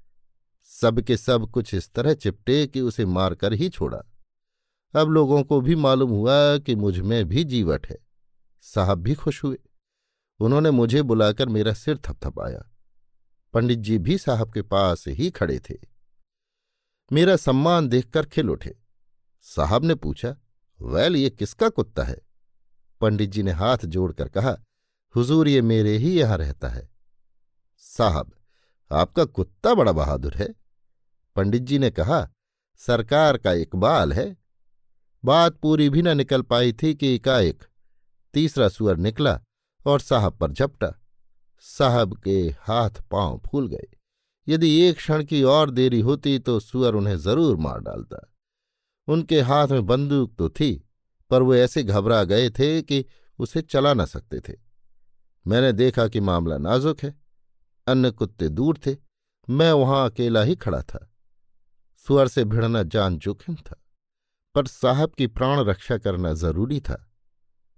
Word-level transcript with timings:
सब 0.82 1.02
के 1.02 1.18
सब 1.18 1.52
कुछ 1.52 1.74
इस 1.74 1.94
तरह 1.94 2.14
चिपटे 2.14 2.68
कि 2.68 2.82
उसे 2.82 3.06
मारकर 3.06 3.54
ही 3.54 3.70
छोड़ा। 3.70 4.04
अब 4.96 5.10
लोगों 5.10 5.44
को 5.44 5.62
भी 5.62 5.76
मालूम 5.76 6.10
हुआ 6.10 6.58
कि 6.58 6.76
मुझमें 6.76 7.26
भी 7.26 7.44
जीवट 7.44 7.88
है। 7.88 7.98
साहब 8.62 8.98
भी 8.98 9.16
खुश 9.16 9.44
हुए। 9.44 9.58
उन्होंने 10.40 10.72
मुझे 10.72 11.02
बुलाकर 11.02 11.50
मेरा 11.50 11.74
सिर 11.74 11.98
थपथपाया। 11.98 12.72
पंडित 13.54 13.80
जी 13.80 13.98
भी 13.98 14.18
साहब 14.18 14.54
के 14.54 14.62
पास 14.62 15.08
ही 15.08 15.30
खड़े 15.30 15.60
थे। 15.60 15.76
मेरा 17.14 17.36
सम्मान 17.36 17.88
देखकर 17.88 18.26
खिल 18.26 18.50
उठे। 18.50 18.78
साहब 19.42 19.84
ने 19.84 19.96
पूछा, 19.96 20.36
वैल, 20.82 21.16
ये 21.16 21.30
किसका 21.30 21.70
कुत्ता 21.70 22.04
है? 22.04 22.22
पंडित 23.02 23.30
जी 23.30 23.44
ने 23.44 23.52
हाथ 23.52 23.78
जोड़कर 23.78 24.30
कहा, 24.30 24.58
हुजूर, 25.16 25.48
ये 25.48 25.62
मेरे 25.62 25.98
ही 25.98 26.20
यहाँ 26.20 26.38
रहता 26.38 26.70
है। 26.70 26.90
साहब, 27.78 28.32
आपका 28.92 29.26
कुत्ता 29.26 29.74
बड़ा 29.74 29.92
बहादुर 29.92 30.34
है। 30.34 30.69
पंडित 31.40 31.62
जी 31.62 31.78
ने 31.80 31.90
कहा, 31.92 32.28
सरकार 32.82 33.38
का 33.38 33.52
इकबाल 33.54 34.14
है। 34.14 34.38
बात 35.24 35.56
पूरी 35.56 35.90
भी 35.90 36.02
न 36.02 36.18
निकल 36.18 36.42
पाई 36.42 36.74
थी 36.74 36.94
कि 36.96 37.14
एकाएक 37.16 37.64
तीसरा 38.34 38.68
सुअर 38.70 38.98
निकला 38.98 39.40
और 39.86 40.00
साहब 40.00 40.38
पर 40.38 40.52
झपटा। 40.52 40.92
साहब 41.60 42.18
के 42.18 42.38
हाथ 42.60 43.02
पाँव 43.12 43.42
फूल 43.46 43.68
गए। 43.68 43.88
यदि 44.48 44.76
एक 44.82 44.96
क्षण 44.96 45.24
की 45.24 45.44
और 45.44 45.70
देरी 45.70 46.00
होती 46.00 46.38
तो 46.40 46.60
सुअर 46.60 46.96
उन्हें 46.96 47.18
ज़रूर 47.18 47.58
मार 47.58 47.80
डालता। 47.80 48.34
उनके 49.08 49.42
हाथ 49.42 49.68
में 49.68 49.86
बंदूक 49.86 50.36
तो 50.36 50.50
थी, 50.50 50.88
पर 51.32 51.42
वो 51.42 51.56
ऐसे 51.56 51.84
घबरा 51.84 52.24
गए 52.24 52.50
थे 52.50 52.82
कि 52.82 53.06
उसे 53.40 53.62
चला 53.62 53.94
न 53.94 54.06
सकते 54.06 54.40
थे। 54.40 54.58
मैंने 55.48 55.72
देखा 55.74 56.08
कि 56.08 56.20
मामला 56.20 56.58
नाजुक 56.58 57.02
है। 57.02 57.20
अन्य 57.88 58.12
कुत्ते 58.12 58.50
दूर 58.50 58.80
थे। 58.86 58.96
मैं 59.50 59.72
वहाँ 59.72 60.10
अकेला 60.10 60.44
ही 60.44 60.56
खड़ा 60.56 60.82
था। 60.82 61.09
सुअर 62.10 62.28
से 62.28 62.44
भिड़ना 62.44 62.82
जान 62.84 63.18
जोखिम 63.18 63.56
था, 63.56 63.76
पर 64.56 64.68
साहब 64.68 65.12
की 65.18 65.26
प्राण 65.28 65.60
रक्षा 65.60 65.98
करना 65.98 66.32
ज़रूरी 66.34 66.80
था। 66.80 66.96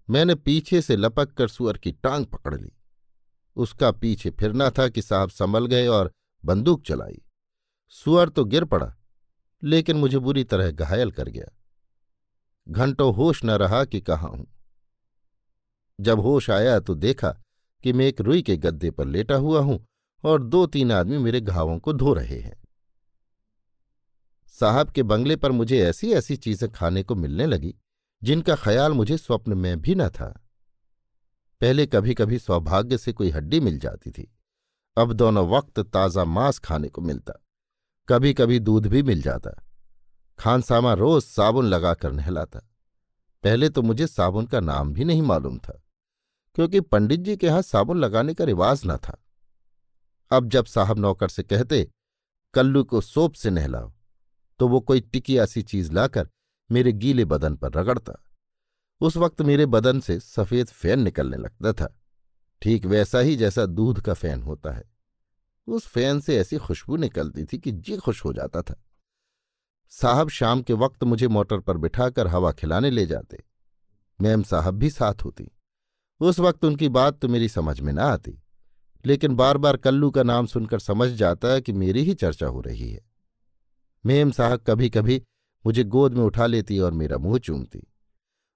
मैंने 0.08 0.36
पीछे 0.36 0.82
से 0.82 0.96
लपक 0.96 1.34
कर 1.34 1.48
सुअर 1.48 1.78
की 1.78 1.92
टांग 1.94 2.26
पकड़ 2.26 2.54
ली। 2.56 2.72
उसका 3.58 3.90
पीछे 3.92 4.30
फिरना 4.32 4.70
था 4.70 4.88
कि 4.88 5.02
साहब 5.02 5.30
संभल 5.30 5.66
गए 5.66 5.88
और 5.88 6.12
बंदूक 6.44 6.84
चलाई। 6.84 7.22
सुअर 7.94 8.30
तो 8.30 8.46
गिर 8.46 8.66
पड़ा, 8.66 8.94
लेकिन 9.64 9.98
मुझे 9.98 10.20
बुरी 10.20 10.44
तरह 10.44 10.72
घायल 10.72 11.12
कर 11.12 11.30
गया। 11.30 11.52
घंटों 12.68 13.14
होश 13.16 13.44
न 13.46 13.58
रहा 13.58 13.84
कि 13.86 14.02
कहाँ 14.02 14.30
हूँ। 14.30 14.48
जब 16.00 16.20
होश 16.20 16.50
आया 16.50 16.80
तो 16.80 16.96
देखा 16.96 17.36
कि 17.84 17.94
मैं 17.94 18.06
एक 18.06 18.22
रुई 18.22 18.42
के 18.42 18.58
गद्दे 18.58 18.92
पर 18.92 19.06
लेटा 19.08 19.36
हुआ 19.38 19.62
हूँ 19.62 19.86
और 20.24 20.44
दो 20.44 20.66
तीन 20.68 20.92
आदमी 20.92 21.18
मेरे 21.18 21.42
घावों 21.42 21.80
को 21.80 21.94
धो 21.94 22.14
रहे 22.14 22.40
हैं। 22.40 22.61
साहब 24.56 24.90
के 24.90 25.04
बंगले 25.04 25.36
पर 25.36 25.52
मुझे 25.52 25.80
ऐसी 25.80 26.12
ऐसी 26.14 26.36
चीज़ें 26.38 26.70
खाने 26.72 27.04
को 27.04 27.16
मिलने 27.16 27.46
लगी, 27.46 27.74
जिनका 28.22 28.56
ख्याल 28.56 28.94
मुझे 28.94 29.18
स्वप्न 29.18 29.54
में 29.54 29.82
भी 29.82 29.96
न 29.96 30.08
था। 30.10 30.28
पहले 31.62 31.86
कभी 31.86 32.14
कभी 32.14 32.40
सौभाग्य 32.40 32.98
से 32.98 33.14
कोई 33.14 33.30
हड्डी 33.30 33.60
मिल 33.60 33.80
जाती 33.80 34.12
थी। 34.12 34.32
अब 34.98 35.14
दोनों 35.14 35.48
वक्त 35.50 35.80
ताज़ा 35.82 36.26
मांस 36.26 36.60
खाने 36.60 36.90
को 36.90 37.02
मिलता। 37.02 37.34
कभी 38.08 38.34
कभी 38.34 38.60
दूध 38.60 38.88
भी 38.88 39.04
मिल 39.04 39.22
जाता। 39.22 39.52
खानसामा 40.40 40.94
रोज 40.94 41.24
साबुन 41.24 41.66
लगाकर 41.66 42.12
नहलाता। 42.12 42.60
पहले 43.44 43.70
तो 43.70 43.82
मुझे 43.82 44.08
साबुन 44.08 44.46
का 44.46 44.60
नाम 44.60 44.94
भी 44.94 45.04
नहीं 45.04 45.22
मालूम 45.22 45.58
था, 45.60 45.82
क्योंकि 46.56 46.80
पंडित 46.82 47.20
जी 47.20 47.36
के 47.38 47.48
यहाँ 47.48 47.62
साबुन 47.62 47.98
लगाने 47.98 48.34
का 48.34 48.44
रिवाज 48.44 48.82
न 48.86 48.98
था। 48.98 49.18
अब 50.32 50.50
जब 50.50 50.66
साहब 50.66 51.00
नौकर 51.00 51.30
से 51.30 51.44
कहते, 51.44 51.88
कल्लू 52.54 52.84
को 52.84 53.02
सोप 53.02 53.34
से 53.34 53.50
नहलाओ। 53.50 53.92
तो 54.62 54.68
वो 54.68 54.80
कोई 54.80 55.02
टिकिया 55.02 55.46
सी 55.46 55.62
चीज़ 55.62 55.92
लाकर 55.92 56.30
मेरे 56.72 56.92
गीले 56.92 57.26
बदन 57.26 57.56
पर 57.56 57.72
रगड़ता। 57.72 58.24
उस 59.02 59.18
वक्त 59.18 59.42
मेरे 59.42 59.66
बदन 59.66 60.00
से 60.00 60.20
सफ़ेद 60.20 60.68
फ़ैन 60.68 61.00
निकलने 61.00 61.38
लगता 61.38 61.74
था। 61.74 62.00
ठीक 62.62 62.86
वैसा 62.86 63.20
ही 63.20 63.36
जैसा 63.36 63.66
दूध 63.66 64.02
का 64.02 64.14
फ़ैन 64.14 64.42
होता 64.42 64.72
है। 64.72 64.84
उस 65.68 65.88
फ़ैन 65.88 66.20
से 66.20 66.38
ऐसी 66.38 66.58
खुशबू 66.58 66.98
निकलती 66.98 67.46
थी 67.46 67.58
कि 67.58 67.72
जी 67.72 67.98
खुश 67.98 68.26
हो 68.26 68.34
जाता 68.34 68.62
था। 68.62 68.84
साहब 69.90 70.30
शाम 70.30 70.62
के 70.62 70.74
वक्त 70.74 71.04
मुझे 71.04 71.28
मोटर 71.28 71.60
पर 71.60 71.78
बिठाकर 71.78 72.28
हवा 72.28 72.52
खिलाने 72.52 72.90
ले 72.90 73.06
जाते। 73.06 73.44
मैम 74.22 74.44
साहब 74.44 74.74
भी 74.74 74.90
साथ 74.90 75.26
होती। 75.26 75.52
उस 76.20 76.40
वक्त 76.40 76.66
उनकी 76.66 76.90
बात 76.90 77.20
तो 77.20 77.28
मेरी 77.28 77.50
समझ 77.50 77.80
में 77.80 77.94
ना 77.94 78.04
आती। 78.04 78.44
लेकिन 79.06 79.36
बार 79.36 79.58
बार 79.58 79.78
कल्लू 79.78 80.12
का 80.12 80.24
नाम 80.24 80.46
सुनकर 80.46 80.80
समझ 80.80 81.10
जाता 81.10 81.60
कि 81.60 81.74
मेरी 81.74 82.04
ही 82.04 82.14
चर्चा 82.14 82.48
हो 82.48 82.62
रही 82.62 82.92
है। 82.92 83.11
मेम 84.04 84.32
साहब 84.32 84.64
कभी 84.68 84.90
कभी 84.90 85.22
मुझे 85.66 85.84
गोद 85.86 86.14
में 86.14 86.24
उठा 86.24 86.46
लेती 86.46 86.78
और 86.80 86.94
मेरा 86.94 87.18
मुँह 87.18 87.40
चूमती। 87.40 87.82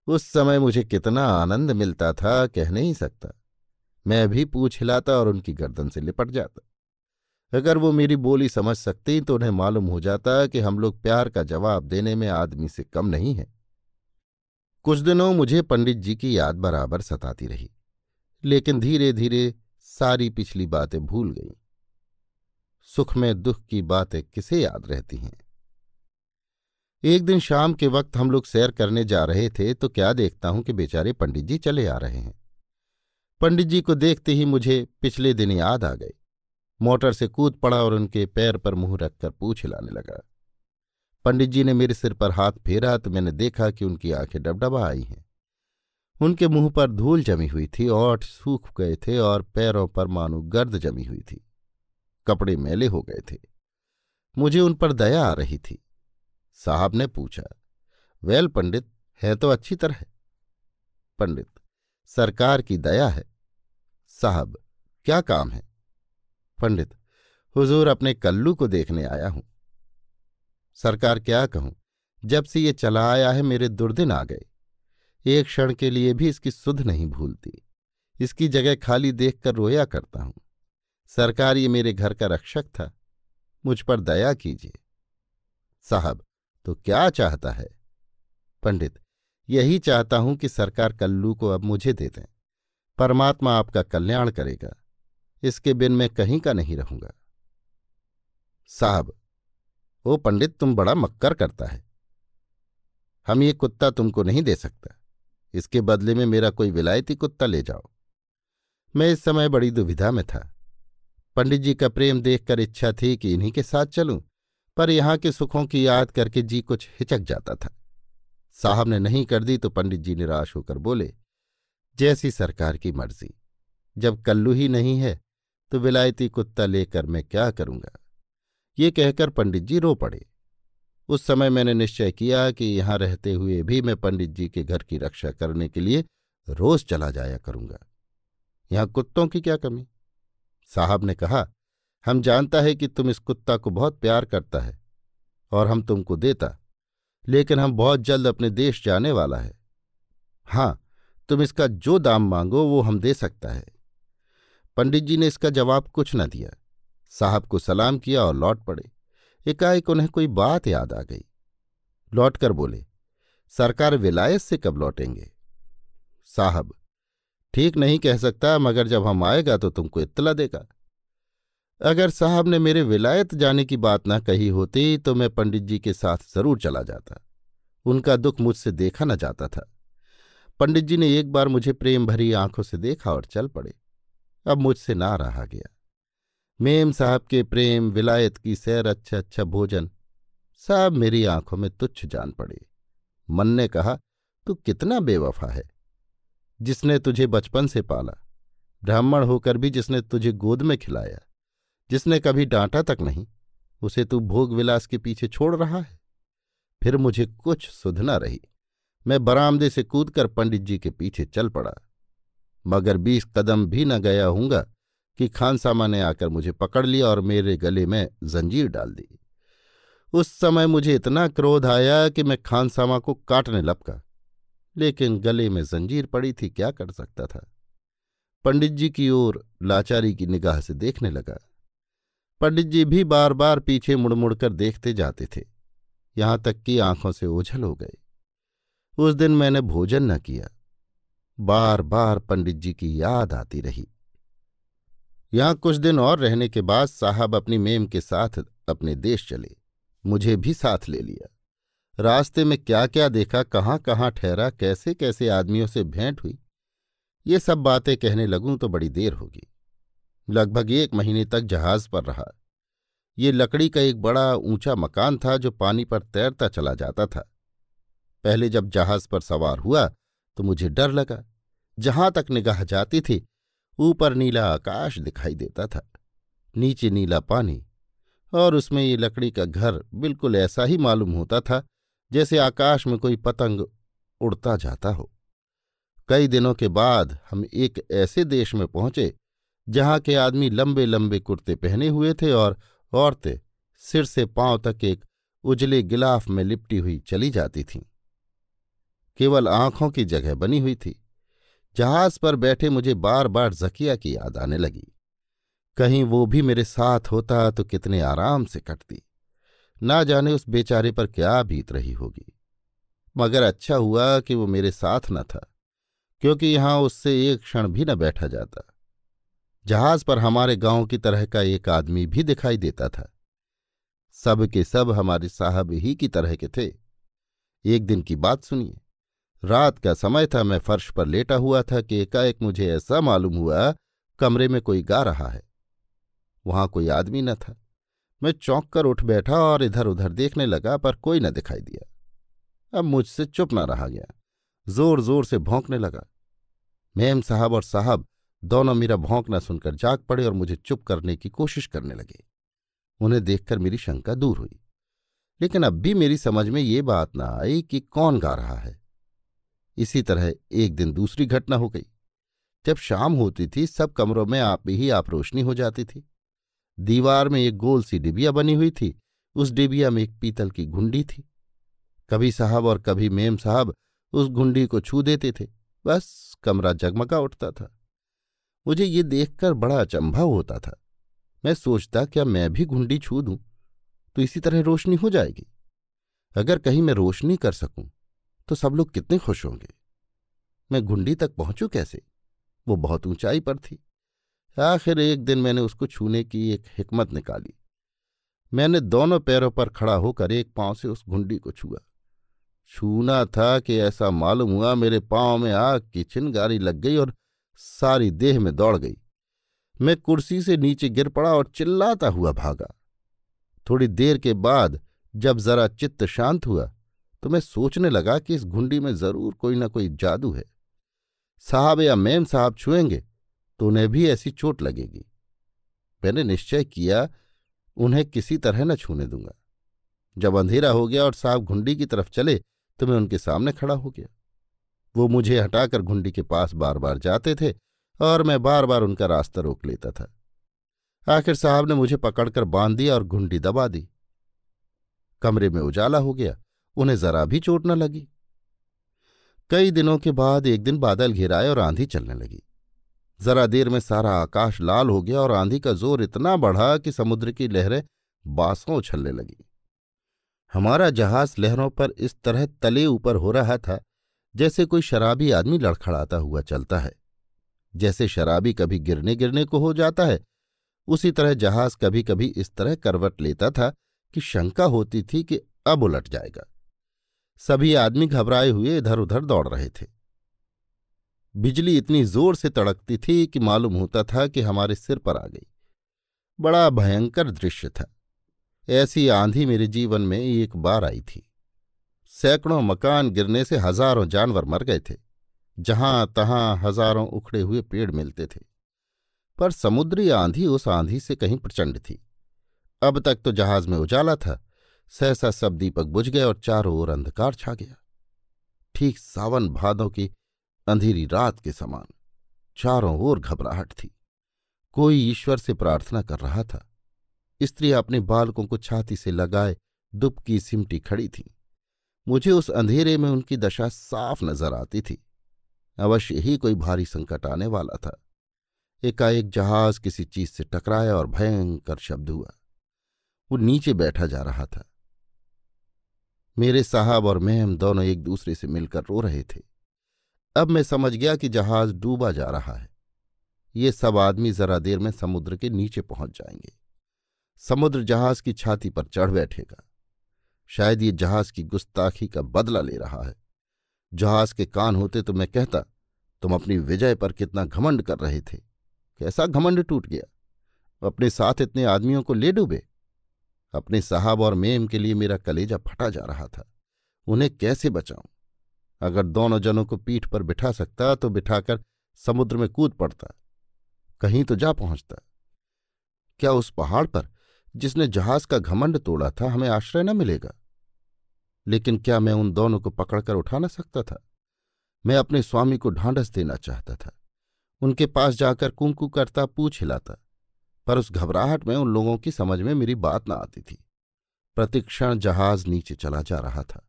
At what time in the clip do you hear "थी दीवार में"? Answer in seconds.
365.85-367.39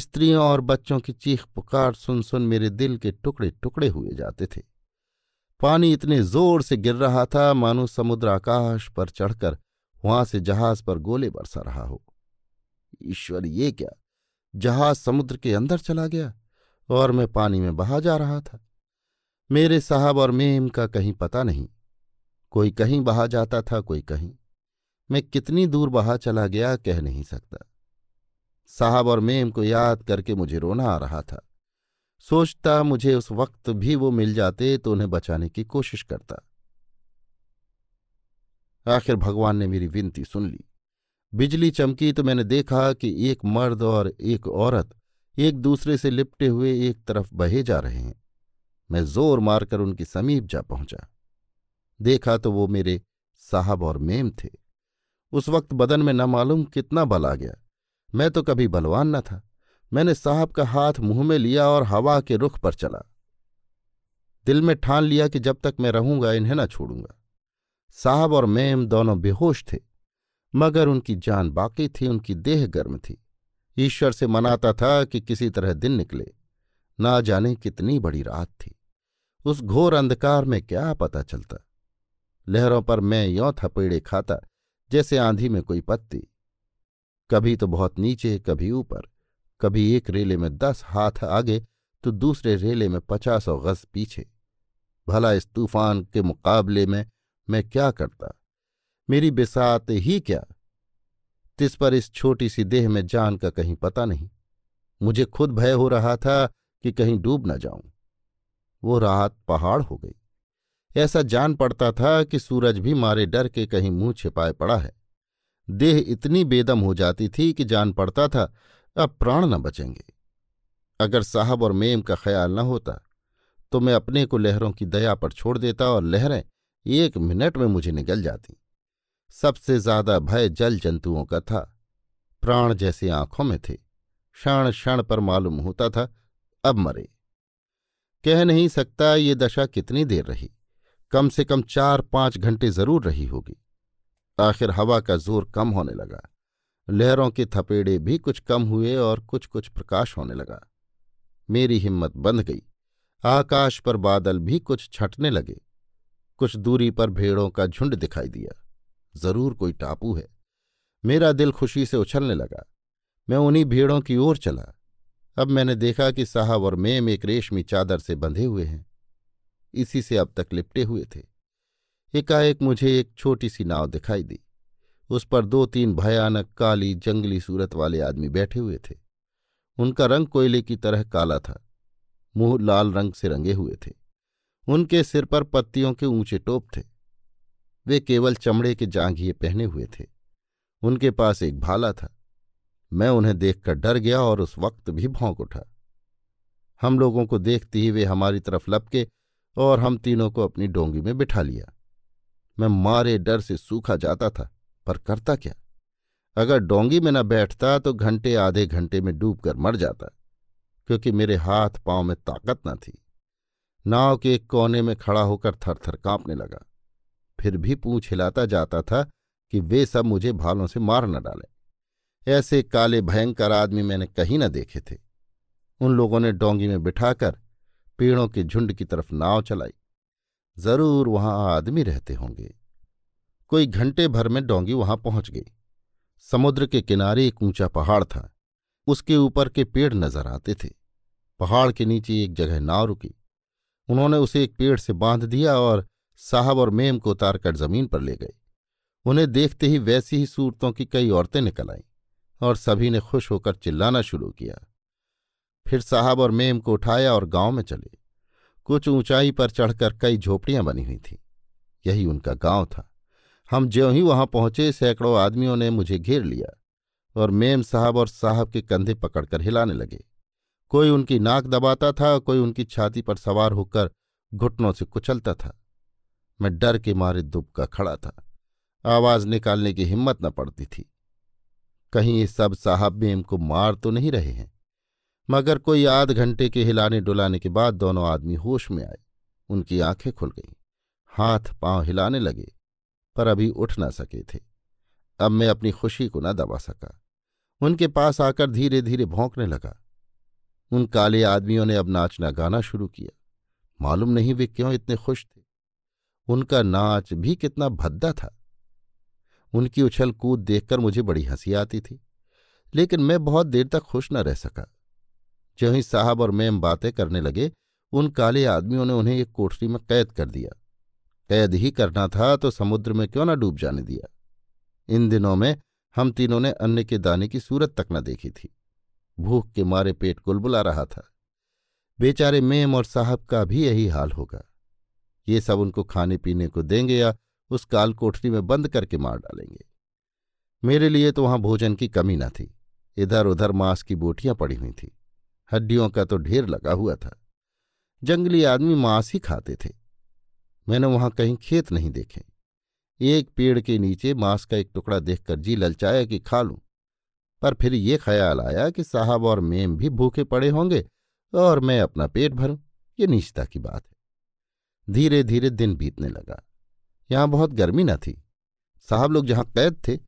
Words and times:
स्त्रियों 0.00 0.44
और 0.44 0.60
बच्चों 0.60 1.00
की 1.00 1.12
चीख 1.12 1.44
पुकार 1.44 1.94
सुन 1.94 2.22
सुन 2.22 2.42
मेरे 2.42 2.70
दिल 2.70 2.96
के 2.96 3.10
टुकड़े 3.12 3.50
टुकड़े 3.50 3.88
हुए 3.88 4.10
जाते 4.14 4.46
थे। 4.46 4.62
पानी 5.60 5.92
इतने 5.92 6.22
ज़ोर 6.22 6.62
से 6.62 6.76
गिर 6.76 6.94
रहा 6.94 7.26
था, 7.26 7.54
मानो 7.54 7.86
समुद्र 7.86 8.28
आकाश 8.28 8.88
पर 8.88 9.08
चढ़कर 9.08 9.58
वहाँ 10.04 10.24
से 10.24 10.40
जहाज़ 10.40 10.82
पर 10.84 10.98
गोले 10.98 11.30
बरसा 11.30 11.60
रहा 11.60 11.82
हो। 11.82 12.04
ईश्वर, 13.04 13.46
ये 13.46 13.72
क्या? 13.72 13.88
जहाज़ 14.56 14.96
समुद्र 14.96 15.36
के 15.36 15.54
अंदर 15.54 15.78
चला 15.78 16.06
गया 16.06 16.34
और 16.88 17.12
मैं 17.12 17.28
पानी 17.28 17.60
में 17.60 17.76
बहा 17.76 18.00
जा 18.00 18.16
रहा 18.16 18.40
था। 18.40 18.68
मेरे 19.52 19.80
साहब 19.80 20.18
और 20.18 20.30
मेम 20.30 20.68
का 20.68 20.86
कहीं 20.86 21.12
पता 21.12 21.42
नहीं। 21.42 21.68
कोई 22.50 22.70
कहीं 22.70 23.00
बहा 23.00 23.26
जाता 23.26 23.62
था, 23.62 23.80
कोई 23.80 24.02
कहीं। 24.02 24.36
मैं 25.10 25.22
कितनी 25.22 25.66
दूर 25.66 25.88
बहा 25.88 26.16
चला 26.16 26.46
गया 26.46 26.76
कह 26.76 27.00
नहीं 27.00 27.22
सकता। 27.22 27.70
साहब 28.66 29.06
और 29.06 29.20
मेम 29.20 29.50
को 29.50 29.64
याद 29.64 30.02
करके 30.02 30.34
मुझे 30.34 30.58
रोना 30.58 30.84
आ 30.84 30.96
रहा 30.96 31.22
था। 31.22 31.40
सोचता, 32.18 32.82
मुझे 32.82 33.14
उस 33.14 33.30
वक्त 33.32 33.70
भी 33.70 33.94
वो 33.96 34.10
मिल 34.10 34.34
जाते 34.34 34.76
तो 34.78 34.92
उन्हें 34.92 35.10
बचाने 35.10 35.48
की 35.48 35.64
कोशिश 35.64 36.02
करता। 36.02 36.36
आखिर 38.86 39.16
भगवान 39.16 39.56
ने 39.56 39.66
मेरी 39.66 39.86
विनती 39.86 40.24
सुन 40.24 40.48
ली। 40.50 40.64
बिजली 41.32 41.70
चमकी 41.70 42.12
तो 42.12 42.22
मैंने 42.22 42.44
देखा 42.44 42.92
कि 42.92 43.30
एक 43.30 43.44
मर्द 43.44 43.82
और 43.82 44.08
एक 44.08 44.48
औरत 44.48 44.94
एक 45.36 45.56
दूसरे 45.56 45.96
से 45.98 46.10
लिपटे 46.10 46.46
हुए 46.46 46.72
एक 46.88 47.04
तरफ़ 47.04 47.34
बहे 47.34 47.62
जा 47.62 47.78
रहे 47.80 47.98
हैं। 47.98 48.22
मैं 48.90 49.04
ज़ोर 49.04 49.40
मारकर 49.40 49.80
उनके 49.80 50.04
समीप 50.04 50.44
जा 50.44 50.62
पहुँचा। 50.62 51.08
देखा 52.00 52.36
तो 52.38 52.52
वो 52.52 52.66
मेरे 52.66 53.00
साहब 53.42 53.82
और 53.82 53.98
मेम 53.98 54.30
थे। 54.44 54.48
उस 55.32 55.48
वक्त 55.48 55.72
बदन 55.72 56.02
में 56.02 56.12
न 56.12 56.22
मालूम 56.22 56.64
कितना 56.64 57.04
बल 57.04 57.26
आ 57.26 57.34
गया। 57.34 57.54
मैं 58.14 58.30
तो 58.30 58.42
कभी 58.42 58.68
बलवान 58.68 59.16
न 59.16 59.20
था। 59.20 59.42
मैंने 59.92 60.14
साहब 60.14 60.50
का 60.50 60.64
हाथ 60.64 60.92
मुँह 61.00 61.22
में 61.22 61.38
लिया 61.38 61.68
और 61.68 61.82
हवा 61.82 62.20
के 62.20 62.36
रुख 62.36 62.58
पर 62.58 62.74
चला। 62.74 63.10
दिल 64.46 64.62
में 64.62 64.76
ठान 64.76 65.04
लिया 65.04 65.28
कि 65.28 65.38
जब 65.38 65.60
तक 65.62 65.74
मैं 65.80 65.90
रहूँगा, 65.90 66.32
इन्हें 66.32 66.54
न 66.54 66.66
छोड़ूँगा। 66.66 67.14
साहब 67.90 68.32
और 68.32 68.46
मेम 68.46 68.86
दोनों 68.86 69.20
बेहोश 69.20 69.64
थे, 69.72 69.78
मगर 70.54 70.88
उनकी 70.88 71.14
जान 71.16 71.50
बाकी 71.50 71.88
थी, 71.88 72.06
उनकी 72.06 72.34
देह 72.34 72.66
गर्म 72.66 72.98
थी। 72.98 73.24
ईश्वर 73.78 74.12
से 74.12 74.26
मनाता 74.26 74.72
था 74.72 75.04
कि 75.04 75.20
किसी 75.20 75.50
तरह 75.50 75.72
दिन 75.72 75.92
निकले, 75.92 76.26
ना 77.00 77.20
जाने 77.20 77.54
कितनी 77.54 77.98
बड़ी 77.98 78.22
रात 78.22 78.48
थी। 78.48 78.78
उस 79.44 79.60
घोर 79.60 79.94
अंधकार 79.94 80.44
में 80.44 80.62
क्या 80.62 80.94
पता 80.94 81.22
चलता। 81.22 81.56
लहरों 82.48 82.82
पर 82.82 83.00
मैं 83.00 83.26
यों 83.26 83.52
थपेड़े 83.52 84.00
खाता, 84.00 84.38
जैसे 84.90 85.16
आंधी 85.16 85.48
में 85.48 85.62
कोई 85.62 85.80
पत्ती। 85.80 86.30
कभी 87.30 87.56
तो 87.56 87.66
बहुत 87.66 87.98
नीचे, 87.98 88.38
कभी 88.38 88.70
ऊपर। 88.70 89.02
कभी 89.60 89.92
एक 89.92 90.10
रेले 90.10 90.36
में 90.36 90.56
दस 90.58 90.82
हाथ 90.84 91.24
आगे 91.24 91.66
तो 92.04 92.10
दूसरे 92.10 92.56
रेले 92.56 92.88
में 92.88 93.00
पचास 93.00 93.48
और 93.48 93.60
गज 93.62 93.84
पीछे। 93.84 94.26
भला 95.08 95.32
इस 95.32 95.46
तूफ़ान 95.46 96.04
के 96.04 96.22
मुकाबले 96.22 96.86
में 96.86 97.06
मैं 97.50 97.68
क्या 97.68 97.90
करता? 97.90 98.40
मेरी 99.10 99.30
बिसात 99.30 99.90
ही 99.90 100.20
क्या? 100.20 100.44
तिस 101.58 101.76
पर 101.76 101.94
इस 101.94 102.12
छोटी 102.12 102.48
सी 102.48 102.64
देह 102.64 102.88
में 102.88 103.06
जान 103.06 103.36
का 103.36 103.50
कहीं 103.50 103.74
पता 103.74 104.04
नहीं। 104.04 104.30
मुझे 105.02 105.24
खुद 105.24 105.52
भय 105.52 105.72
हो 105.72 105.88
रहा 105.88 106.16
था 106.16 106.46
कि 106.82 106.92
कहीं 106.92 107.18
डूब 107.18 107.52
न 107.52 107.58
जाऊँ। 107.58 107.92
वो 108.84 108.98
राहत 108.98 109.36
पहाड़ 109.48 109.82
हो 109.82 109.96
गई। 109.96 110.14
ऐसा 110.96 111.22
जान 111.22 111.54
पड़ता 111.54 111.92
था 111.92 112.24
कि 112.24 112.38
सूरज 112.38 112.78
भी 112.78 112.94
मारे 112.94 113.26
डर 113.26 113.48
के 113.48 113.66
कहीं 113.66 113.90
मुँह 113.90 114.12
छिपाए 114.12 114.52
पड़ा 114.52 114.76
है। 114.76 115.03
देह 115.68 116.04
इतनी 116.08 116.44
बेदम 116.44 116.80
हो 116.80 116.94
जाती 116.94 117.28
थी 117.28 117.52
कि 117.52 117.64
जान 117.64 117.92
पड़ता 117.92 118.28
था, 118.28 118.52
अब 118.96 119.16
प्राण 119.20 119.46
न 119.46 119.58
बचेंगे। 119.58 120.04
अगर 121.00 121.22
साहब 121.22 121.62
और 121.62 121.72
मेम 121.74 122.02
का 122.02 122.14
ख्याल 122.16 122.52
न 122.52 122.58
होता 122.64 123.00
तो 123.72 123.78
मैं 123.80 123.94
अपने 123.94 124.24
को 124.26 124.38
लहरों 124.38 124.70
की 124.72 124.86
दया 124.86 125.14
पर 125.14 125.32
छोड़ 125.32 125.56
देता 125.58 125.88
और 125.90 126.02
लहरें 126.04 126.42
एक 126.86 127.16
मिनट 127.18 127.56
में 127.56 127.66
मुझे 127.66 127.92
निगल 127.92 128.22
जाती। 128.22 128.56
सबसे 129.36 129.78
ज़्यादा 129.78 130.18
भय 130.20 130.48
जल 130.50 130.78
जंतुओं 130.78 131.24
का 131.24 131.40
था। 131.40 131.60
प्राण 132.42 132.74
जैसे 132.74 133.08
आँखों 133.10 133.44
में 133.44 133.58
थे। 133.58 133.74
क्षण 133.74 134.70
क्षण 134.70 135.02
पर 135.02 135.20
मालूम 135.20 135.58
होता 135.60 135.88
था, 135.90 136.08
अब 136.64 136.78
मरे। 136.78 137.08
कह 138.24 138.44
नहीं 138.44 138.68
सकता 138.68 139.14
ये 139.14 139.34
दशा 139.34 139.66
कितनी 139.66 140.04
देर 140.04 140.24
रही। 140.24 140.50
कम 141.12 141.28
से 141.28 141.44
कम 141.44 141.62
चार 141.64 142.00
पाँच 142.02 142.38
घंटे 142.38 142.70
ज़रूर 142.70 143.04
रही 143.04 143.24
होगी। 143.26 143.56
आखिर 144.38 144.70
हवा 144.70 145.00
का 145.00 145.16
ज़ोर 145.16 145.50
कम 145.54 145.68
होने 145.68 145.92
लगा। 145.92 146.30
लहरों 146.90 147.30
के 147.30 147.46
थपेड़े 147.46 147.98
भी 147.98 148.18
कुछ 148.18 148.40
कम 148.40 148.62
हुए 148.62 148.96
और 148.96 149.20
कुछ 149.20 149.46
कुछ 149.46 149.68
प्रकाश 149.68 150.16
होने 150.16 150.34
लगा। 150.34 150.70
मेरी 151.50 151.78
हिम्मत 151.78 152.16
बंध 152.16 152.40
गई। 152.40 152.62
आकाश 153.24 153.80
पर 153.80 153.96
बादल 153.96 154.38
भी 154.38 154.58
कुछ 154.58 154.90
छटने 154.92 155.30
लगे। 155.30 155.60
कुछ 156.36 156.56
दूरी 156.56 156.90
पर 156.90 157.10
भेड़ों 157.10 157.50
का 157.50 157.66
झुंड 157.66 157.94
दिखाई 157.94 158.28
दिया। 158.28 158.64
ज़रूर 159.16 159.54
कोई 159.54 159.72
टापू 159.72 160.14
है। 160.14 160.28
मेरा 161.04 161.32
दिल 161.32 161.52
खुशी 161.52 161.86
से 161.86 161.96
उछलने 161.96 162.34
लगा। 162.34 162.64
मैं 163.28 163.36
उन्हीं 163.36 163.64
भेड़ों 163.64 164.00
की 164.00 164.16
ओर 164.16 164.36
चला। 164.36 164.72
अब 165.36 165.48
मैंने 165.48 165.74
देखा 165.74 166.10
कि 166.10 166.26
साहब 166.26 166.62
और 166.62 166.74
मेम 166.74 167.08
एक 167.08 167.24
रेशमी 167.24 167.62
चादर 167.62 167.98
से 167.98 168.14
बंधे 168.14 168.44
हुए 168.44 168.64
हैं। 168.64 168.86
इसी 169.74 170.02
से 170.02 170.16
अब 170.16 170.32
तक 170.36 170.52
लिपटे 170.52 170.82
हुए 170.82 171.04
थे। 171.16 171.33
एकाएक 172.14 172.62
मुझे 172.62 172.98
एक 173.00 173.10
छोटी 173.18 173.48
सी 173.50 173.64
नाव 173.64 173.86
दिखाई 173.86 174.22
दी। 174.22 174.38
उस 175.10 175.24
पर 175.24 175.44
दो 175.44 175.66
तीन 175.66 175.94
भयानक 175.94 176.48
काली 176.56 176.94
जंगली 176.94 177.40
सूरत 177.40 177.74
वाले 177.74 178.00
आदमी 178.00 178.28
बैठे 178.28 178.60
हुए 178.60 178.78
थे। 178.78 178.94
उनका 179.78 180.06
रंग 180.06 180.26
कोयले 180.26 180.62
की 180.62 180.76
तरह 180.76 181.02
काला 181.02 181.38
था, 181.38 181.68
मुँह 182.36 182.62
लाल 182.62 182.92
रंग 182.92 183.12
से 183.12 183.28
रंगे 183.28 183.52
हुए 183.52 183.76
थे। 183.86 183.92
उनके 184.68 185.02
सिर 185.04 185.24
पर 185.24 185.42
पत्तियों 185.42 185.92
के 185.94 186.06
ऊँचे 186.06 186.38
टोप 186.38 186.68
थे। 186.76 186.82
वे 187.86 188.00
केवल 188.00 188.34
चमड़े 188.34 188.74
के 188.74 188.86
जांघिए 188.86 189.32
पहने 189.32 189.64
हुए 189.64 189.86
थे। 189.86 190.06
उनके 190.82 191.10
पास 191.10 191.42
एक 191.42 191.60
भाला 191.60 191.92
था। 191.92 192.14
मैं 192.92 193.08
उन्हें 193.08 193.38
देखकर 193.38 193.74
डर 193.74 193.98
गया 193.98 194.20
और 194.20 194.40
उस 194.40 194.58
वक्त 194.58 194.90
भी 194.90 195.08
भौंक 195.08 195.40
उठा। 195.40 195.64
हम 196.82 196.98
लोगों 196.98 197.26
को 197.26 197.38
देखते 197.38 197.78
ही 197.78 197.90
वे 197.90 198.04
हमारी 198.04 198.40
तरफ़ 198.40 198.70
लपके 198.70 199.08
और 199.56 199.80
हम 199.80 199.98
तीनों 199.98 200.30
को 200.30 200.44
अपनी 200.44 200.66
डोंगी 200.66 201.00
में 201.00 201.16
बिठा 201.18 201.42
लिया। 201.42 201.70
मैं 202.58 202.68
मारे 202.68 203.18
डर 203.18 203.40
से 203.40 203.56
सूखा 203.56 203.96
जाता 203.96 204.30
था, 204.30 204.50
पर 204.86 204.98
करता 204.98 205.36
क्या? 205.36 205.54
अगर 206.36 206.58
डोंगी 206.58 207.00
में 207.00 207.10
न 207.12 207.22
बैठता 207.22 207.78
तो 207.78 207.92
घंटे 207.94 208.34
आधे 208.34 208.66
घंटे 208.66 209.00
में 209.00 209.18
डूबकर 209.18 209.56
मर 209.56 209.76
जाता, 209.76 210.06
क्योंकि 210.86 211.12
मेरे 211.12 211.36
हाथ 211.36 211.70
पाँव 211.86 212.02
में 212.02 212.16
ताकत 212.16 212.60
न 212.66 212.76
थी। 212.76 212.98
नाव 213.86 214.16
के 214.16 214.34
एक 214.34 214.46
कोने 214.46 214.82
में 214.82 214.94
खड़ा 214.96 215.20
होकर 215.20 215.54
थर 215.56 215.74
थर 215.88 215.96
कांपने 215.96 216.34
लगा। 216.34 216.64
फिर 217.40 217.56
भी 217.56 217.74
पूछ 217.74 218.10
हिलाता 218.10 218.46
जाता 218.46 218.82
था 218.82 219.02
कि 219.52 219.60
वे 219.60 219.84
सब 219.86 220.04
मुझे 220.04 220.32
भालों 220.32 220.66
से 220.66 220.80
मार 220.80 221.06
न 221.06 221.22
डालें। 221.22 221.48
ऐसे 222.26 222.62
काले 222.62 223.00
भयंकर 223.00 223.52
आदमी 223.52 223.82
मैंने 223.82 224.06
कहीं 224.06 224.38
न 224.38 224.48
देखे 224.48 224.80
थे। 224.80 224.96
उन 225.80 225.92
लोगों 225.92 226.20
ने 226.20 226.32
डोंगी 226.32 226.68
में 226.68 226.82
बिठाकर 226.82 227.38
पेड़ों 227.98 228.28
के 228.28 228.44
झुंड 228.44 228.72
की 228.72 228.84
तरफ़ 228.84 229.12
नाव 229.12 229.42
चलाई। 229.42 229.72
ज़रूर 230.58 231.08
वहाँ 231.08 231.54
आदमी 231.56 231.82
रहते 231.82 232.14
होंगे। 232.14 232.54
कोई 233.48 233.66
घंटे 233.66 234.08
भर 234.08 234.28
में 234.28 234.46
डोंगी 234.46 234.72
वहाँ 234.72 234.96
पहुँच 234.96 235.30
गई। 235.30 235.44
समुद्र 236.20 236.66
के 236.66 236.82
किनारे 236.82 237.26
एक 237.26 237.42
ऊँचा 237.42 237.68
पहाड़ 237.68 238.04
था। 238.04 238.30
उसके 238.86 239.16
ऊपर 239.16 239.48
के 239.48 239.64
पेड़ 239.64 239.94
नज़र 239.94 240.26
आते 240.26 240.54
थे। 240.54 240.68
पहाड़ 241.40 241.72
के 241.72 241.84
नीचे 241.84 242.22
एक 242.24 242.34
जगह 242.34 242.60
नाव 242.60 242.84
रुकी। 242.84 243.14
उन्होंने 243.88 244.16
उसे 244.16 244.44
एक 244.44 244.56
पेड़ 244.56 244.78
से 244.80 244.92
बाँध 244.92 245.24
दिया 245.24 245.56
और 245.58 245.86
साहब 246.16 246.58
और 246.58 246.70
मेम 246.70 246.98
को 246.98 247.10
उतारकर 247.10 247.56
ज़मीन 247.56 247.86
पर 247.86 248.00
ले 248.00 248.16
गए। 248.16 248.32
उन्हें 249.06 249.32
देखते 249.32 249.66
ही 249.66 249.78
वैसी 249.78 250.16
ही 250.16 250.26
सूरतों 250.26 250.72
की 250.72 250.84
कई 250.84 251.10
औरतें 251.10 251.40
निकल 251.40 251.70
आईं 251.70 251.82
और 252.40 252.56
सभी 252.56 252.90
ने 252.90 253.00
खुश 253.00 253.30
होकर 253.30 253.54
चिल्लाना 253.54 254.02
शुरू 254.02 254.30
किया। 254.30 254.64
फिर 255.66 255.80
साहब 255.80 256.20
और 256.20 256.30
मेम 256.30 256.60
को 256.60 256.72
उठाया 256.72 257.14
और 257.14 257.24
गाँव 257.24 257.52
में 257.52 257.62
चले। 257.62 258.03
कुछ 258.64 258.88
ऊंचाई 258.88 259.30
पर 259.30 259.50
चढ़कर 259.50 259.96
कई 259.96 260.16
झोपड़ियाँ 260.16 260.64
बनी 260.64 260.84
हुई 260.84 260.96
थीं। 260.96 261.16
यही 261.86 262.06
उनका 262.06 262.34
गाँव 262.34 262.66
था। 262.66 262.90
हम 263.50 263.68
ज्यों 263.68 263.92
ही 263.92 264.02
वहाँ 264.02 264.26
पहुँचे, 264.26 264.72
सैकड़ों 264.72 265.18
आदमियों 265.18 265.56
ने 265.56 265.70
मुझे 265.70 265.98
घेर 265.98 266.24
लिया 266.24 266.60
और 267.16 267.30
मेम 267.30 267.62
साहब 267.62 267.96
और 267.96 268.08
साहब 268.08 268.50
के 268.50 268.62
कंधे 268.62 268.94
पकड़कर 268.94 269.42
हिलाने 269.42 269.72
लगे। 269.72 270.04
कोई 270.68 270.90
उनकी 270.90 271.18
नाक 271.18 271.44
दबाता 271.44 271.92
था, 271.92 272.18
कोई 272.18 272.38
उनकी 272.38 272.64
छाती 272.64 273.02
पर 273.02 273.16
सवार 273.16 273.52
होकर 273.52 273.90
घुटनों 274.34 274.72
से 274.72 274.84
कुचलता 274.84 275.34
था। 275.34 275.60
मैं 276.40 276.58
डर 276.58 276.78
के 276.78 276.94
मारे 276.94 277.22
दुबका 277.22 277.66
खड़ा 277.66 277.96
था। 277.96 278.24
आवाज़ 278.86 279.26
निकालने 279.26 279.72
की 279.72 279.84
हिम्मत 279.84 280.18
न 280.22 280.30
पड़ती 280.30 280.66
थी। 280.66 280.92
कहीं 281.92 282.18
ये 282.18 282.26
सब 282.26 282.54
साहब 282.54 282.92
मेम 282.92 283.22
को 283.22 283.38
मार 283.38 283.74
तो 283.74 283.90
नहीं 283.90 284.12
रहे 284.12 284.32
हैं? 284.32 284.53
मगर 285.30 285.58
कोई 285.58 285.84
आध 285.84 286.10
घंटे 286.10 286.48
के 286.48 286.64
हिलाने 286.64 287.00
डुलाने 287.00 287.38
के 287.38 287.48
बाद 287.48 287.74
दोनों 287.74 288.08
आदमी 288.08 288.34
होश 288.34 288.70
में 288.70 288.84
आए। 288.84 288.98
उनकी 289.48 289.80
आँखें 289.80 290.12
खुल 290.12 290.30
गईं। 290.30 290.52
हाथ 291.06 291.40
पाँव 291.62 291.82
हिलाने 291.82 292.18
लगे, 292.18 292.52
पर 293.16 293.26
अभी 293.26 293.50
उठ 293.50 293.78
ना 293.78 293.90
सके 293.90 294.22
थे। 294.22 294.40
अब 295.20 295.30
मैं 295.30 295.48
अपनी 295.48 295.70
खुशी 295.70 296.08
को 296.08 296.20
न 296.20 296.32
दबा 296.32 296.58
सका। 296.58 297.02
उनके 297.60 297.88
पास 297.88 298.20
आकर 298.20 298.50
धीरे 298.50 298.82
धीरे 298.82 299.04
भौंकने 299.04 299.46
लगा। 299.46 299.84
उन 300.70 300.86
काले 300.86 301.22
आदमियों 301.22 301.66
ने 301.66 301.76
अब 301.76 301.88
नाचना 301.88 302.30
गाना 302.30 302.60
शुरू 302.60 302.88
किया। 302.88 303.18
मालूम 303.80 304.08
नहीं 304.08 304.34
वे 304.34 304.46
क्यों 304.46 304.72
इतने 304.72 304.96
खुश 304.96 305.26
थे। 305.26 305.40
उनका 306.28 306.62
नाच 306.62 307.12
भी 307.12 307.36
कितना 307.36 307.68
भद्दा 307.68 308.12
था। 308.12 308.38
उनकी 309.54 309.82
उछल 309.82 310.12
कूद 310.12 310.40
देखकर 310.40 310.80
मुझे 310.80 311.02
बड़ी 311.02 311.24
हँसी 311.24 311.52
आती 311.52 311.80
थी। 311.80 312.06
लेकिन 312.74 313.00
मैं 313.00 313.24
बहुत 313.24 313.46
देर 313.46 313.68
तक 313.68 313.80
खुश 313.80 314.12
न 314.12 314.16
रह 314.16 314.34
सका। 314.34 314.73
जो 315.58 315.72
ही 315.72 315.82
साहब 315.82 316.20
और 316.20 316.30
मैम 316.30 316.60
बातें 316.60 316.92
करने 316.92 317.20
लगे, 317.20 317.52
उन 317.92 318.08
काले 318.08 318.44
आदमियों 318.44 318.84
ने 318.84 318.92
उन्हें 318.92 319.16
एक 319.16 319.32
कोठरी 319.32 319.68
में 319.68 319.78
कैद 319.78 320.12
कर 320.12 320.28
दिया। 320.28 320.60
कैद 321.28 321.54
ही 321.54 321.70
करना 321.70 322.08
था 322.08 322.36
तो 322.36 322.50
समुद्र 322.50 322.92
में 322.92 323.08
क्यों 323.08 323.24
ना 323.24 323.34
डूब 323.34 323.58
जाने 323.58 323.82
दिया? 323.82 324.08
इन 324.88 325.08
दिनों 325.08 325.36
में 325.36 325.60
हम 325.96 326.10
तीनों 326.10 326.40
ने 326.40 326.52
अन्न 326.52 326.84
के 326.84 326.98
दाने 326.98 327.28
की 327.28 327.40
सूरत 327.40 327.80
तक 327.80 327.86
न 327.92 328.00
देखी 328.00 328.30
थी। 328.30 328.56
भूख 329.20 329.50
के 329.50 329.64
मारे 329.64 329.92
पेट 329.92 330.18
कुलबुला 330.18 330.60
रहा 330.60 330.84
था। 330.84 331.12
बेचारे 332.00 332.40
मेम 332.40 332.74
और 332.74 332.84
साहब 332.84 333.24
का 333.24 333.44
भी 333.44 333.66
यही 333.66 333.86
हाल 333.86 334.12
होगा। 334.12 334.50
ये 335.28 335.40
सब 335.40 335.58
उनको 335.58 335.84
खाने 335.84 336.16
पीने 336.16 336.48
को 336.48 336.62
देंगे 336.62 336.96
या 336.96 337.16
उस 337.50 337.64
काल 337.64 337.94
कोठरी 337.94 338.30
में 338.30 338.46
बंद 338.46 338.68
करके 338.68 338.98
मार 338.98 339.18
डालेंगे। 339.18 339.64
मेरे 340.64 340.88
लिए 340.88 341.12
तो 341.12 341.22
वहाँ 341.22 341.38
भोजन 341.38 341.74
की 341.74 341.88
कमी 341.88 342.16
न 342.16 342.28
थी। 342.28 342.58
इधर 342.96 343.26
उधर 343.26 343.52
मांस 343.52 343.82
की 343.82 343.94
बोटियाँ 343.94 344.34
पड़ी 344.34 344.54
हुई 344.54 344.72
थी। 344.72 344.98
हड्डियों 345.52 345.88
का 345.90 346.04
तो 346.04 346.16
ढेर 346.16 346.46
लगा 346.46 346.72
हुआ 346.72 346.96
था। 346.96 347.20
जंगली 348.04 348.44
आदमी 348.44 348.74
मांस 348.74 349.12
ही 349.12 349.18
खाते 349.18 349.56
थे। 349.56 349.70
मैंने 350.68 350.86
वहाँ 350.86 351.10
कहीं 351.10 351.36
खेत 351.36 351.72
नहीं 351.72 351.90
देखे। 351.90 352.24
एक 353.00 353.30
पेड़ 353.36 353.60
के 353.60 353.78
नीचे 353.78 354.14
मांस 354.14 354.44
का 354.44 354.56
एक 354.56 354.70
टुकड़ा 354.74 354.98
देखकर 354.98 355.36
जी 355.36 355.56
ललचाया 355.56 356.04
कि 356.04 356.18
खा 356.18 356.42
लूँ। 356.42 356.60
पर 357.42 357.54
फिर 357.54 357.74
ये 357.74 357.96
ख्याल 357.96 358.40
आया 358.40 358.70
कि 358.70 358.84
साहब 358.84 359.24
और 359.24 359.40
मेम 359.40 359.76
भी 359.76 359.88
भूखे 359.88 360.24
पड़े 360.24 360.48
होंगे 360.48 360.86
और 361.34 361.60
मैं 361.60 361.80
अपना 361.80 362.06
पेट 362.06 362.32
भरूं। 362.32 362.58
ये 363.00 363.06
नीचता 363.06 363.44
की 363.44 363.58
बात 363.58 363.88
है। 363.88 363.94
धीरे 364.90 365.22
धीरे 365.22 365.50
दिन 365.50 365.74
बीतने 365.76 366.08
लगा। 366.08 366.42
यहाँ 367.10 367.28
बहुत 367.28 367.50
गर्मी 367.50 367.84
न 367.84 367.96
थी। 367.96 368.24
साहब 368.80 369.12
लोग 369.12 369.26
जहाँ 369.26 369.44
कैद 369.44 369.82
थे 369.88 369.98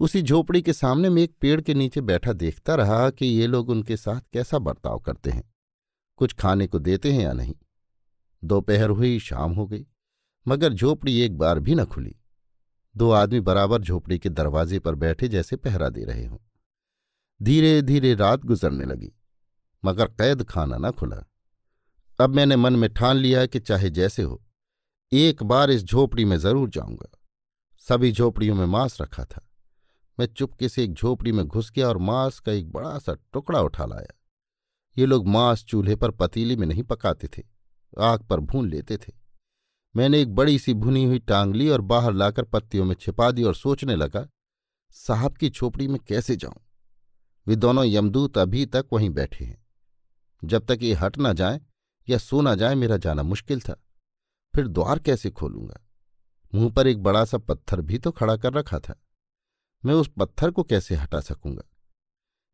उसी 0.00 0.22
झोपड़ी 0.22 0.62
के 0.62 0.72
सामने 0.72 1.08
में 1.10 1.22
एक 1.22 1.34
पेड़ 1.40 1.60
के 1.60 1.74
नीचे 1.74 2.00
बैठा 2.00 2.32
देखता 2.32 2.74
रहा 2.74 3.10
कि 3.10 3.26
ये 3.26 3.46
लोग 3.46 3.68
उनके 3.68 3.96
साथ 3.96 4.20
कैसा 4.32 4.58
बर्ताव 4.58 4.98
करते 4.98 5.30
हैं। 5.30 5.54
कुछ 6.16 6.32
खाने 6.32 6.66
को 6.66 6.78
देते 6.78 7.12
हैं 7.12 7.22
या 7.22 7.32
नहीं? 7.32 7.54
दोपहर 8.42 8.90
हुई, 8.90 9.18
शाम 9.18 9.52
हो 9.52 9.66
गई, 9.66 9.86
मगर 10.48 10.72
झोपड़ी 10.72 11.20
एक 11.20 11.36
बार 11.38 11.60
भी 11.60 11.74
न 11.74 11.84
खुली। 11.84 12.14
दो 12.96 13.10
आदमी 13.10 13.40
बराबर 13.40 13.82
झोपड़ी 13.82 14.18
के 14.18 14.28
दरवाजे 14.28 14.78
पर 14.78 14.94
बैठे 14.94 15.28
जैसे 15.28 15.56
पहरा 15.56 15.88
दे 15.88 16.04
रहे 16.04 16.26
हों। 16.26 16.38
धीरे 17.40 17.82
धीरे 17.82 18.14
रात 18.14 18.44
गुजरने 18.44 18.84
लगी, 18.84 19.12
मगर 19.84 20.06
कैद 20.06 20.42
खाना 20.42 20.76
न 20.76 20.90
खुला। 20.90 21.24
अब 22.20 22.30
मैंने 22.30 22.56
मन 22.56 22.76
में 22.76 22.92
ठान 22.94 23.16
लिया 23.16 23.46
कि 23.46 23.60
चाहे 23.60 23.90
जैसे 23.90 24.22
हो, 24.22 24.42
एक 25.12 25.42
बार 25.42 25.70
इस 25.70 25.84
झोपड़ी 25.84 26.24
में 26.24 26.36
ज़रूर 26.36 26.70
जाऊँगा। 26.70 27.10
सभी 27.88 28.12
झोपड़ियों 28.12 28.54
में 28.54 28.66
मांस 28.66 29.00
रखा 29.00 29.24
था। 29.24 29.47
मैं 30.18 30.26
चुपके 30.26 30.68
से 30.68 30.84
एक 30.84 30.92
झोपड़ी 30.92 31.32
में 31.32 31.44
घुस 31.46 31.70
गया 31.70 31.88
और 31.88 31.98
मांस 31.98 32.38
का 32.40 32.52
एक 32.52 32.70
बड़ा 32.70 32.98
सा 32.98 33.14
टुकड़ा 33.32 33.60
उठा 33.60 33.86
लाया। 33.86 34.14
ये 34.96 35.06
लोग 35.06 35.26
मांस 35.26 35.64
चूल्हे 35.64 35.96
पर 35.96 36.10
पतीली 36.10 36.56
में 36.56 36.66
नहीं 36.66 36.82
पकाते 36.82 37.28
थे, 37.28 37.42
आग 37.98 38.22
पर 38.22 38.40
भून 38.40 38.68
लेते 38.68 38.96
थे। 38.96 39.12
मैंने 39.94 40.20
एक 40.22 40.34
बड़ी 40.34 40.58
सी 40.58 40.74
भुनी 40.74 41.04
हुई 41.04 41.18
टांग 41.18 41.54
ली 41.54 41.68
और 41.68 41.80
बाहर 41.80 42.12
लाकर 42.12 42.44
पत्तियों 42.44 42.84
में 42.84 42.94
छिपा 42.94 43.30
दी 43.30 43.42
और 43.42 43.54
सोचने 43.54 43.96
लगा, 43.96 44.26
साहब 44.90 45.36
की 45.36 45.50
झोपड़ी 45.50 45.88
में 45.88 45.98
कैसे 46.00 46.36
जाऊँ? 46.36 46.60
वे 47.46 47.56
दोनों 47.56 47.84
यमदूत 47.84 48.38
अभी 48.38 48.66
तक 48.66 48.86
वहीं 48.92 49.10
बैठे 49.10 49.44
हैं। 49.44 49.66
जब 50.42 50.66
तक 50.66 50.78
ये 50.82 50.94
हट 50.94 51.18
ना 51.18 51.32
जाए 51.32 51.60
या 52.08 52.18
सो 52.18 52.40
ना 52.40 52.54
जाए 52.54 52.74
मेरा 52.74 52.96
जाना 52.96 53.22
मुश्किल 53.22 53.60
था। 53.60 53.82
फिर 54.54 54.68
द्वार 54.68 54.98
कैसे 54.98 55.30
खोलूँगा? 55.30 55.80
मुँह 56.54 56.70
पर 56.72 56.86
एक 56.86 57.02
बड़ा 57.02 57.24
सा 57.24 57.38
पत्थर 57.38 57.80
भी 57.80 57.98
तो 57.98 58.10
खड़ा 58.10 58.36
कर 58.36 58.52
रखा 58.52 58.78
था। 58.78 58.94
मैं 59.84 59.94
उस 59.94 60.10
पत्थर 60.18 60.50
को 60.50 60.62
कैसे 60.62 60.94
हटा 60.94 61.20
सकूँगा? 61.20 61.62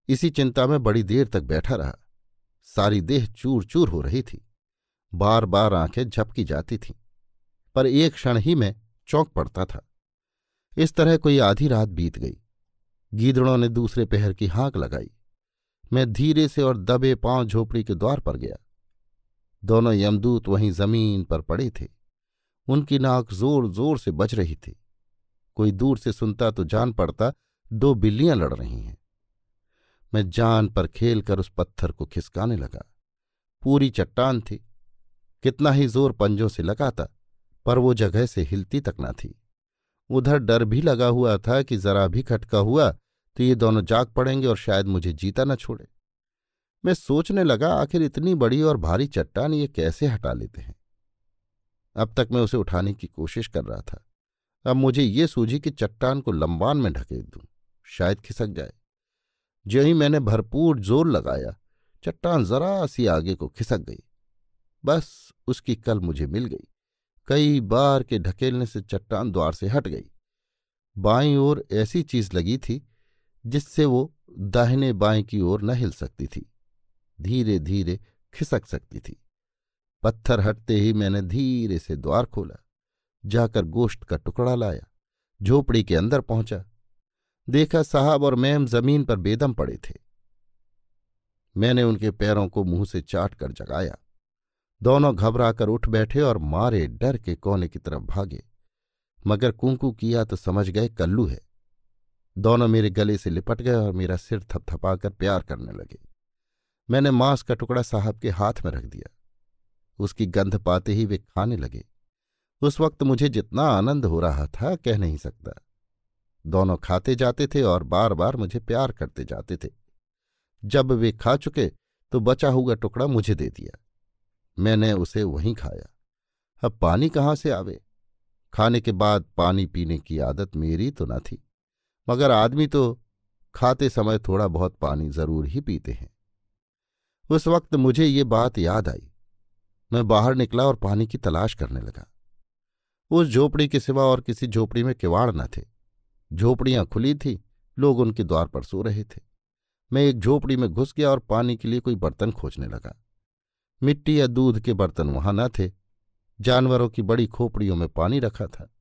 इसी 0.08 0.30
चिंता 0.30 0.66
में 0.66 0.82
बड़ी 0.82 1.02
देर 1.02 1.28
तक 1.28 1.42
बैठा 1.42 1.74
रहा। 1.74 1.94
सारी 2.68 3.00
देह 3.00 3.26
चूर 3.26 3.64
चूर 3.64 3.88
हो 3.88 4.00
रही 4.00 4.22
थी। 4.22 4.44
बार 5.12 5.44
बार 5.44 5.74
आँखें 5.74 6.08
झपकी 6.08 6.44
जाती 6.44 6.78
थीं, 6.78 6.94
पर 7.76 7.86
एक 7.86 8.12
क्षण 8.12 8.36
ही 8.36 8.54
में 8.54 8.74
चौंक 9.08 9.28
पड़ता 9.28 9.64
था। 9.64 9.86
इस 10.76 10.94
तरह 10.94 11.16
कोई 11.16 11.38
आधी 11.38 11.68
रात 11.68 11.88
बीत 11.88 12.18
गई। 12.18 12.36
गीदड़ों 13.12 13.56
ने 13.56 13.68
दूसरे 13.68 14.04
पहर 14.04 14.32
की 14.34 14.46
हाँक 14.46 14.76
लगाई। 14.76 15.10
मैं 15.92 16.12
धीरे 16.12 16.48
से 16.48 16.62
और 16.62 16.78
दबे 16.78 17.14
पाँव 17.14 17.44
झोपड़ी 17.44 17.84
के 17.84 17.94
द्वार 17.94 18.20
पर 18.20 18.36
गया। 18.36 18.56
दोनों 19.62 19.92
यमदूत 19.92 20.48
वहीं 20.48 20.70
ज़मीन 20.70 21.24
पर 21.24 21.40
पड़े 21.40 21.70
थे। 21.70 21.88
उनकी 22.68 22.98
नाक 22.98 23.32
ज़ोर 23.32 23.70
ज़ोर 23.72 23.98
से 23.98 24.10
बज 24.10 24.34
रही 24.34 24.56
थी। 24.56 24.76
कोई 25.56 25.70
दूर 25.72 25.98
से 25.98 26.12
सुनता 26.12 26.50
तो 26.50 26.64
जान 26.64 26.92
पड़ता, 26.92 27.32
दो 27.70 27.94
बिल्लियाँ 27.94 28.36
लड़ 28.36 28.52
रही 28.54 28.80
हैं। 28.80 28.96
मैं 30.12 30.28
जान 30.30 30.68
पर 30.68 30.86
खेलकर 30.86 31.38
उस 31.38 31.48
पत्थर 31.48 31.92
को 31.92 32.06
खिसकाने 32.06 32.56
लगा। 32.56 32.84
पूरी 33.62 33.90
चट्टान 33.90 34.40
थी। 34.40 34.56
कितना 35.44 35.70
ही 35.70 35.86
ज़ोर 35.86 36.12
पंजों 36.12 36.48
से 36.48 36.62
लगाता, 36.62 37.08
पर 37.66 37.78
वो 37.78 37.94
जगह 37.94 38.26
से 38.26 38.42
हिलती 38.42 38.80
तक 38.80 38.96
न 39.00 39.12
थी। 39.14 39.34
उधर 40.10 40.38
डर 40.38 40.64
भी 40.64 40.80
लगा 40.82 41.06
हुआ 41.08 41.36
था 41.38 41.60
कि 41.62 41.76
जरा 41.76 42.06
भी 42.06 42.22
खटका 42.22 42.58
हुआ 42.60 42.90
तो 43.36 43.42
ये 43.42 43.54
दोनों 43.54 43.84
जाग 43.84 44.06
पड़ेंगे 44.06 44.46
और 44.46 44.56
शायद 44.56 44.86
मुझे 44.86 45.12
जीता 45.12 45.44
न 45.44 45.54
छोड़े। 45.56 45.86
मैं 46.84 46.94
सोचने 46.94 47.44
लगा, 47.44 47.72
आखिर 47.74 48.02
इतनी 48.02 48.34
बड़ी 48.34 48.60
और 48.62 48.76
भारी 48.76 49.06
चट्टान 49.06 49.54
ये 49.54 49.68
कैसे 49.68 50.06
हटा 50.06 50.32
लेते 50.32 50.60
हैं? 50.60 50.74
अब 51.96 52.14
तक 52.16 52.28
मैं 52.32 52.40
उसे 52.40 52.56
उठाने 52.56 52.92
की 52.94 53.06
कोशिश 53.06 53.46
कर 53.46 53.64
रहा 53.64 53.80
था। 53.82 54.04
अब 54.66 54.76
मुझे 54.76 55.02
ये 55.02 55.26
सूझी 55.26 55.60
कि 55.60 55.70
चट्टान 55.70 56.20
को 56.20 56.32
लंबान 56.32 56.76
में 56.76 56.92
ढकेल 56.92 57.22
दूँ। 57.22 57.42
शायद 57.84 58.20
खिसक 58.20 58.46
जाए। 58.46 58.72
जो 59.66 59.82
ही 59.82 59.92
मैंने 59.92 60.20
भरपूर 60.20 60.80
ज़ोर 60.80 61.10
लगाया, 61.10 61.60
चट्टान 62.04 62.44
जरा 62.44 62.86
सी 62.86 63.06
आगे 63.06 63.34
को 63.34 63.48
खिसक 63.48 63.78
गई। 63.78 64.02
बस 64.84 65.32
उसकी 65.46 65.76
कल 65.76 66.00
मुझे 66.00 66.26
मिल 66.26 66.44
गई। 66.44 66.68
कई 67.26 67.60
बार 67.60 68.02
के 68.02 68.18
ढकेलने 68.18 68.66
से 68.66 68.80
चट्टान 68.80 69.32
द्वार 69.32 69.52
से 69.52 69.68
हट 69.68 69.88
गई। 69.88 70.10
बाईं 70.98 71.36
ओर 71.36 71.66
ऐसी 71.72 72.02
चीज़ 72.02 72.36
लगी 72.36 72.58
थी, 72.58 72.88
जिससे 73.46 73.84
वो 73.84 74.14
दाहिने 74.38 74.92
बाएँ 74.92 75.22
की 75.22 75.40
ओर 75.40 75.62
न 75.62 75.70
हिल 75.70 75.90
सकती 75.90 76.26
थी। 76.26 76.52
धीरे 77.20 77.58
धीरे 77.58 78.00
खिसक 78.34 78.66
सकती 78.66 79.00
थी। 79.00 79.22
पत्थर 80.02 80.40
हटते 80.40 80.74
ही 80.74 80.92
मैंने 80.92 81.22
धीरे 81.22 81.78
से 81.78 81.96
द्वार 81.96 82.26
खोला। 82.26 82.63
जाकर 83.26 83.64
गोश्त 83.64 84.04
का 84.04 84.16
टुकड़ा 84.16 84.54
लाया, 84.54 84.86
झोपड़ी 85.42 85.84
के 85.84 85.96
अंदर 85.96 86.20
पहुँचा। 86.20 86.64
देखा 87.48 87.82
साहब 87.82 88.22
और 88.22 88.34
मैम 88.34 88.66
ज़मीन 88.66 89.04
पर 89.04 89.16
बेदम 89.16 89.54
पड़े 89.54 89.76
थे। 89.76 89.94
मैंने 91.56 91.82
उनके 91.82 92.10
पैरों 92.10 92.48
को 92.48 92.64
मुँह 92.64 92.84
से 92.84 93.00
चाट 93.00 93.34
कर 93.34 93.52
जगाया। 93.52 93.96
दोनों 94.82 95.16
घबराकर 95.16 95.68
उठ 95.68 95.88
बैठे 95.88 96.20
और 96.20 96.38
मारे 96.38 96.86
डर 96.86 97.18
के 97.18 97.34
कोने 97.34 97.68
की 97.68 97.78
तरफ़ 97.78 98.02
भागे। 98.02 98.44
मगर 99.26 99.52
कुंकू 99.52 99.92
किया 99.92 100.24
तो 100.24 100.36
समझ 100.36 100.70
गए 100.70 100.88
कल्लू 100.88 101.26
है। 101.26 101.40
दोनों 102.38 102.68
मेरे 102.68 102.90
गले 102.90 103.18
से 103.18 103.30
लिपट 103.30 103.62
गए 103.62 103.74
और 103.74 103.92
मेरा 103.92 104.16
सिर 104.16 104.42
थपथपाकर 104.42 105.10
प्यार 105.10 105.42
करने 105.42 105.72
लगे। 105.72 105.98
मैंने 106.90 107.10
मांस 107.10 107.42
का 107.42 107.54
टुकड़ा 107.54 107.82
साहब 107.82 108.18
के 108.18 108.30
हाथ 108.30 108.54
में 108.64 108.72
रख 108.72 108.84
दिया। 108.84 109.16
उसकी 109.98 110.26
गंध 110.26 110.58
पाते 110.58 110.92
ही 110.92 111.06
वे 111.06 111.18
खाने 111.18 111.56
लगे। 111.56 111.88
उस 112.64 112.80
वक्त 112.80 113.02
मुझे 113.02 113.28
जितना 113.28 113.62
आनंद 113.62 114.04
हो 114.04 114.20
रहा 114.20 114.46
था, 114.46 114.76
कह 114.76 114.98
नहीं 114.98 115.16
सकता। 115.16 115.52
दोनों 116.46 116.76
खाते 116.76 117.14
जाते 117.14 117.46
थे 117.46 117.62
और 117.62 117.82
बार 117.82 118.14
बार 118.14 118.36
मुझे 118.36 118.58
प्यार 118.58 118.92
करते 118.92 119.24
जाते 119.24 119.56
थे। 119.56 119.68
जब 120.62 120.92
वे 120.92 121.12
खा 121.12 121.36
चुके 121.36 121.66
तो 122.12 122.20
बचा 122.20 122.48
हुआ 122.48 122.74
टुकड़ा 122.74 123.06
मुझे 123.06 123.34
दे 123.34 123.48
दिया। 123.48 123.78
मैंने 124.58 124.92
उसे 124.92 125.22
वहीं 125.22 125.54
खाया। 125.54 125.88
अब 126.62 126.78
पानी 126.78 127.08
कहाँ 127.08 127.34
से 127.34 127.50
आवे? 127.50 127.80
खाने 128.52 128.80
के 128.80 128.92
बाद 128.92 129.24
पानी 129.36 129.66
पीने 129.66 129.98
की 129.98 130.18
आदत 130.18 130.56
मेरी 130.56 130.90
तो 130.90 131.06
न 131.06 131.18
थी। 131.18 131.42
मगर 132.08 132.30
आदमी 132.30 132.66
तो 132.66 133.00
खाते 133.54 133.88
समय 133.88 134.18
थोड़ा 134.18 134.48
बहुत 134.48 134.76
पानी 134.76 135.10
ज़रूर 135.10 135.46
ही 135.46 135.60
पीते 135.60 135.92
हैं। 135.92 136.10
उस 137.30 137.46
वक्त 137.48 137.74
मुझे 137.74 138.06
ये 138.06 138.24
बात 138.24 138.58
याद 138.58 138.88
आई। 138.88 139.10
मैं 139.92 140.06
बाहर 140.08 140.34
निकला 140.34 140.64
और 140.64 140.76
पानी 140.76 141.06
की 141.06 141.18
तलाश 141.18 141.54
करने 141.54 141.80
लगा। 141.80 142.10
उस 143.14 143.28
झोपड़ी 143.28 143.68
के 143.68 143.80
सिवा 143.80 144.02
और 144.02 144.20
किसी 144.20 144.46
झोपड़ी 144.46 144.82
में 144.82 144.94
किवाड़ 144.94 145.30
न 145.30 145.46
थे। 145.46 145.62
झोपड़ियाँ 146.32 146.86
खुली 146.86 147.14
थी, 147.14 147.44
लोग 147.78 147.98
उनके 147.98 148.24
द्वार 148.24 148.46
पर 148.46 148.62
सो 148.62 148.82
रहे 148.82 149.04
थे। 149.04 149.20
मैं 149.92 150.02
एक 150.02 150.20
झोपड़ी 150.20 150.56
में 150.56 150.70
घुस 150.70 150.94
गया 150.96 151.10
और 151.10 151.18
पानी 151.18 151.56
के 151.56 151.68
लिए 151.68 151.80
कोई 151.80 151.94
बर्तन 151.94 152.32
खोजने 152.32 152.66
लगा। 152.66 153.04
मिट्टी 153.82 154.20
या 154.20 154.26
दूध 154.26 154.60
के 154.60 154.72
बर्तन 154.72 155.10
वहाँ 155.10 155.32
न 155.32 155.48
थे। 155.48 155.72
जानवरों 156.40 156.88
की 156.88 157.02
बड़ी 157.02 157.26
खोपड़ियों 157.26 157.76
में 157.76 157.88
पानी 157.88 158.18
रखा 158.18 158.46
था। 158.46 158.74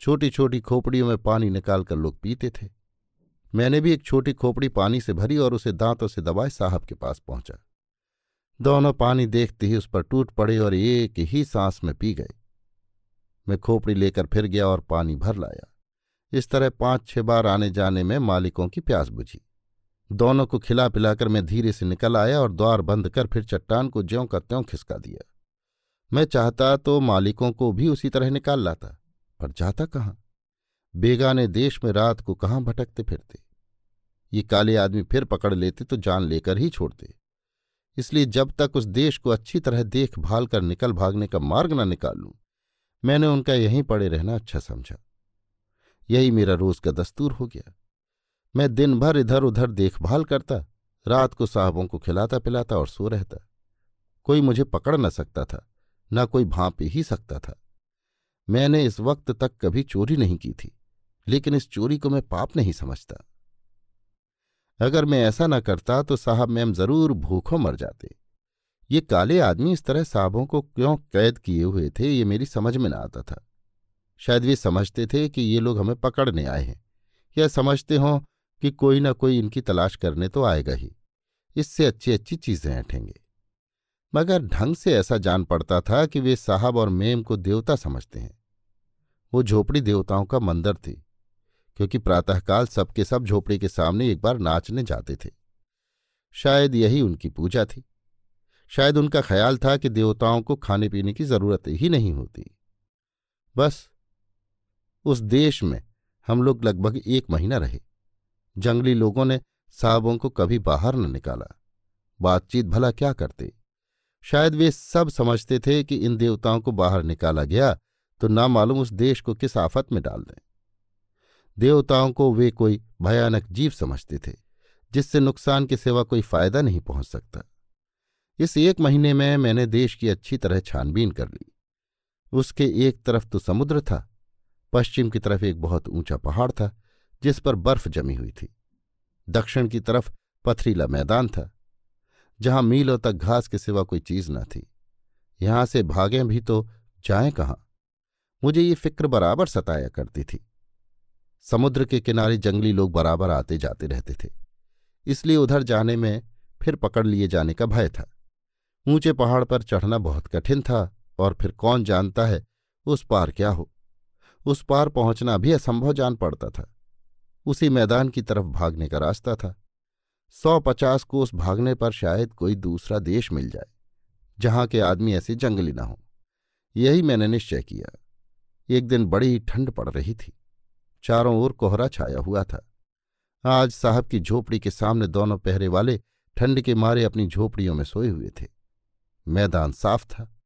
छोटी 0.00 0.30
छोटी 0.30 0.60
खोपड़ियों 0.60 1.08
में 1.08 1.18
पानी 1.18 1.50
निकालकर 1.50 1.96
लोग 1.96 2.20
पीते 2.20 2.50
थे। 2.50 2.68
मैंने 3.54 3.80
भी 3.80 3.92
एक 3.92 4.02
छोटी 4.02 4.32
खोपड़ी 4.32 4.68
पानी 4.68 5.00
से 5.00 5.12
भरी 5.12 5.36
और 5.36 5.54
उसे 5.54 5.72
दांतों 5.72 6.08
से 6.08 6.22
दबाए 6.22 6.50
साहब 6.50 6.84
के 6.84 6.94
पास 6.94 7.18
पहुँचा। 7.18 7.64
दोनों 8.62 8.92
पानी 8.92 9.26
देखते 9.26 9.66
ही 9.66 9.76
उस 9.76 9.86
पर 9.86 10.02
टूट 10.02 10.30
पड़े 10.30 10.58
और 10.58 10.74
एक 10.74 11.14
ही 11.18 11.44
सांस 11.44 11.80
में 11.84 11.94
पी 11.94 12.14
गए। 12.14 12.30
मैं 13.46 13.58
खोपड़ी 13.58 13.94
लेकर 13.94 14.26
फिर 14.26 14.46
गया 14.46 14.66
और 14.66 14.80
पानी 14.80 15.16
भर 15.16 15.36
लाया। 15.36 15.70
इस 16.32 16.48
तरह 16.48 16.70
पाँच 16.70 17.06
छह 17.08 17.22
बार 17.22 17.46
आने 17.46 17.70
जाने 17.70 18.02
में 18.04 18.18
मालिकों 18.18 18.68
की 18.68 18.80
प्यास 18.80 19.08
बुझी। 19.08 19.40
दोनों 20.10 20.46
को 20.46 20.58
खिला 20.58 20.88
पिलाकर 20.88 21.28
मैं 21.28 21.44
धीरे 21.46 21.72
से 21.72 21.86
निकल 21.86 22.16
आया 22.16 22.40
और 22.40 22.52
द्वार 22.52 22.80
बंद 22.80 23.08
कर 23.08 23.26
फिर 23.26 23.44
चट्टान 23.44 23.88
को 23.88 24.02
ज्यों 24.02 24.26
का 24.26 24.38
त्यों 24.38 24.62
खिसका 24.62 24.96
दिया। 24.96 25.24
मैं 26.12 26.24
चाहता 26.24 26.76
तो 26.76 26.98
मालिकों 27.00 27.50
को 27.52 27.72
भी 27.72 27.88
उसी 27.88 28.08
तरह 28.08 28.30
निकाल 28.30 28.60
लाता, 28.60 28.88
पर 29.40 29.52
जाता 29.52 29.84
कहाँ? 29.86 30.16
बेगाने 30.94 31.46
देश 31.46 31.78
में 31.84 31.90
रात 31.92 32.20
को 32.20 32.34
कहाँ 32.34 32.62
भटकते 32.62 33.02
फिरते? 33.02 33.38
ये 34.32 34.42
काले 34.42 34.76
आदमी 34.76 35.02
फिर 35.02 35.24
पकड़ 35.24 35.54
लेते 35.54 35.84
तो 35.84 35.96
जान 35.96 36.22
लेकर 36.22 36.58
ही 36.58 36.68
छोड़ते। 36.68 37.14
इसलिए 37.96 38.24
जब 38.26 38.52
तक 38.52 38.76
उस 38.76 38.84
देश 38.84 39.18
को 39.18 39.30
अच्छी 39.30 39.60
तरह 39.60 39.82
देखभाल 39.82 40.46
कर 40.46 40.62
निकल 40.62 40.92
भागने 40.92 41.26
का 41.26 41.38
मार्ग 41.38 41.72
न 41.72 41.88
निकाल 41.88 42.18
मैंने 43.04 43.26
उनका 43.26 43.54
यहीं 43.54 43.82
पड़े 43.82 44.08
रहना 44.08 44.34
अच्छा 44.34 44.58
समझा। 44.58 44.96
यही 46.08 46.30
मेरा 46.30 46.54
रोज 46.54 46.78
का 46.78 46.90
दस्तूर 46.90 47.32
हो 47.32 47.46
गया। 47.46 47.72
मैं 48.54 48.74
दिन 48.74 48.98
भर 49.00 49.16
इधर 49.16 49.42
उधर 49.42 49.70
देखभाल 49.70 50.24
करता, 50.24 50.56
रात 51.06 51.34
को 51.34 51.46
साहबों 51.46 51.86
को 51.86 51.98
खिलाता 51.98 52.38
पिलाता 52.38 52.76
और 52.76 52.88
सो 52.88 53.08
रहता। 53.08 53.36
कोई 54.26 54.40
मुझे 54.40 54.64
पकड़ 54.64 54.96
न 54.96 55.10
सकता 55.10 55.44
था, 55.44 55.66
न 56.10 56.24
कोई 56.26 56.44
भांप 56.44 56.82
ही 56.82 57.02
सकता 57.02 57.38
था। 57.38 57.60
मैंने 58.48 58.84
इस 58.84 59.00
वक्त 59.00 59.30
तक 59.30 59.56
कभी 59.60 59.82
चोरी 59.82 60.16
नहीं 60.16 60.36
की 60.36 60.52
थी, 60.54 60.70
लेकिन 61.26 61.54
इस 61.54 61.68
चोरी 61.68 61.98
को 61.98 62.10
मैं 62.10 62.22
पाप 62.22 62.56
नहीं 62.56 62.72
समझता। 62.72 63.24
अगर 64.80 65.04
मैं 65.04 65.22
ऐसा 65.24 65.46
न 65.46 65.60
करता 65.60 66.02
तो 66.02 66.16
साहब 66.16 66.48
मैम 66.48 66.72
ज़रूर 66.72 67.12
भूखों 67.12 67.58
मर 67.58 67.76
जाते। 67.76 68.14
ये 68.90 69.00
काले 69.00 69.38
आदमी 69.38 69.72
इस 69.72 69.82
तरह 69.84 70.04
साहबों 70.04 70.44
को 70.46 70.60
क्यों 70.60 70.96
कैद 70.96 71.38
किए 71.38 71.62
हुए 71.62 71.90
थे, 71.90 72.08
ये 72.08 72.24
मेरी 72.24 72.46
समझ 72.46 72.76
में 72.76 72.88
ना 72.90 72.96
आता 72.96 73.22
था। 73.22 73.44
शायद 74.20 74.44
वे 74.44 74.56
समझते 74.56 75.06
थे 75.06 75.28
कि 75.28 75.42
ये 75.42 75.60
लोग 75.60 75.78
हमें 75.78 75.96
पकड़ने 75.96 76.44
आए 76.44 76.62
हैं, 76.64 76.82
या 77.36 77.48
समझते 77.48 77.96
हों 77.96 78.18
कि 78.62 78.70
कोई 78.70 79.00
ना 79.00 79.12
कोई 79.12 79.38
इनकी 79.38 79.60
तलाश 79.60 79.96
करने 79.96 80.28
तो 80.28 80.44
आएगा 80.44 80.74
ही। 80.74 80.90
इससे 81.56 81.86
अच्छी 81.86 82.12
अच्छी 82.12 82.36
चीज़ें 82.36 82.72
ऐठेंगे। 82.72 83.20
मगर 84.12 84.42
ढंग 84.42 84.74
से 84.76 84.94
ऐसा 84.94 85.16
जान 85.18 85.44
पड़ता 85.44 85.80
था 85.80 86.04
कि 86.06 86.20
वे 86.20 86.36
साहब 86.36 86.76
और 86.76 86.88
मेम 86.88 87.22
को 87.22 87.36
देवता 87.36 87.76
समझते 87.76 88.18
हैं। 88.18 88.38
वो 89.32 89.42
झोपड़ी 89.42 89.80
देवताओं 89.80 90.24
का 90.24 90.38
मंदिर 90.38 90.74
थी, 90.76 90.92
क्योंकि 91.78 91.98
प्रातःकाल 91.98 92.66
सबके 92.66 93.04
सब 93.04 93.24
झोपड़ी 93.24 93.58
के 93.58 93.68
सामने 93.68 94.10
एक 94.10 94.20
बार 94.20 94.38
नाचने 94.38 94.82
जाते 94.82 95.16
थे। 95.16 95.30
शायद 96.34 96.74
यही 96.74 97.00
उनकी 97.00 97.28
पूजा 97.28 97.64
थी। 97.64 97.84
शायद 98.74 98.98
उनका 98.98 99.20
ख्याल 99.20 99.58
था 99.58 99.76
कि 99.76 99.88
देवताओं 99.88 100.40
को 100.42 100.56
खाने 100.56 100.88
पीने 100.88 101.12
की 101.12 101.24
ज़रूरत 101.24 101.62
ही 101.68 101.88
नहीं 101.88 102.12
होती। 102.12 102.44
बस, 103.56 103.88
उस 105.04 105.18
देश 105.18 105.62
में 105.62 105.82
हम 106.26 106.42
लोग 106.42 106.64
लगभग 106.64 106.96
एक 106.96 107.30
महीना 107.30 107.56
रहे। 107.56 107.80
जंगली 108.58 108.94
लोगों 108.94 109.24
ने 109.24 109.40
साहबों 109.70 110.16
को 110.16 110.30
कभी 110.30 110.58
बाहर 110.58 110.96
न 110.96 111.10
निकाला। 111.10 111.46
बातचीत 112.20 112.66
भला 112.66 112.90
क्या 112.90 113.12
करते? 113.12 113.52
शायद 114.24 114.54
वे 114.54 114.70
सब 114.70 115.08
समझते 115.08 115.58
थे 115.58 115.82
कि 115.84 115.96
इन 115.96 116.16
देवताओं 116.16 116.60
को 116.60 116.72
बाहर 116.72 117.02
निकाला 117.02 117.44
गया 117.44 117.76
तो 118.20 118.28
ना 118.28 118.48
मालूम 118.48 118.78
उस 118.78 118.92
देश 118.92 119.20
को 119.20 119.34
किस 119.34 119.56
आफत 119.56 119.92
में 119.92 120.02
डाल 120.02 120.22
दें। 120.22 120.40
देवताओं 121.58 122.12
को 122.12 122.32
वे 122.34 122.50
कोई 122.50 122.82
भयानक 123.02 123.46
जीव 123.50 123.70
समझते 123.70 124.18
थे, 124.18 124.32
जिससे 124.92 125.20
नुकसान 125.20 125.66
के 125.66 125.76
सिवा 125.76 126.02
कोई 126.02 126.22
फ़ायदा 126.22 126.62
नहीं 126.62 126.80
पहुँच 126.80 127.06
सकता। 127.06 127.42
इस 128.38 128.56
एक 128.56 128.80
महीने 128.80 129.12
में 129.14 129.36
मैंने 129.36 129.66
देश 129.66 129.94
की 129.94 130.08
अच्छी 130.08 130.36
तरह 130.36 130.60
छानबीन 130.60 131.10
कर 131.10 131.28
ली। 131.28 131.52
उसके 132.32 132.64
एक 132.86 133.02
तरफ़ 133.02 133.26
तो 133.26 133.38
समुद्र 133.38 133.80
था, 133.80 134.08
पश्चिम 134.72 135.10
की 135.10 135.18
तरफ़ 135.18 135.44
एक 135.44 135.60
बहुत 135.60 135.88
ऊँचा 135.88 136.16
पहाड़ 136.16 136.50
था, 136.50 136.70
जिस 137.22 137.38
पर 137.38 137.54
बर्फ़ 137.56 137.88
जमी 137.88 138.14
हुई 138.14 138.30
थी। 138.32 138.54
दक्षिण 139.28 139.68
की 139.68 139.80
तरफ़ 139.80 140.10
पथरीला 140.44 140.86
मैदान 140.86 141.28
था, 141.28 141.50
जहाँ 142.40 142.62
मीलों 142.62 142.98
तक 142.98 143.12
घास 143.12 143.48
के 143.48 143.58
सिवा 143.58 143.82
कोई 143.82 144.00
चीज़ 144.00 144.30
न 144.32 144.42
थी। 144.44 144.66
यहाँ 145.40 145.64
से 145.66 145.82
भागें 145.82 146.26
भी 146.28 146.40
तो 146.40 146.66
जाएँ 147.04 147.30
कहाँ? 147.30 147.60
मुझे 148.42 148.62
ये 148.62 148.74
फ़िक्र 148.74 149.06
बराबर 149.06 149.46
सताया 149.46 149.88
करती 149.88 150.24
थी। 150.24 150.44
समुद्र 151.44 151.84
के 151.84 152.00
किनारे 152.00 152.36
जंगली 152.38 152.72
लोग 152.72 152.92
बराबर 152.92 153.30
आते 153.30 153.58
जाते 153.58 153.86
रहते 153.86 154.14
थे, 154.14 154.28
इसलिए 155.06 155.36
उधर 155.36 155.62
जाने 155.62 155.96
में 155.96 156.22
फिर 156.60 156.76
पकड़ 156.76 157.06
लिए 157.06 157.28
जाने 157.28 157.54
का 157.54 157.66
भय 157.66 157.88
था। 157.88 158.10
ऊँचे 158.86 159.12
पहाड़ 159.12 159.42
पर 159.44 159.62
चढ़ना 159.62 159.98
बहुत 159.98 160.26
कठिन 160.26 160.62
था, 160.62 160.96
और 161.18 161.34
फिर 161.34 161.52
कौन 161.52 161.84
जानता 161.84 162.26
है 162.26 162.44
उस 162.86 163.04
पार 163.04 163.30
क्या 163.30 163.50
हो। 163.50 163.70
उस 164.46 164.62
पार 164.64 164.88
पहुँचना 164.88 165.36
भी 165.38 165.52
असंभव 165.52 165.92
जान 165.92 166.16
पड़ता 166.16 166.48
था। 166.50 166.70
उसी 167.46 167.68
मैदान 167.68 168.08
की 168.08 168.22
तरफ़ 168.22 168.44
भागने 168.44 168.88
का 168.88 168.98
रास्ता 168.98 169.34
था। 169.34 169.54
सौ 170.34 170.58
पचास 170.60 171.04
कोस 171.04 171.34
भागने 171.34 171.74
पर 171.74 171.92
शायद 171.92 172.32
कोई 172.32 172.54
दूसरा 172.54 172.98
देश 172.98 173.32
मिल 173.32 173.50
जाए, 173.50 173.66
जहाँ 174.38 174.66
के 174.66 174.80
आदमी 174.80 175.14
ऐसे 175.14 175.34
जंगली 175.34 175.72
न 175.72 175.78
हो। 175.78 175.98
यही 176.76 177.02
मैंने 177.02 177.26
निश्चय 177.26 177.62
किया। 177.62 177.98
एक 178.68 178.86
दिन 178.88 179.04
बड़ी 179.06 179.38
ठंड 179.38 179.70
पड़ 179.70 179.88
रही 179.88 180.14
थी। 180.14 180.32
चारों 181.04 181.36
ओर 181.36 181.52
कोहरा 181.52 181.88
छाया 181.88 182.18
हुआ 182.18 182.42
था। 182.44 182.66
आज 183.44 183.70
साहब 183.70 184.06
की 184.06 184.20
झोपड़ी 184.20 184.58
के 184.58 184.70
सामने 184.70 185.06
दोनों 185.06 185.38
पहरे 185.38 185.68
वाले 185.68 186.00
ठंड 186.36 186.60
के 186.60 186.74
मारे 186.74 187.04
अपनी 187.04 187.26
झोपड़ियों 187.26 187.74
में 187.74 187.84
सोए 187.84 188.08
हुए 188.08 188.30
थे। 188.40 188.46
मैदान 189.28 189.72
साफ़ 189.72 190.04
था। 190.06 190.40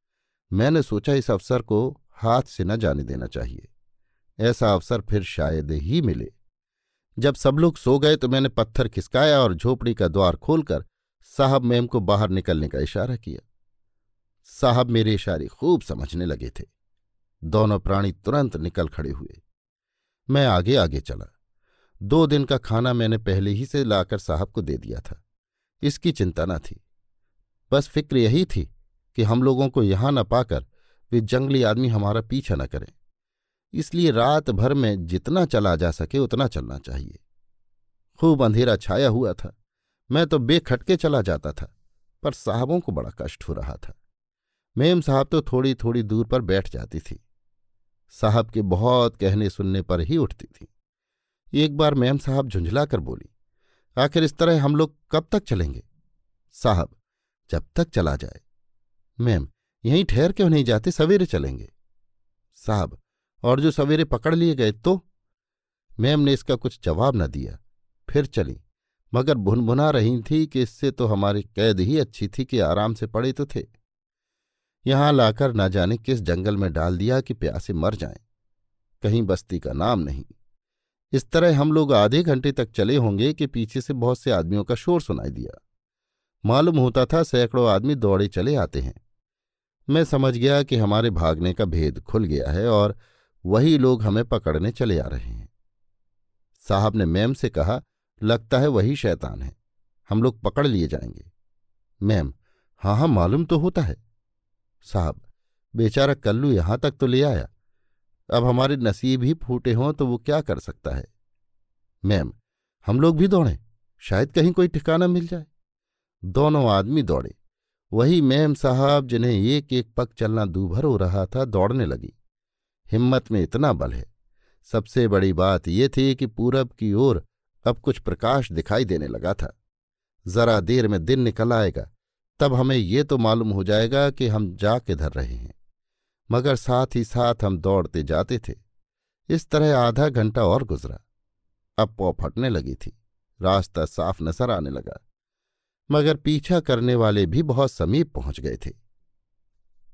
मैंने 0.53 0.81
सोचा 0.81 1.13
इस 1.13 1.31
अवसर 1.31 1.61
को 1.61 2.01
हाथ 2.11 2.41
से 2.41 2.63
न 2.63 2.75
जाने 2.75 3.03
देना 3.03 3.27
चाहिए। 3.27 3.73
ऐसा 4.39 4.73
अवसर 4.73 5.01
फिर 5.01 5.23
शायद 5.23 5.71
ही 5.71 6.01
मिले। 6.01 6.33
जब 7.19 7.35
सब 7.35 7.55
लोग 7.55 7.77
सो 7.77 7.99
गए 7.99 8.15
तो 8.15 8.29
मैंने 8.29 8.49
पत्थर 8.49 8.89
खिसकाया 8.89 9.39
और 9.39 9.53
झोपड़ी 9.53 9.93
का 9.93 10.07
द्वार 10.07 10.35
खोलकर 10.35 10.85
साहब 11.23 11.61
मैम 11.61 11.87
को 11.87 11.99
बाहर 11.99 12.29
निकलने 12.29 12.67
का 12.67 12.79
इशारा 12.79 13.15
किया। 13.15 13.49
साहब 14.43 14.89
मेरे 14.89 15.13
इशारे 15.13 15.47
खूब 15.47 15.81
समझने 15.81 16.25
लगे 16.25 16.49
थे। 16.49 16.63
दोनों 17.43 17.79
प्राणी 17.79 18.11
तुरंत 18.11 18.57
निकल 18.57 18.87
खड़े 18.87 19.09
हुए। 19.09 19.41
मैं 20.29 20.47
आगे 20.47 20.75
आगे 20.75 21.01
चला। 21.01 21.39
दो 22.03 22.27
दिन 22.27 22.45
का 22.45 22.57
खाना 22.57 22.93
मैंने 22.93 23.17
पहले 23.17 23.51
ही 23.51 23.65
से 23.65 23.83
लाकर 23.83 24.17
साहब 24.17 24.51
को 24.51 24.61
दे 24.61 24.77
दिया 24.77 24.99
था। 24.99 25.23
इसकी 25.81 26.11
चिंता 26.11 26.45
न 26.45 26.59
थी। 26.59 26.85
बस 27.71 27.87
फ़िक्र 27.87 28.17
यही 28.17 28.43
थी 28.45 28.63
कि 29.17 29.23
हम 29.23 29.43
लोगों 29.43 29.69
को 29.69 29.83
यहाँ 29.83 30.11
न 30.11 30.23
पाकर 30.23 30.65
वे 31.11 31.21
जंगली 31.21 31.63
आदमी 31.63 31.87
हमारा 31.87 32.21
पीछा 32.21 32.55
न 32.55 32.65
करें। 32.65 32.91
इसलिए 33.73 34.11
रात 34.11 34.49
भर 34.49 34.73
में 34.73 35.05
जितना 35.05 35.45
चला 35.45 35.75
जा 35.75 35.91
सके 35.91 36.19
उतना 36.19 36.47
चलना 36.47 36.77
चाहिए। 36.77 37.19
खूब 38.19 38.43
अंधेरा 38.43 38.75
छाया 38.75 39.07
हुआ 39.09 39.33
था। 39.33 39.55
मैं 40.09 40.25
तो 40.27 40.39
बेखटके 40.39 40.95
चला 40.95 41.21
जाता 41.21 41.51
था, 41.51 41.73
पर 42.23 42.33
साहबों 42.33 42.79
को 42.79 42.91
बड़ा 42.91 43.09
कष्ट 43.19 43.43
हो 43.43 43.53
रहा 43.53 43.75
था। 43.77 43.93
मेम 44.75 45.01
साहब 45.01 45.27
तो 45.27 45.41
थोड़ी 45.41 45.73
थोड़ी 45.75 46.03
दूर 46.03 46.25
पर 46.25 46.41
बैठ 46.41 46.69
जाती 46.69 46.99
थी। 46.99 47.23
साहब 48.13 48.49
के 48.51 48.61
बहुत 48.63 49.15
कहने 49.15 49.49
सुनने 49.49 49.81
पर 49.81 50.01
ही 50.01 50.17
उठती 50.17 50.45
थी। 50.47 50.67
एक 51.53 51.77
बार 51.77 51.93
मैम 51.95 52.17
साहब 52.17 52.47
झुंझलाकर 52.47 52.99
बोली, 52.99 53.29
आखिर 53.97 54.23
इस 54.23 54.37
तरह 54.37 54.63
हम 54.63 54.75
लोग 54.75 54.95
कब 55.11 55.27
तक 55.31 55.43
चलेंगे? 55.43 55.83
साहब 56.55 56.95
जब 57.51 57.65
तक 57.75 57.89
चला 57.89 58.15
जाए। 58.15 58.41
मैम, 59.19 59.49
यहीं 59.85 60.05
ठहर 60.05 60.31
क्यों 60.31 60.49
नहीं 60.49 60.63
जाते? 60.63 60.91
सवेरे 60.91 61.25
चलेंगे। 61.25 61.73
साहब, 62.55 62.99
और 63.43 63.61
जो 63.61 63.71
सवेरे 63.71 64.05
पकड़ 64.05 64.35
लिए 64.35 64.55
गए 64.55 64.71
तो? 64.71 65.05
मैम 65.99 66.19
ने 66.19 66.33
इसका 66.33 66.55
कुछ 66.55 66.79
जवाब 66.83 67.15
न 67.15 67.27
दिया। 67.27 67.59
फिर 68.09 68.25
चली। 68.25 68.61
मगर 69.13 69.35
भुनभुना 69.35 69.89
रही 69.89 70.21
थी 70.31 70.47
कि 70.47 70.61
इससे 70.61 70.91
तो 70.91 71.05
हमारी 71.05 71.43
कैद 71.43 71.79
ही 71.79 71.99
अच्छी 71.99 72.27
थी 72.27 72.45
कि 72.45 72.59
आराम 72.59 72.93
से 72.93 73.07
पड़े 73.07 73.31
तो 73.31 73.45
थे। 73.45 73.63
यहाँ 74.87 75.13
लाकर 75.13 75.53
न 75.53 75.69
जाने 75.69 75.97
किस 75.97 76.21
जंगल 76.21 76.57
में 76.57 76.73
डाल 76.73 76.97
दिया 76.97 77.21
कि 77.21 77.33
प्यासे 77.33 77.73
मर 77.73 77.95
जाएँ। 77.95 78.19
कहीं 79.01 79.23
बस्ती 79.23 79.59
का 79.59 79.73
नाम 79.73 79.99
नहीं। 79.99 80.25
इस 81.11 81.29
तरह 81.29 81.59
हम 81.59 81.71
लोग 81.71 81.93
आधे 81.93 82.23
घंटे 82.23 82.51
तक 82.51 82.71
चले 82.71 82.95
होंगे 82.95 83.33
कि 83.33 83.47
पीछे 83.47 83.81
से 83.81 83.93
बहुत 83.93 84.19
से 84.19 84.31
आदमियों 84.31 84.63
का 84.63 84.75
शोर 84.75 85.01
सुनाई 85.01 85.29
दिया। 85.29 85.65
मालूम 86.45 86.77
होता 86.77 87.05
था 87.05 87.23
सैकड़ों 87.23 87.69
आदमी 87.69 87.95
दौड़े 87.95 88.27
चले 88.27 88.55
आते 88.55 88.81
हैं। 88.81 88.93
मैं 89.89 90.03
समझ 90.03 90.37
गया 90.37 90.63
कि 90.63 90.75
हमारे 90.75 91.09
भागने 91.09 91.53
का 91.53 91.65
भेद 91.65 91.99
खुल 91.99 92.23
गया 92.23 92.51
है 92.51 92.69
और 92.69 92.97
वही 93.45 93.77
लोग 93.77 94.03
हमें 94.03 94.25
पकड़ने 94.25 94.71
चले 94.71 94.99
आ 94.99 95.07
रहे 95.07 95.29
हैं। 95.29 95.49
साहब 96.59 96.95
ने 96.95 97.05
मैम 97.05 97.33
से 97.33 97.49
कहा, 97.49 97.81
लगता 98.23 98.59
है 98.59 98.67
वही 98.67 98.95
शैतान 98.95 99.41
है। 99.41 99.57
हम 100.09 100.23
लोग 100.23 100.41
पकड़ 100.41 100.67
लिए 100.67 100.87
जाएँगे। 100.87 101.31
मैम 102.03 102.33
हाँ 102.77 102.97
हाँ 102.97 103.07
मालूम 103.07 103.45
तो 103.45 103.57
होता 103.57 103.81
है। 103.81 104.03
साहब, 104.81 105.21
बेचारा 105.75 106.13
कल्लू 106.13 106.51
यहाँ 106.51 106.79
तक 106.79 106.91
तो 106.91 107.05
ले 107.05 107.23
आया। 107.23 107.49
अब 108.33 108.45
हमारे 108.45 108.77
नसीब 108.77 109.23
ही 109.23 109.33
फूटे 109.33 109.73
हों 109.73 109.93
तो 109.93 110.07
वो 110.07 110.17
क्या 110.17 110.41
कर 110.41 110.59
सकता 110.59 110.95
है? 110.95 111.05
मैम, 112.05 112.33
हम 112.85 112.99
लोग 112.99 113.17
भी 113.17 113.27
दौड़ें। 113.27 113.59
शायद 113.99 114.31
कहीं 114.31 114.51
कोई 114.51 114.67
ठिकाना 114.67 115.07
मिल 115.07 115.27
जाए। 115.27 115.45
दोनों 116.23 116.69
आदमी 116.69 117.03
दौड़े। 117.03 117.35
वही 117.93 118.21
मैम 118.21 118.53
साहब, 118.53 119.07
जिन्हें 119.07 119.33
एक 119.33 119.73
एक 119.73 119.93
पग 119.97 120.09
चलना 120.17 120.45
दूभर 120.45 120.83
हो 120.83 120.97
रहा 120.97 121.25
था, 121.25 121.45
दौड़ने 121.45 121.85
लगी। 121.85 122.13
हिम्मत 122.91 123.31
में 123.31 123.41
इतना 123.41 123.73
बल 123.73 123.93
है। 123.93 124.05
सबसे 124.63 125.07
बड़ी 125.07 125.33
बात 125.33 125.67
ये 125.67 125.89
थी 125.89 126.15
कि 126.15 126.27
पूरब 126.27 126.71
की 126.71 126.93
ओर 126.93 127.23
अब 127.65 127.79
कुछ 127.79 127.99
प्रकाश 127.99 128.51
दिखाई 128.51 128.85
देने 128.85 129.07
लगा 129.07 129.33
था। 129.33 129.59
जरा 130.27 130.59
देर 130.59 130.87
में 130.87 131.05
दिन 131.05 131.19
निकल 131.19 131.53
आएगा, 131.53 131.89
तब 132.39 132.53
हमें 132.53 132.75
ये 132.75 133.03
तो 133.03 133.17
मालूम 133.17 133.49
हो 133.49 133.63
जाएगा 133.63 134.09
कि 134.09 134.27
हम 134.27 134.55
जा 134.55 134.79
किधर 134.79 135.11
रहे 135.11 135.35
हैं। 135.35 135.53
मगर 136.31 136.55
साथ 136.55 136.95
ही 136.95 137.03
साथ 137.03 137.35
हम 137.43 137.57
दौड़ते 137.57 138.03
जाते 138.03 138.39
थे। 138.39 138.53
इस 139.29 139.49
तरह 139.49 139.77
आधा 139.77 140.09
घंटा 140.09 140.43
और 140.43 140.63
गुजरा। 140.63 140.99
अब 141.77 141.95
पौ 141.95 142.11
फटने 142.21 142.49
लगी 142.49 142.75
थी। 142.75 142.97
रास्ता 143.41 143.85
साफ़ 143.85 144.23
नज़र 144.23 144.51
आने 144.51 144.69
लगा। 144.69 145.05
मगर 145.89 146.15
पीछा 146.15 146.59
करने 146.59 146.95
वाले 146.95 147.25
भी 147.25 147.43
बहुत 147.43 147.71
समीप 147.71 148.13
पहुँच 148.13 148.39
गए 148.39 148.57
थे। 148.65 148.71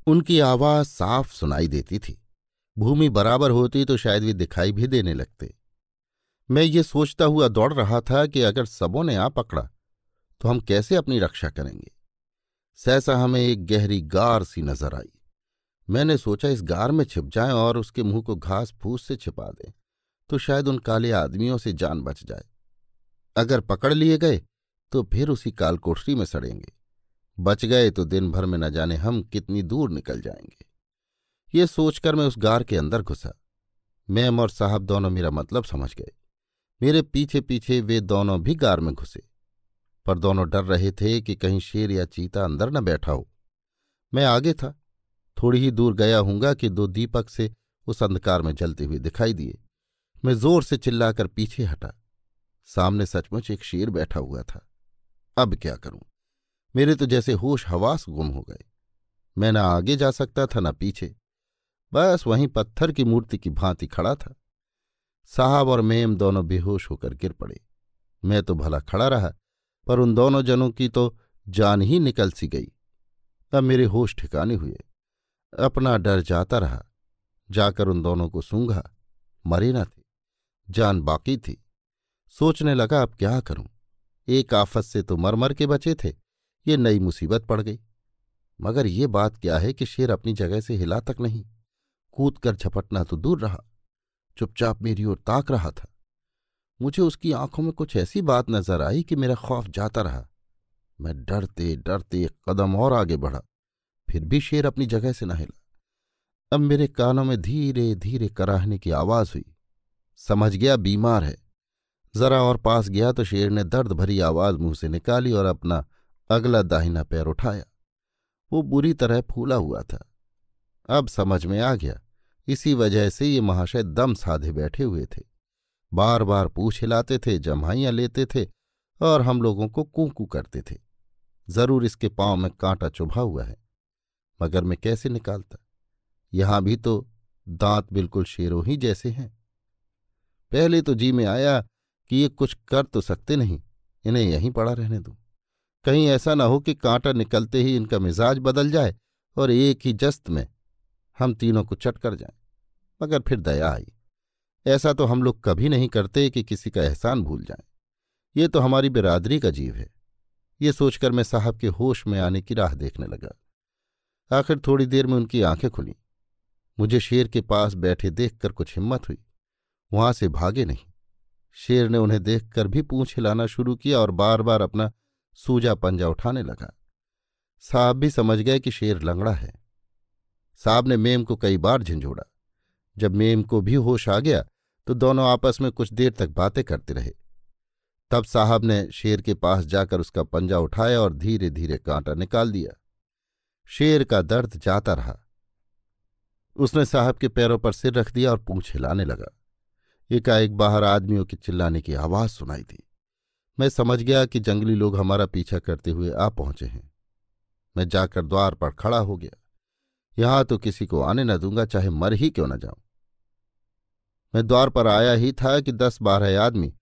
उनकी 0.07 0.39
आवाज़ 0.39 0.87
साफ़ 0.87 1.33
सुनाई 1.33 1.67
देती 1.67 1.99
थी। 1.99 2.17
भूमि 2.77 3.09
बराबर 3.09 3.51
होती 3.51 3.83
तो 3.85 3.97
शायद 3.97 4.23
वे 4.23 4.33
दिखाई 4.33 4.71
भी 4.71 4.87
देने 4.87 5.13
लगते। 5.13 5.53
मैं 6.49 6.63
ये 6.63 6.83
सोचता 6.83 7.25
हुआ 7.25 7.47
दौड़ 7.47 7.73
रहा 7.73 7.99
था 8.01 8.25
कि 8.25 8.41
अगर 8.41 8.65
सबों 8.65 9.03
ने 9.03 9.15
आ 9.15 9.27
पकड़ा 9.29 9.61
तो 10.41 10.49
हम 10.49 10.59
कैसे 10.59 10.95
अपनी 10.95 11.19
रक्षा 11.19 11.49
करेंगे? 11.49 11.91
सहसा 12.79 13.15
हमें 13.17 13.39
एक 13.41 13.65
गहरी 13.65 14.01
गार 14.01 14.43
सी 14.43 14.61
नज़र 14.61 14.95
आई। 14.95 15.11
मैंने 15.87 16.17
सोचा, 16.17 16.49
इस 16.49 16.61
गार 16.63 16.91
में 16.91 17.03
छिप 17.05 17.25
जाएँ 17.25 17.51
और 17.51 17.77
उसके 17.77 18.03
मुँह 18.03 18.21
को 18.21 18.35
घास 18.35 18.73
फूस 18.73 19.07
से 19.07 19.15
छिपा 19.15 19.49
दें 19.51 19.71
तो 20.29 20.37
शायद 20.37 20.67
उन 20.67 20.77
काले 20.79 21.11
आदमियों 21.11 21.57
से 21.57 21.73
जान 21.73 22.01
बच 22.01 22.23
जाए। 22.23 22.43
अगर 23.35 23.61
पकड़ 23.61 23.93
लिए 23.93 24.17
गए 24.17 24.41
तो 24.91 25.03
फिर 25.03 25.29
उसी 25.29 25.51
काल 25.51 25.77
कोठरी 25.77 26.15
में 26.15 26.25
सड़ेंगे। 26.25 26.73
बच 27.39 27.65
गए 27.65 27.91
तो 27.91 28.05
दिन 28.05 28.31
भर 28.31 28.45
में 28.45 28.57
न 28.57 28.69
जाने 28.69 28.95
हम 28.95 29.23
कितनी 29.23 29.63
दूर 29.63 29.91
निकल 29.91 30.21
जाएँगे। 30.21 30.65
ये 31.57 31.67
सोचकर 31.67 32.15
मैं 32.15 32.25
उस 32.25 32.35
गार 32.37 32.63
के 32.63 32.77
अंदर 32.77 33.01
घुसा। 33.01 33.41
मैम 34.09 34.39
और 34.39 34.49
साहब 34.49 34.81
दोनों 34.81 35.09
मेरा 35.09 35.29
मतलब 35.29 35.63
समझ 35.63 35.95
गए। 35.95 36.11
मेरे 36.81 37.01
पीछे 37.01 37.41
पीछे 37.41 37.81
वे 37.81 37.99
दोनों 37.99 38.43
भी 38.43 38.55
गार 38.55 38.79
में 38.79 38.93
घुसे। 38.93 39.29
पर 40.05 40.19
दोनों 40.19 40.49
डर 40.49 40.63
रहे 40.63 40.91
थे 40.91 41.21
कि 41.21 41.35
कहीं 41.35 41.59
शेर 41.59 41.91
या 41.91 42.05
चीता 42.05 42.43
अंदर 42.43 42.69
न 42.69 42.81
बैठा 42.81 43.11
हो। 43.11 43.29
मैं 44.13 44.25
आगे 44.25 44.53
था। 44.53 44.81
थोड़ी 45.43 45.59
ही 45.59 45.71
दूर 45.71 45.93
गया 45.93 46.17
हूँगा 46.17 46.53
कि 46.53 46.69
दो 46.69 46.87
दीपक 46.87 47.29
से 47.29 47.53
उस 47.87 48.03
अंधकार 48.03 48.41
में 48.41 48.55
जलते 48.55 48.83
हुए 48.85 48.99
दिखाई 48.99 49.33
दिए। 49.33 49.57
मैं 50.25 50.33
ज़ोर 50.33 50.63
से 50.63 50.77
चिल्लाकर 50.77 51.27
पीछे 51.27 51.63
हटा। 51.63 52.03
सामने 52.65 53.05
सचमुच 53.05 53.51
एक 53.51 53.63
शेर 53.63 53.89
बैठा 53.89 54.19
हुआ 54.19 54.43
था। 54.43 54.67
अब 55.37 55.55
क्या 55.55 55.75
करूँ? 55.75 56.01
मेरे 56.75 56.95
तो 56.95 57.05
जैसे 57.05 57.33
होश 57.33 57.67
हवास 57.67 58.05
गुम 58.09 58.27
हो 58.27 58.41
गए। 58.41 58.63
मैं 59.37 59.51
न 59.51 59.57
आगे 59.57 59.95
जा 59.95 60.11
सकता 60.11 60.45
था, 60.45 60.59
न 60.59 60.71
पीछे। 60.71 61.15
बस 61.93 62.23
वहीं 62.27 62.47
पत्थर 62.47 62.91
की 62.91 63.03
मूर्ति 63.03 63.37
की 63.37 63.49
भांति 63.49 63.87
खड़ा 63.87 64.15
था। 64.15 64.33
साहब 65.25 65.67
और 65.67 65.81
मेम 65.81 66.15
दोनों 66.15 66.47
बेहोश 66.47 66.89
होकर 66.89 67.13
गिर 67.13 67.33
पड़े। 67.33 67.65
मैं 68.25 68.43
तो 68.43 68.55
भला 68.55 68.79
खड़ा 68.79 69.07
रहा, 69.07 69.33
पर 69.87 69.99
उन 69.99 70.15
दोनों 70.15 70.41
जनों 70.41 70.71
की 70.71 70.89
तो 70.89 71.17
जान 71.49 71.81
ही 71.81 71.99
निकल 71.99 72.31
सी 72.31 72.47
गई। 72.47 72.71
अब 73.53 73.63
मेरे 73.63 73.85
होश 73.85 74.15
ठिकाने 74.15 74.55
हुए। 74.55 74.79
अपना 75.59 75.97
डर 75.97 76.21
जाता 76.21 76.57
रहा। 76.57 76.85
जाकर 77.51 77.87
उन 77.87 78.03
दोनों 78.03 78.29
को 78.29 78.41
सूंघा। 78.41 78.95
मरे 79.47 79.73
न 79.73 79.85
थे। 79.85 80.01
जान 80.69 81.01
बाकी 81.01 81.37
थी। 81.37 81.65
सोचने 82.29 82.73
लगा, 82.73 83.01
अब 83.01 83.15
क्या 83.15 83.39
करूँ? 83.39 83.69
एक 84.27 84.53
आफत 84.53 84.81
से 84.81 85.01
तो 85.01 85.17
मर 85.17 85.35
मर 85.35 85.53
के 85.53 85.67
बचे 85.67 85.95
थे, 85.95 86.09
ये 86.65 86.77
नई 86.77 86.99
मुसीबत 86.99 87.45
पड़ 87.45 87.61
गई। 87.61 87.79
मगर 88.59 88.87
ये 88.87 89.07
बात 89.09 89.37
क्या 89.37 89.57
है 89.59 89.73
कि 89.73 89.85
शेर 89.85 90.11
अपनी 90.11 90.33
जगह 90.33 90.61
से 90.61 90.75
हिला 90.75 90.99
तक 90.99 91.19
नहीं, 91.19 91.43
कूद 92.17 92.37
कर 92.37 92.55
झपटना 92.55 93.03
तो 93.03 93.17
दूर 93.17 93.39
रहा, 93.39 93.63
चुपचाप 94.37 94.81
मेरी 94.81 95.05
ओर 95.05 95.17
ताक 95.17 95.51
रहा 95.51 95.71
था। 95.71 95.91
मुझे 96.79 97.01
उसकी 97.01 97.31
आँखों 97.33 97.63
में 97.63 97.71
कुछ 97.73 97.95
ऐसी 97.95 98.21
बात 98.23 98.49
नज़र 98.49 98.81
आई 98.81 99.03
कि 99.03 99.15
मेरा 99.15 99.35
खौफ 99.37 99.67
जाता 99.69 100.01
रहा। 100.01 100.27
मैं 100.99 101.15
डरते 101.17 101.75
डरते 101.77 102.23
एक 102.23 102.35
कदम 102.49 102.75
और 102.75 102.93
आगे 102.93 103.17
बढ़ा, 103.17 103.41
फिर 104.07 104.23
भी 104.23 104.39
शेर 104.41 104.65
अपनी 104.65 104.85
जगह 104.87 105.13
से 105.13 105.25
न 105.25 105.31
हिला। 105.31 105.61
अब 106.51 106.59
मेरे 106.59 106.87
कानों 106.87 107.23
में 107.23 107.39
धीरे 107.41 107.93
धीरे 107.97 108.27
कराहने 108.29 108.77
की 108.79 108.91
आवाज़ 108.93 109.31
हुई। 109.33 109.45
समझ 110.19 110.55
गया, 110.55 110.75
बीमार 110.77 111.23
है। 111.23 111.35
जरा 112.15 112.41
और 112.41 112.57
पास 112.57 112.89
गया 112.89 113.11
तो 113.11 113.23
शेर 113.23 113.49
ने 113.49 113.63
दर्द 113.63 113.91
भरी 113.91 114.19
आवाज़ 114.19 114.55
मुँह 114.55 114.73
से 114.73 114.87
निकाली 114.89 115.31
और 115.31 115.45
अपना 115.45 115.85
अगला 116.29 116.61
दाहिना 116.61 117.03
पैर 117.03 117.25
उठाया। 117.25 117.63
वो 118.51 118.61
बुरी 118.61 118.93
तरह 118.93 119.21
फूला 119.21 119.55
हुआ 119.55 119.81
था। 119.81 120.11
अब 120.89 121.07
समझ 121.07 121.45
में 121.45 121.59
आ 121.59 121.75
गया। 121.75 122.01
इसी 122.47 122.73
वजह 122.73 123.09
से 123.09 123.27
ये 123.27 123.41
महाशय 123.41 123.83
दम 123.83 124.13
साधे 124.13 124.51
बैठे 124.51 124.83
हुए 124.83 125.05
थे। 125.05 125.21
बार 125.93 126.23
बार 126.23 126.47
पूछ 126.47 126.81
हिलाते 126.81 127.17
थे, 127.17 127.37
जम्हाइयाँ 127.39 127.91
लेते 127.91 128.25
थे 128.25 128.47
और 129.01 129.21
हम 129.21 129.41
लोगों 129.41 129.67
को 129.67 129.83
कूकू 129.83 130.25
करते 130.25 130.61
थे। 130.61 130.75
ज़रूर 131.49 131.85
इसके 131.85 132.09
पाँव 132.09 132.35
में 132.35 132.51
कांटा 132.51 132.89
चुभा 132.89 133.21
हुआ 133.21 133.43
है। 133.43 133.57
मगर 134.41 134.63
मैं 134.63 134.77
कैसे 134.77 135.09
निकालता? 135.09 135.57
यहाँ 136.33 136.63
भी 136.63 136.75
तो 136.75 137.07
दांत 137.47 137.93
बिल्कुल 137.93 138.23
शेरों 138.23 138.65
ही 138.65 138.77
जैसे 138.77 139.09
हैं। 139.09 139.37
पहले 140.51 140.81
तो 140.81 140.93
जी 140.93 141.11
में 141.11 141.25
आया 141.25 141.65
कि 142.09 142.15
ये 142.15 142.27
कुछ 142.27 142.57
कर 142.67 142.83
तो 142.83 143.01
सकते 143.01 143.35
नहीं, 143.35 143.61
इन्हें 144.05 144.23
यहीं 144.23 144.51
पड़ा 144.51 144.73
रहने 144.73 144.99
दो। 144.99 145.17
कहीं 145.83 146.07
ऐसा 146.07 146.35
ना 146.35 146.43
हो 146.43 146.59
कि 146.59 146.75
कांटा 146.75 147.13
निकलते 147.13 147.63
ही 147.63 147.75
इनका 147.75 147.99
मिजाज 147.99 148.39
बदल 148.39 148.71
जाए 148.71 148.95
और 149.37 149.51
एक 149.51 149.79
ही 149.85 149.93
जस्त 149.93 150.29
में 150.29 150.47
हम 151.19 151.33
तीनों 151.33 151.63
को 151.63 151.75
चट 151.75 151.97
कर 151.97 152.15
जाए। 152.15 152.33
मगर 153.03 153.19
फिर 153.19 153.39
दया 153.39 153.71
आई। 153.71 153.87
ऐसा 154.67 154.93
तो 154.93 155.05
हम 155.05 155.23
लोग 155.23 155.41
कभी 155.43 155.69
नहीं 155.69 155.87
करते 155.87 156.29
कि 156.29 156.43
किसी 156.43 156.69
का 156.69 156.83
एहसान 156.83 157.21
भूल 157.21 157.43
जाए। 157.43 157.63
ये 158.37 158.47
तो 158.47 158.59
हमारी 158.59 158.89
बिरादरी 158.89 159.39
का 159.39 159.49
जीव 159.49 159.75
है। 159.75 159.93
ये 160.61 160.73
सोचकर 160.73 161.11
मैं 161.11 161.23
साहब 161.23 161.57
के 161.57 161.67
होश 161.67 162.07
में 162.07 162.19
आने 162.19 162.41
की 162.41 162.53
राह 162.53 162.73
देखने 162.73 163.07
लगा। 163.07 163.39
आखिर 164.37 164.61
थोड़ी 164.67 164.85
देर 164.85 165.07
में 165.07 165.13
उनकी 165.13 165.41
आँखें 165.41 165.71
खुली। 165.71 165.95
मुझे 166.79 166.99
शेर 166.99 167.27
के 167.27 167.41
पास 167.41 167.73
बैठे 167.73 168.09
देखकर 168.09 168.51
कुछ 168.51 168.77
हिम्मत 168.77 169.09
हुई। 169.09 169.17
वहाँ 169.93 170.13
से 170.13 170.27
भागे 170.27 170.65
नहीं। 170.65 170.91
शेर 171.57 171.89
ने 171.89 171.97
उन्हें 171.97 172.21
देखकर 172.23 172.67
भी 172.67 172.81
पूछ 172.81 173.15
हिलाना 173.17 173.45
शुरू 173.45 173.75
किया 173.75 173.99
और 173.99 174.11
बार 174.11 174.41
बार 174.41 174.61
अपना 174.61 174.91
सूजा 175.33 175.75
पंजा 175.75 176.07
उठाने 176.07 176.43
लगा। 176.43 176.71
साहब 177.63 177.95
भी 177.95 178.09
समझ 178.09 178.37
गए 178.39 178.59
कि 178.59 178.71
शेर 178.71 179.01
लंगड़ा 179.01 179.31
है। 179.31 179.53
साहब 180.59 180.87
ने 180.87 180.97
मेम 180.97 181.23
को 181.23 181.35
कई 181.35 181.57
बार 181.57 181.83
झंझोड़ा। 181.83 182.23
जब 182.97 183.15
मेम 183.15 183.43
को 183.43 183.61
भी 183.61 183.75
होश 183.75 184.09
आ 184.09 184.19
गया 184.19 184.43
तो 184.87 184.93
दोनों 184.93 185.29
आपस 185.29 185.57
में 185.61 185.71
कुछ 185.71 185.93
देर 185.93 186.11
तक 186.11 186.29
बातें 186.29 186.63
करते 186.63 186.93
रहे। 186.93 187.11
तब 188.11 188.23
साहब 188.23 188.65
ने 188.65 188.87
शेर 188.91 189.21
के 189.21 189.33
पास 189.33 189.65
जाकर 189.65 189.99
उसका 189.99 190.23
पंजा 190.23 190.59
उठाया 190.59 190.99
और 191.01 191.13
धीरे 191.13 191.49
धीरे 191.49 191.77
कांटा 191.77 192.13
निकाल 192.13 192.51
दिया। 192.51 192.79
शेर 193.67 194.03
का 194.03 194.21
दर्द 194.21 194.57
जाता 194.57 194.93
रहा। 194.93 195.17
उसने 196.55 196.85
साहब 196.85 197.17
के 197.17 197.27
पैरों 197.27 197.59
पर 197.59 197.73
सिर 197.73 197.93
रख 197.93 198.11
दिया 198.11 198.31
और 198.31 198.39
पूछ 198.39 198.73
हिलाने 198.73 199.05
लगा। 199.05 199.31
एकाएक 200.11 200.57
बाहर 200.57 200.83
आदमियों 200.83 201.25
के 201.25 201.37
चिल्लाने 201.37 201.81
की 201.81 201.93
आवाज़ 201.93 202.31
सुनाई 202.31 202.61
दी। 202.61 202.89
मैं 203.59 203.69
समझ 203.69 204.01
गया 204.01 204.25
कि 204.25 204.39
जंगली 204.39 204.75
लोग 204.75 204.97
हमारा 204.97 205.25
पीछा 205.25 205.59
करते 205.59 205.91
हुए 205.91 206.11
आ 206.11 206.29
पहुँचे 206.29 206.65
हैं। 206.65 206.93
मैं 207.77 207.89
जाकर 207.89 208.25
द्वार 208.25 208.53
पर 208.53 208.71
खड़ा 208.71 208.97
हो 208.97 209.17
गया। 209.17 209.41
यहाँ 210.19 210.45
तो 210.45 210.57
किसी 210.57 210.85
को 210.85 211.01
आने 211.01 211.23
न 211.23 211.37
दूँगा, 211.37 211.65
चाहे 211.65 211.89
मर 211.89 212.13
ही 212.13 212.29
क्यों 212.29 212.47
न 212.47 212.59
जाऊँ। 212.59 212.83
मैं 214.35 214.47
द्वार 214.47 214.69
पर 214.69 214.87
आया 214.87 215.13
ही 215.13 215.31
था 215.31 215.59
कि 215.59 215.71
दस 215.71 216.01
बारह 216.01 216.41
आदमी 216.41 216.73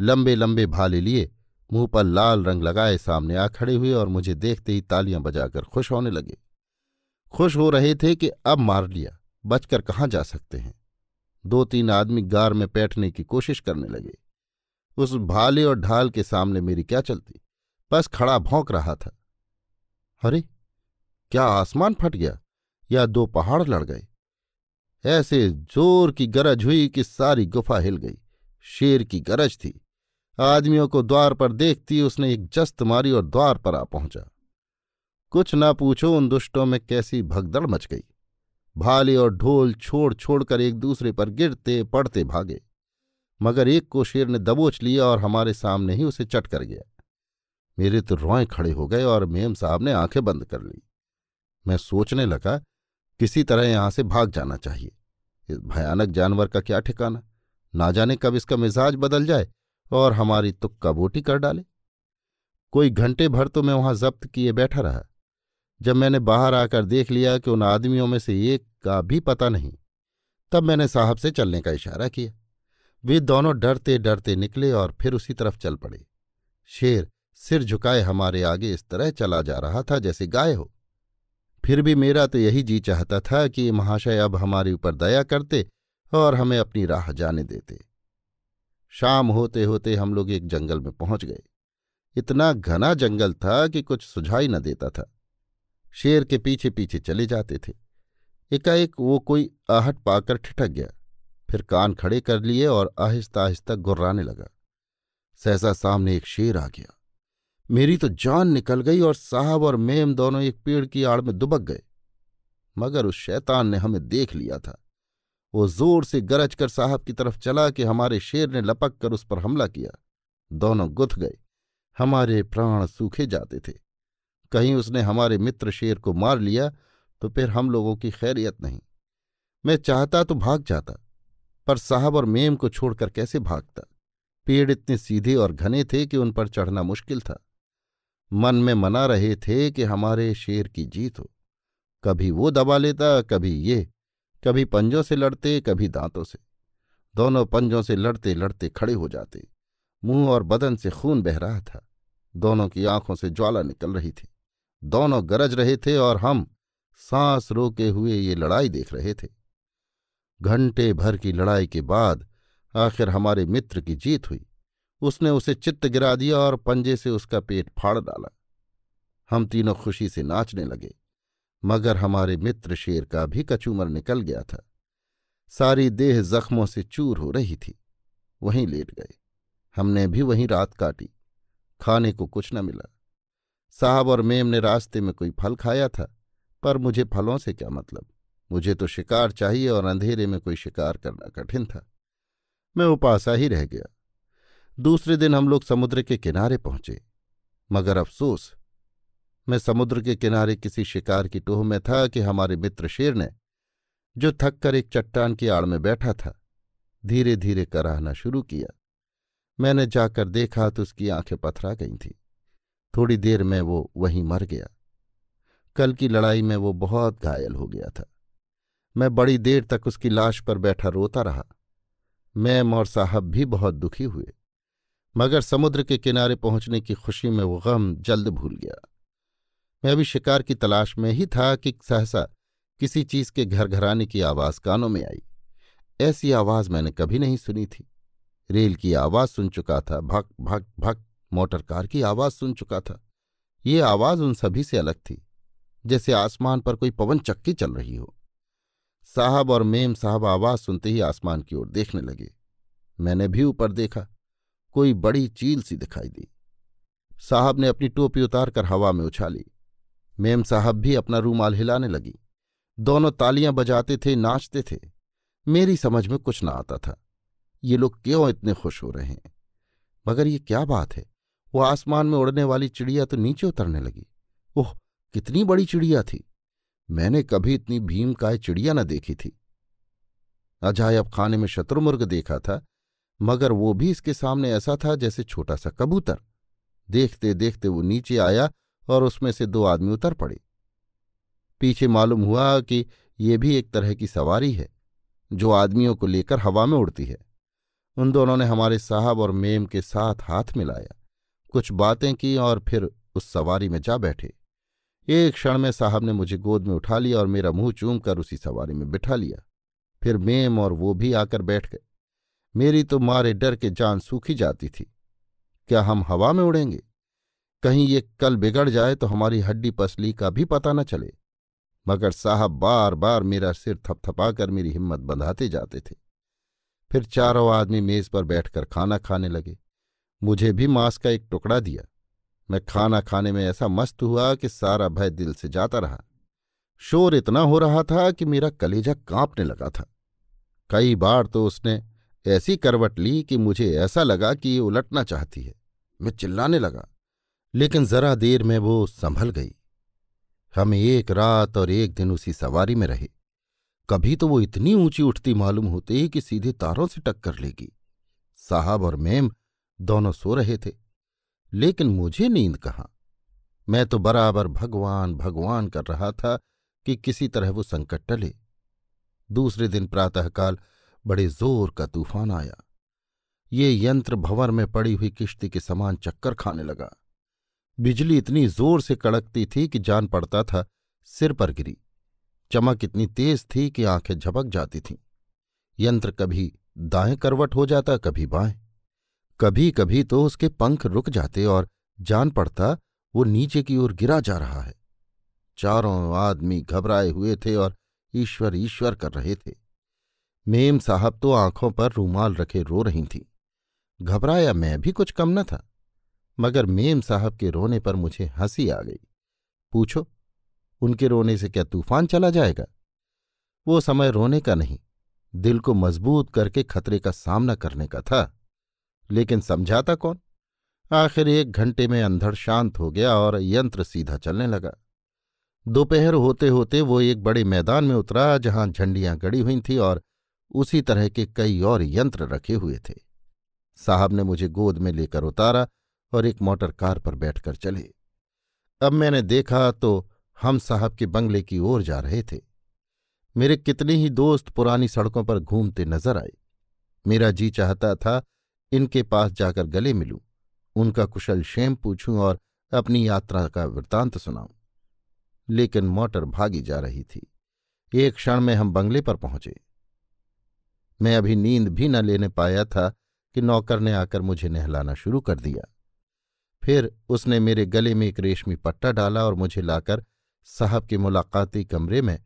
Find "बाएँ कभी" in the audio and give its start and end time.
388.26-389.70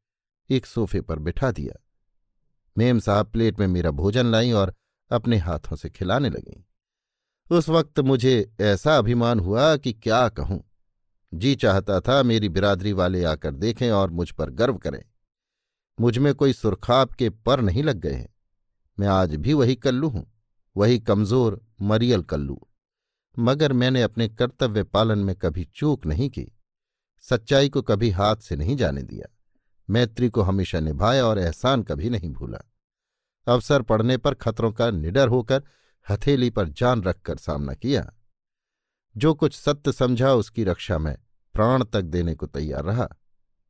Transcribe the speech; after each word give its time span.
एक 0.51 0.67
सोफे 0.67 1.01
पर 1.01 1.19
बिठा 1.19 1.51
दिया। 1.51 1.85
मेम 2.79 2.99
साहब 2.99 3.27
प्लेट 3.27 3.59
में 3.59 3.67
मेरा 3.67 3.91
भोजन 3.91 4.27
लाई 4.27 4.53
और 4.53 4.75
अपने 5.11 5.39
हाथों 5.39 5.77
से 5.77 5.91
खिलाने 5.91 6.31
लगीं। 6.31 6.63
उस 7.51 7.69
वक्त 7.69 8.01
मुझे 8.01 8.55
ऐसा 8.61 8.99
अभिमान 8.99 9.41
हुआ 9.41 9.77
कि 9.77 9.93
क्या 9.93 10.29
कहूँ। 10.29 10.63
जी 11.35 11.55
चाहता 11.55 12.01
था 12.01 12.23
मेरी 12.23 12.49
बिरादरी 12.49 12.93
वाले 12.93 13.25
आकर 13.25 13.55
देखें 13.55 13.91
और 13.91 14.11
मुझ 14.11 14.31
पर 14.31 14.51
गर्व 14.51 14.77
करें। 14.79 15.03
मुझमें 16.01 16.35
कोई 16.35 16.53
सुरखाब 16.53 17.13
के 17.13 17.31
पर 17.31 17.61
नहीं 17.61 17.83
लग 17.83 17.97
गए 17.97 18.13
हैं। 18.13 18.35
मैं 18.99 19.09
आज 19.09 19.35
भी 19.37 19.53
वही 19.53 19.75
कल्लू 19.77 20.09
हूँ, 20.09 20.27
वही 20.77 20.99
कमज़ोर, 20.99 21.67
मरियल 21.83 22.23
कल्लू। 22.23 22.61
मगर 23.39 23.73
मैंने 23.73 24.03
अपने 24.03 24.29
कर्तव्य 24.29 24.83
पालन 24.83 25.19
में 25.19 25.37
कभी 25.37 25.65
चूक 25.65 26.07
नहीं 26.07 26.31
की। 26.31 26.47
सच्चाई 27.21 27.69
को 27.69 27.83
कभी 27.83 28.11
हाथ 28.11 28.37
से 28.37 28.57
नहीं 28.57 28.77
जाने 28.77 29.03
दिया। 29.03 29.29
मैत्री 29.89 30.29
को 30.29 30.43
हमेशा 30.43 30.81
निभाया 30.81 31.27
और 31.27 31.39
एहसान 31.39 31.83
कभी 31.83 32.11
नहीं 32.11 32.31
भूला। 32.31 32.59
अवसर 33.47 33.83
पड़ने 33.83 34.17
पर 34.17 34.35
खतरों 34.35 34.73
का 34.73 34.91
निडर 34.91 35.29
होकर 35.29 35.63
हथेली 36.11 36.51
पर 36.51 36.69
जान 36.69 37.03
रखकर 37.03 37.37
सामना 37.37 37.75
किया। 37.75 38.13
जो 39.17 39.35
कुछ 39.35 39.55
सत्य 39.55 39.93
समझा, 39.93 40.33
उसकी 40.33 40.65
रक्षा 40.65 40.99
में 40.99 41.19
प्राण 41.55 41.85
तक 41.85 42.03
देने 42.03 42.35
को 42.35 42.47
तैयार 42.47 42.85
रहा 42.85 43.09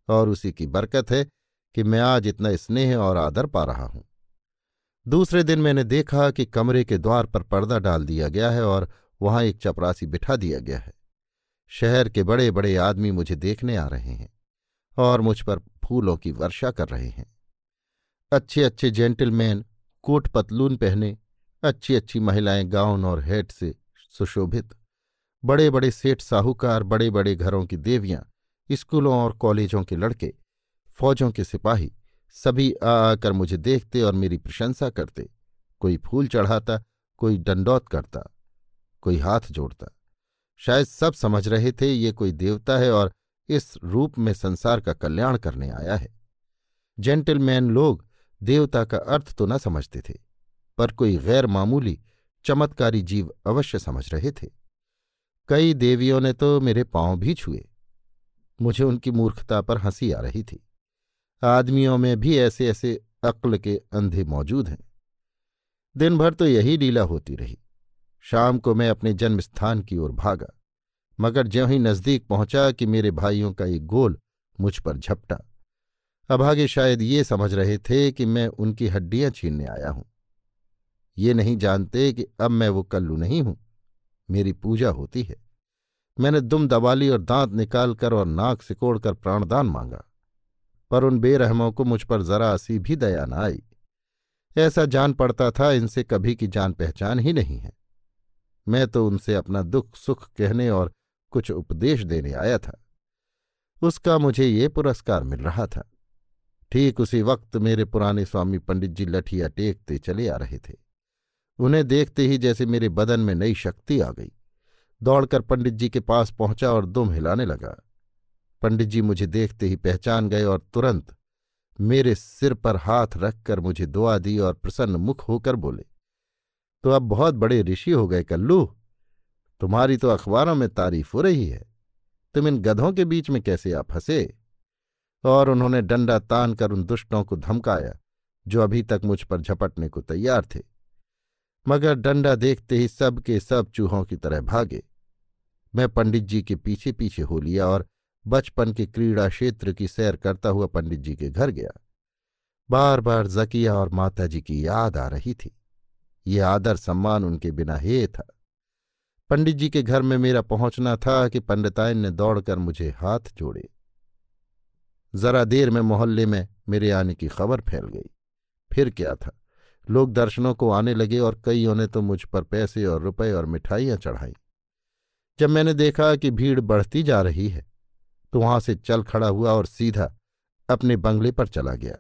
और 0.09 0.29
उसी 0.29 0.53
की 0.53 0.67
बरकत 0.67 1.11
है 1.11 1.25
कि 1.75 1.83
मैं 1.83 2.01
आज 2.01 2.27
इतना 2.27 2.57
स्नेह 2.57 2.97
और 2.97 3.17
आदर 3.17 3.47
पा 3.47 3.65
रहा 3.65 3.85
हूँ। 3.85 4.09
दूसरे 5.09 5.43
दिन 5.43 5.59
मैंने 5.59 5.85
देखा 5.85 6.31
कि 6.31 6.45
कमरे 6.45 6.85
के 6.85 6.99
द्वार 6.99 7.27
पर 7.27 7.43
पर्दा 7.43 7.79
डाल 7.79 8.05
दिया 8.05 8.29
गया 8.29 8.51
है 8.51 8.65
और 8.65 8.89
वहाँ 9.23 9.43
एक 9.43 9.59
चपरासी 9.59 10.07
बिठा 10.07 10.37
दिया 10.37 10.59
गया 10.59 10.79
है। 10.79 10.93
शहर 11.69 12.09
के 12.09 12.23
बड़े 12.23 12.51
बड़े 12.51 12.77
आदमी 12.77 13.11
मुझे 13.11 13.35
देखने 13.35 13.77
आ 13.77 13.87
रहे 13.87 14.13
हैं 14.13 14.39
और 14.97 15.21
मुझ 15.21 15.41
पर 15.43 15.59
फूलों 15.59 16.17
की 16.17 16.33
वर्षा 16.33 16.71
कर 16.71 16.89
रहे 16.89 17.09
हैं। 17.09 17.34
अच्छे 18.35 18.63
अच्छे 18.63 18.91
जेंटलमैन 18.91 19.65
कोट 20.03 20.29
पतलून 20.29 20.77
पहने 20.77 21.17
अच्छी 21.63 21.95
अच्छी 21.95 22.21
महिलाएँ 22.21 22.65
गाउन 22.65 23.05
और 23.05 23.23
हेट 23.23 23.53
से 23.53 23.75
सुशोभित 24.11 24.75
बड़े 25.45 25.71
बड़े 25.71 25.91
सेठ 25.91 26.21
साहूकार 26.21 26.83
बड़े 26.83 27.11
बड़े 27.11 27.35
घरों 27.35 27.67
की 27.67 27.77
देवियाँ, 27.77 28.29
स्कूलों 28.73 29.15
और 29.15 29.33
कॉलेजों 29.33 29.83
के 29.83 29.97
लड़के, 29.97 30.35
फौजों 30.99 31.31
के 31.31 31.45
सिपाही, 31.45 31.93
सभी 32.31 32.73
आ 32.73 32.91
आकर 32.91 33.33
मुझे 33.33 33.57
देखते 33.57 34.03
और 34.03 34.13
मेरी 34.13 34.39
प्रशंसा 34.39 34.91
करते। 34.91 35.31
कोई 35.81 35.97
फूल 35.97 36.27
चढ़ाता, 36.27 36.83
कोई 37.19 37.39
डंडौत 37.39 37.89
करता, 37.89 38.23
कोई 39.01 39.19
हाथ 39.19 39.41
जोड़ता। 39.51 39.87
शायद 40.57 40.87
सब 40.87 41.13
समझ 41.13 41.49
रहे 41.49 41.73
थे 41.73 41.93
ये 41.93 42.13
कोई 42.13 42.33
देवता 42.33 42.79
है 42.79 42.93
और 42.93 43.13
इस 43.49 43.75
रूप 43.85 44.19
में 44.19 44.33
संसार 44.35 44.81
का 44.81 44.93
कल्याण 44.93 45.37
करने 45.37 45.71
आया 45.71 45.97
है। 45.97 46.15
जेंटलमैन 47.01 47.71
लोग 47.71 48.05
देवता 48.45 48.85
का 48.85 48.99
अर्थ 48.99 49.35
तो 49.35 49.47
न 49.47 49.59
समझते 49.59 50.01
थे, 50.01 50.15
पर 50.79 50.93
कोई 50.93 51.17
गैर 51.19 51.47
मामूली, 51.47 51.99
चमत्कारी 52.45 53.03
जीव 53.03 53.33
अवश्य 53.47 53.79
समझ 53.79 54.13
रहे 54.15 54.33
थे। 54.33 54.49
कई 55.49 55.75
देवियों 55.75 56.21
ने 56.21 56.33
तो 56.33 56.61
मेरे 56.61 56.85
पाँव 56.85 57.17
भी 57.17 57.35
छुए। 57.35 57.65
मुझे 58.61 58.85
उनकी 58.85 59.11
मूर्खता 59.11 59.61
पर 59.61 59.79
हँसी 59.79 60.11
आ 60.13 60.21
रही 60.21 60.43
थी। 60.43 60.63
आदमियों 61.43 61.97
में 61.99 62.17
भी 62.21 62.37
ऐसे 62.39 62.69
ऐसे 62.69 62.95
अक्ल 63.23 63.59
के 63.59 63.77
अंधे 63.93 64.25
मौजूद 64.25 64.69
हैं। 64.69 64.79
दिन 65.97 66.19
भर 66.19 66.35
तो 66.35 66.47
यही 66.47 66.77
लीला 66.77 67.03
होती 67.03 67.35
रही। 67.35 67.59
शाम 68.25 68.59
को 68.59 68.75
मैं 68.75 68.89
अपने 68.91 69.13
जन्म 69.13 69.41
स्थान 69.41 69.83
की 69.83 69.97
ओर 69.97 70.13
भागा, 70.13 70.47
मगर 71.19 71.47
ज्यों 71.47 71.69
ही 71.71 71.79
नज़दीक 71.79 72.27
पहुँचा 72.27 72.71
कि 72.71 72.87
मेरे 72.87 73.11
भाइयों 73.11 73.53
का 73.53 73.67
एक 73.67 73.87
गोल 73.87 74.19
मुझ 74.59 74.79
पर 74.79 74.97
झपटा। 74.97 75.39
अभागे 76.31 76.67
शायद 76.69 77.03
ये 77.03 77.25
समझ 77.25 77.53
रहे 77.55 77.79
थे 77.79 78.11
कि 78.13 78.27
मैं 78.27 78.47
उनकी 78.49 78.89
हड्डियाँ 78.89 79.31
छीनने 79.31 79.67
आया 79.67 79.91
हूँ। 79.91 80.05
ये 81.17 81.35
नहीं 81.35 81.57
जानते 81.57 82.13
कि 82.13 82.27
अब 82.41 82.51
मैं 82.51 82.69
वो 82.69 82.83
कल्लू 82.83 83.17
नहीं 83.17 83.43
हूँ। 83.43 83.57
मेरी 84.29 84.53
पूजा 84.53 84.91
होती 84.91 85.23
है। 85.23 85.37
मैंने 86.19 86.41
दुम 86.41 86.67
दबाली 86.69 87.09
और 87.09 87.19
दांत 87.19 87.53
निकालकर 87.53 88.13
और 88.13 88.27
नाक 88.27 88.63
सिकोड़कर 88.63 89.15
प्राणदान 89.15 89.67
मांगा, 89.67 90.03
पर 90.91 91.05
उन 91.05 91.19
बेरहमों 91.19 91.71
को 91.73 91.85
मुझ 91.85 92.03
पर 92.03 92.23
जरा 92.23 92.57
सी 92.57 92.79
भी 92.79 92.97
दया 92.97 93.25
न 93.25 93.33
आई। 93.35 93.63
ऐसा 94.57 94.85
जान 94.85 95.13
पड़ता 95.13 95.51
था, 95.51 95.71
इनसे 95.73 96.05
कभी 96.05 96.35
की 96.35 96.47
जान 96.47 96.73
पहचान 96.73 97.19
ही 97.19 97.33
नहीं 97.33 97.59
है। 97.59 97.73
मैं 98.67 98.87
तो 98.89 99.07
उनसे 99.07 99.35
अपना 99.35 99.63
दुख 99.63 99.97
सुख 99.97 100.29
कहने 100.29 100.71
और 100.71 100.93
कुछ 101.33 101.51
उपदेश 101.51 102.03
देने 102.03 102.33
आया 102.33 102.59
था। 102.59 102.81
उसका 103.83 104.19
मुझे 104.19 104.47
ये 104.47 104.69
पुरस्कार 104.69 105.23
मिल 105.23 105.41
रहा 105.41 105.67
था। 105.67 105.91
ठीक 106.75 107.01
उसी 107.01 107.21
वक्त 107.23 107.57
मेरे 107.57 107.85
पुराने 107.85 108.25
स्वामी 108.25 108.59
पंडित 108.59 108.91
जी 108.91 109.05
लठिया 109.07 109.49
टेकते 109.49 109.99
चले 109.99 110.29
आ 110.29 110.37
रहे 110.37 110.59
थे। 110.59 110.75
उन्हें 111.59 111.87
देखते 111.89 112.27
ही 112.29 112.39
जैसे 112.39 112.67
मेरे 112.67 112.89
बदन 112.89 113.21
में 113.21 113.35
नई 113.35 113.55
शक्ति 113.55 114.01
आ 114.01 114.11
गई। 114.11 114.33
दौड़कर 115.03 115.41
पंडित 115.41 115.75
जी 115.75 115.89
के 115.89 116.01
पास 116.01 116.31
पहुँचा 116.31 116.73
और 116.73 116.87
दुम 116.87 117.13
हिलाने 117.13 117.47
लगा। 117.47 117.89
पंडित 118.63 118.89
जी 118.89 119.03
मुझे 119.03 119.27
देखते 119.27 119.69
ही 119.69 119.77
पहचान 119.77 120.29
गए 120.29 120.45
और 120.45 120.67
तुरंत 120.75 121.17
मेरे 121.79 122.15
सिर 122.15 122.55
पर 122.55 122.77
हाथ 122.77 123.17
रखकर 123.17 123.61
मुझे 123.61 123.87
दुआ 123.87 124.19
दी 124.19 124.39
और 124.39 124.55
प्रसन्न 124.55 124.97
मुख 124.97 125.29
होकर 125.29 125.57
बोले 125.57 125.85
तो 126.85 126.91
अब 126.91 127.03
बहुत 127.03 127.35
बड़े 127.35 127.63
ऋषि 127.63 127.91
हो 127.91 128.09
गए 128.09 128.25
कल्लू। 128.25 128.65
तुम्हारी 129.61 129.97
तो 129.97 130.09
अखबारों 130.09 130.55
में 130.55 130.69
तारीफ़ 130.69 131.11
हो 131.15 131.21
रही 131.21 131.49
है। 131.49 131.67
तुम 132.35 132.49
इन 132.49 132.59
गधों 132.59 132.93
के 132.93 133.05
बीच 133.05 133.31
में 133.31 133.43
कैसे 133.43 133.73
आप 133.73 133.93
फंसे? 133.93 134.35
और 135.25 135.49
उन्होंने 135.49 135.83
डंडा 135.83 136.19
तान 136.19 136.55
कर 136.55 136.73
उन 136.73 136.85
दुष्टों 136.85 137.25
को 137.25 137.37
धमकाया, 137.37 137.99
जो 138.49 138.63
अभी 138.63 138.83
तक 138.83 139.01
मुझ 139.05 139.23
पर 139.23 139.41
झपटने 139.41 139.89
को 139.89 140.01
तैयार 140.01 140.47
थे। 140.55 140.61
मगर 141.69 141.95
डंडा 141.95 142.35
देखते 142.35 142.77
ही 142.77 142.89
सब 142.89 143.21
के 143.21 143.41
सब 143.41 143.71
चूहों 143.71 144.05
की 144.05 144.17
तरह 144.17 144.41
भागे। 144.41 144.83
मैं 145.75 145.89
पंडित 145.89 146.25
जी 146.25 146.43
के 146.43 146.57
पीछे 146.57 146.93
पीछे 146.93 147.23
हो 147.23 147.41
लिया 147.41 147.67
और 147.67 147.87
बचपन 148.27 148.73
के 148.73 148.87
क्रीड़ा 148.87 149.29
क्षेत्र 149.29 149.73
की 149.73 149.89
सैर 149.89 150.17
करता 150.17 150.49
हुआ 150.49 150.67
पंडित 150.67 151.01
जी 151.01 151.17
के 151.17 151.29
घर 151.29 151.51
गया। 151.51 151.71
बार 152.71 153.01
बार 153.01 153.27
जकिया 153.27 153.75
और 153.75 153.89
माता 153.89 154.27
जी 154.27 154.43
की 154.43 154.67
याद 154.67 154.97
आ 154.97 155.09
रही 155.09 155.35
थी। 155.35 155.61
ये 156.27 156.41
आदर 156.41 156.77
सम्मान 156.77 157.25
उनके 157.25 157.51
बिना 157.51 157.77
हे 157.77 158.07
था। 158.07 158.27
पंडित 159.31 159.57
जी 159.57 159.71
के 159.71 159.83
घर 159.83 160.03
में 160.03 160.19
मेरा 160.19 160.43
पहुँचना 160.43 160.97
था 160.97 161.29
कि 161.29 161.41
पंडितायन 161.41 161.99
ने 161.99 162.11
दौड़कर 162.11 162.59
मुझे 162.59 162.91
हाथ 162.91 163.21
जोड़े। 163.37 163.69
जरा 165.15 165.45
देर 165.45 165.71
में 165.71 165.81
मोहल्ले 165.81 166.27
में 166.27 166.47
मेरे 166.69 166.91
आने 166.91 167.15
की 167.15 167.29
खबर 167.29 167.61
फैल 167.61 167.87
गई। 167.87 168.11
फिर 168.71 168.91
क्या 168.91 169.15
था? 169.15 169.31
लोग 169.91 170.13
दर्शनों 170.13 170.55
को 170.55 170.71
आने 170.71 170.95
लगे 170.95 171.19
और 171.19 171.41
कईयों 171.45 171.75
ने 171.75 171.87
तो 171.87 172.03
मुझ 172.03 172.23
पर 172.25 172.43
पैसे 172.43 172.85
और 172.87 173.03
रुपए 173.03 173.31
और 173.33 173.47
मिठाइयाँ 173.47 173.97
चढ़ाई। 173.97 174.35
जब 175.39 175.51
मैंने 175.51 175.75
देखा 175.75 176.15
कि 176.17 176.31
भीड़ 176.31 176.61
बढ़ती 176.61 177.03
जा 177.03 177.21
रही 177.23 177.49
है 177.49 177.67
तो 178.33 178.41
वहाँ 178.41 178.61
से 178.61 178.75
चल 178.75 179.03
खड़ा 179.03 179.27
हुआ 179.27 179.53
और 179.53 179.67
सीधा 179.67 180.11
अपने 180.69 180.97
बंगले 180.97 181.31
पर 181.33 181.49
चला 181.49 181.75
गया। 181.75 181.97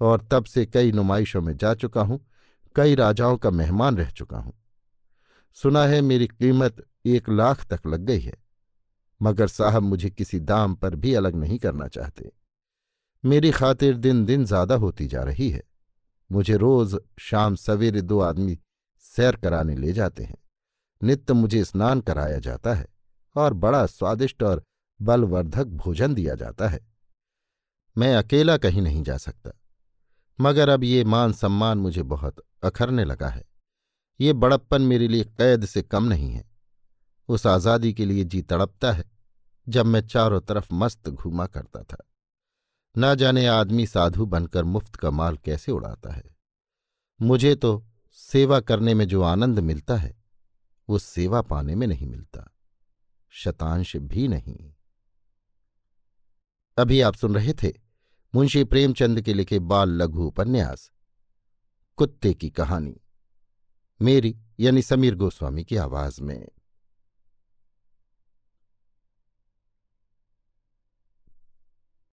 और 0.00 0.26
तब 0.30 0.44
से 0.44 0.64
कई 0.66 0.92
नुमाइशों 0.92 1.40
में 1.42 1.56
जा 1.56 1.72
चुका 1.74 2.00
हूँ, 2.00 2.20
कई 2.76 2.94
राजाओं 2.94 3.36
का 3.36 3.50
मेहमान 3.50 3.96
रह 3.96 4.10
चुका 4.10 4.38
हूँ। 4.38 4.52
सुना 5.56 5.84
है 5.84 6.00
मेरी 6.00 6.26
कीमत 6.26 6.84
एक 7.06 7.28
लाख 7.30 7.64
तक 7.66 7.86
लग 7.86 8.00
गई 8.00 8.20
है। 8.20 8.34
मगर 9.20 9.48
साहब 9.48 9.82
मुझे 9.82 10.10
किसी 10.10 10.40
दाम 10.40 10.74
पर 10.74 10.94
भी 10.94 11.14
अलग 11.14 11.34
नहीं 11.34 11.58
करना 11.58 11.88
चाहते। 11.88 12.30
मेरी 13.24 13.50
खातिर 13.50 13.96
दिन 13.96 14.24
दिन 14.24 14.44
ज़्यादा 14.44 14.74
होती 14.74 15.06
जा 15.06 15.22
रही 15.22 15.50
है। 15.50 15.62
मुझे 16.30 16.56
रोज 16.56 16.96
शाम 17.20 17.54
सवेरे 17.54 18.02
दो 18.02 18.20
आदमी 18.20 18.58
सैर 19.04 19.36
कराने 19.36 19.76
ले 19.76 19.92
जाते 19.92 20.24
हैं। 20.24 20.36
नित्य 21.02 21.34
मुझे 21.34 21.64
स्नान 21.64 22.00
कराया 22.00 22.38
जाता 22.38 22.74
है 22.74 22.86
और 23.36 23.54
बड़ा 23.54 23.84
स्वादिष्ट 23.86 24.42
और 24.42 24.62
बलवर्धक 25.00 25.66
भोजन 25.76 26.14
दिया 26.14 26.34
जाता 26.34 26.68
है। 26.68 26.80
मैं 27.96 28.14
अकेला 28.16 28.56
कहीं 28.56 28.82
नहीं 28.82 29.02
जा 29.02 29.16
सकता। 29.16 29.50
मगर 30.38 30.68
अब 30.68 30.84
ये 30.84 31.04
मान 31.04 31.32
सम्मान 31.32 31.78
मुझे 31.78 32.02
बहुत 32.02 32.44
अखरने 32.62 33.04
लगा 33.04 33.28
है। 33.28 33.44
ये 34.20 34.32
बड़प्पन 34.32 34.82
मेरे 34.82 35.08
लिए 35.08 35.24
कैद 35.24 35.64
से 35.64 35.82
कम 35.82 36.04
नहीं 36.04 36.30
है। 36.32 36.44
उस 37.28 37.46
आज़ादी 37.46 37.92
के 37.94 38.04
लिए 38.04 38.24
जी 38.24 38.42
तड़पता 38.42 38.92
है, 38.92 39.10
जब 39.68 39.86
मैं 39.86 40.06
चारों 40.06 40.40
तरफ़ 40.40 40.68
मस्त 40.72 41.08
घूमा 41.08 41.46
करता 41.46 41.82
था। 41.82 42.04
न 42.98 43.14
जाने 43.14 43.46
आदमी 43.46 43.86
साधु 43.86 44.26
बनकर 44.26 44.64
मुफ़्त 44.64 44.96
का 44.96 45.10
माल 45.10 45.36
कैसे 45.36 45.72
उड़ाता 45.72 46.12
है। 46.12 46.36
मुझे 47.22 47.54
तो 47.54 47.86
सेवा 48.12 48.60
करने 48.60 48.94
में 48.94 49.08
जो 49.08 49.22
आनंद 49.22 49.58
मिलता 49.58 49.96
है, 49.96 50.16
वो 50.88 50.98
सेवा 50.98 51.42
पाने 51.42 51.74
में 51.74 51.86
नहीं 51.86 52.06
मिलता। 52.06 52.54
शतांश 53.30 53.96
भी 53.96 54.28
नहीं। 54.28 54.72
अभी 56.78 57.00
आप 57.00 57.14
सुन 57.14 57.34
रहे 57.34 57.52
थे 57.52 57.72
मुंशी 58.34 58.64
प्रेमचंद 58.64 59.20
के 59.20 59.34
लिखे 59.34 59.58
बाल 59.58 59.90
लघु 59.90 60.24
उपन्यास, 60.24 60.90
कुत्ते 61.96 62.34
की 62.34 62.50
कहानी। 62.50 63.00
मेरी 64.00 64.36
यानी 64.60 64.82
समीर 64.82 65.14
गोस्वामी 65.14 65.64
की 65.64 65.76
आवाज़ 65.76 66.20
में। 66.22 66.48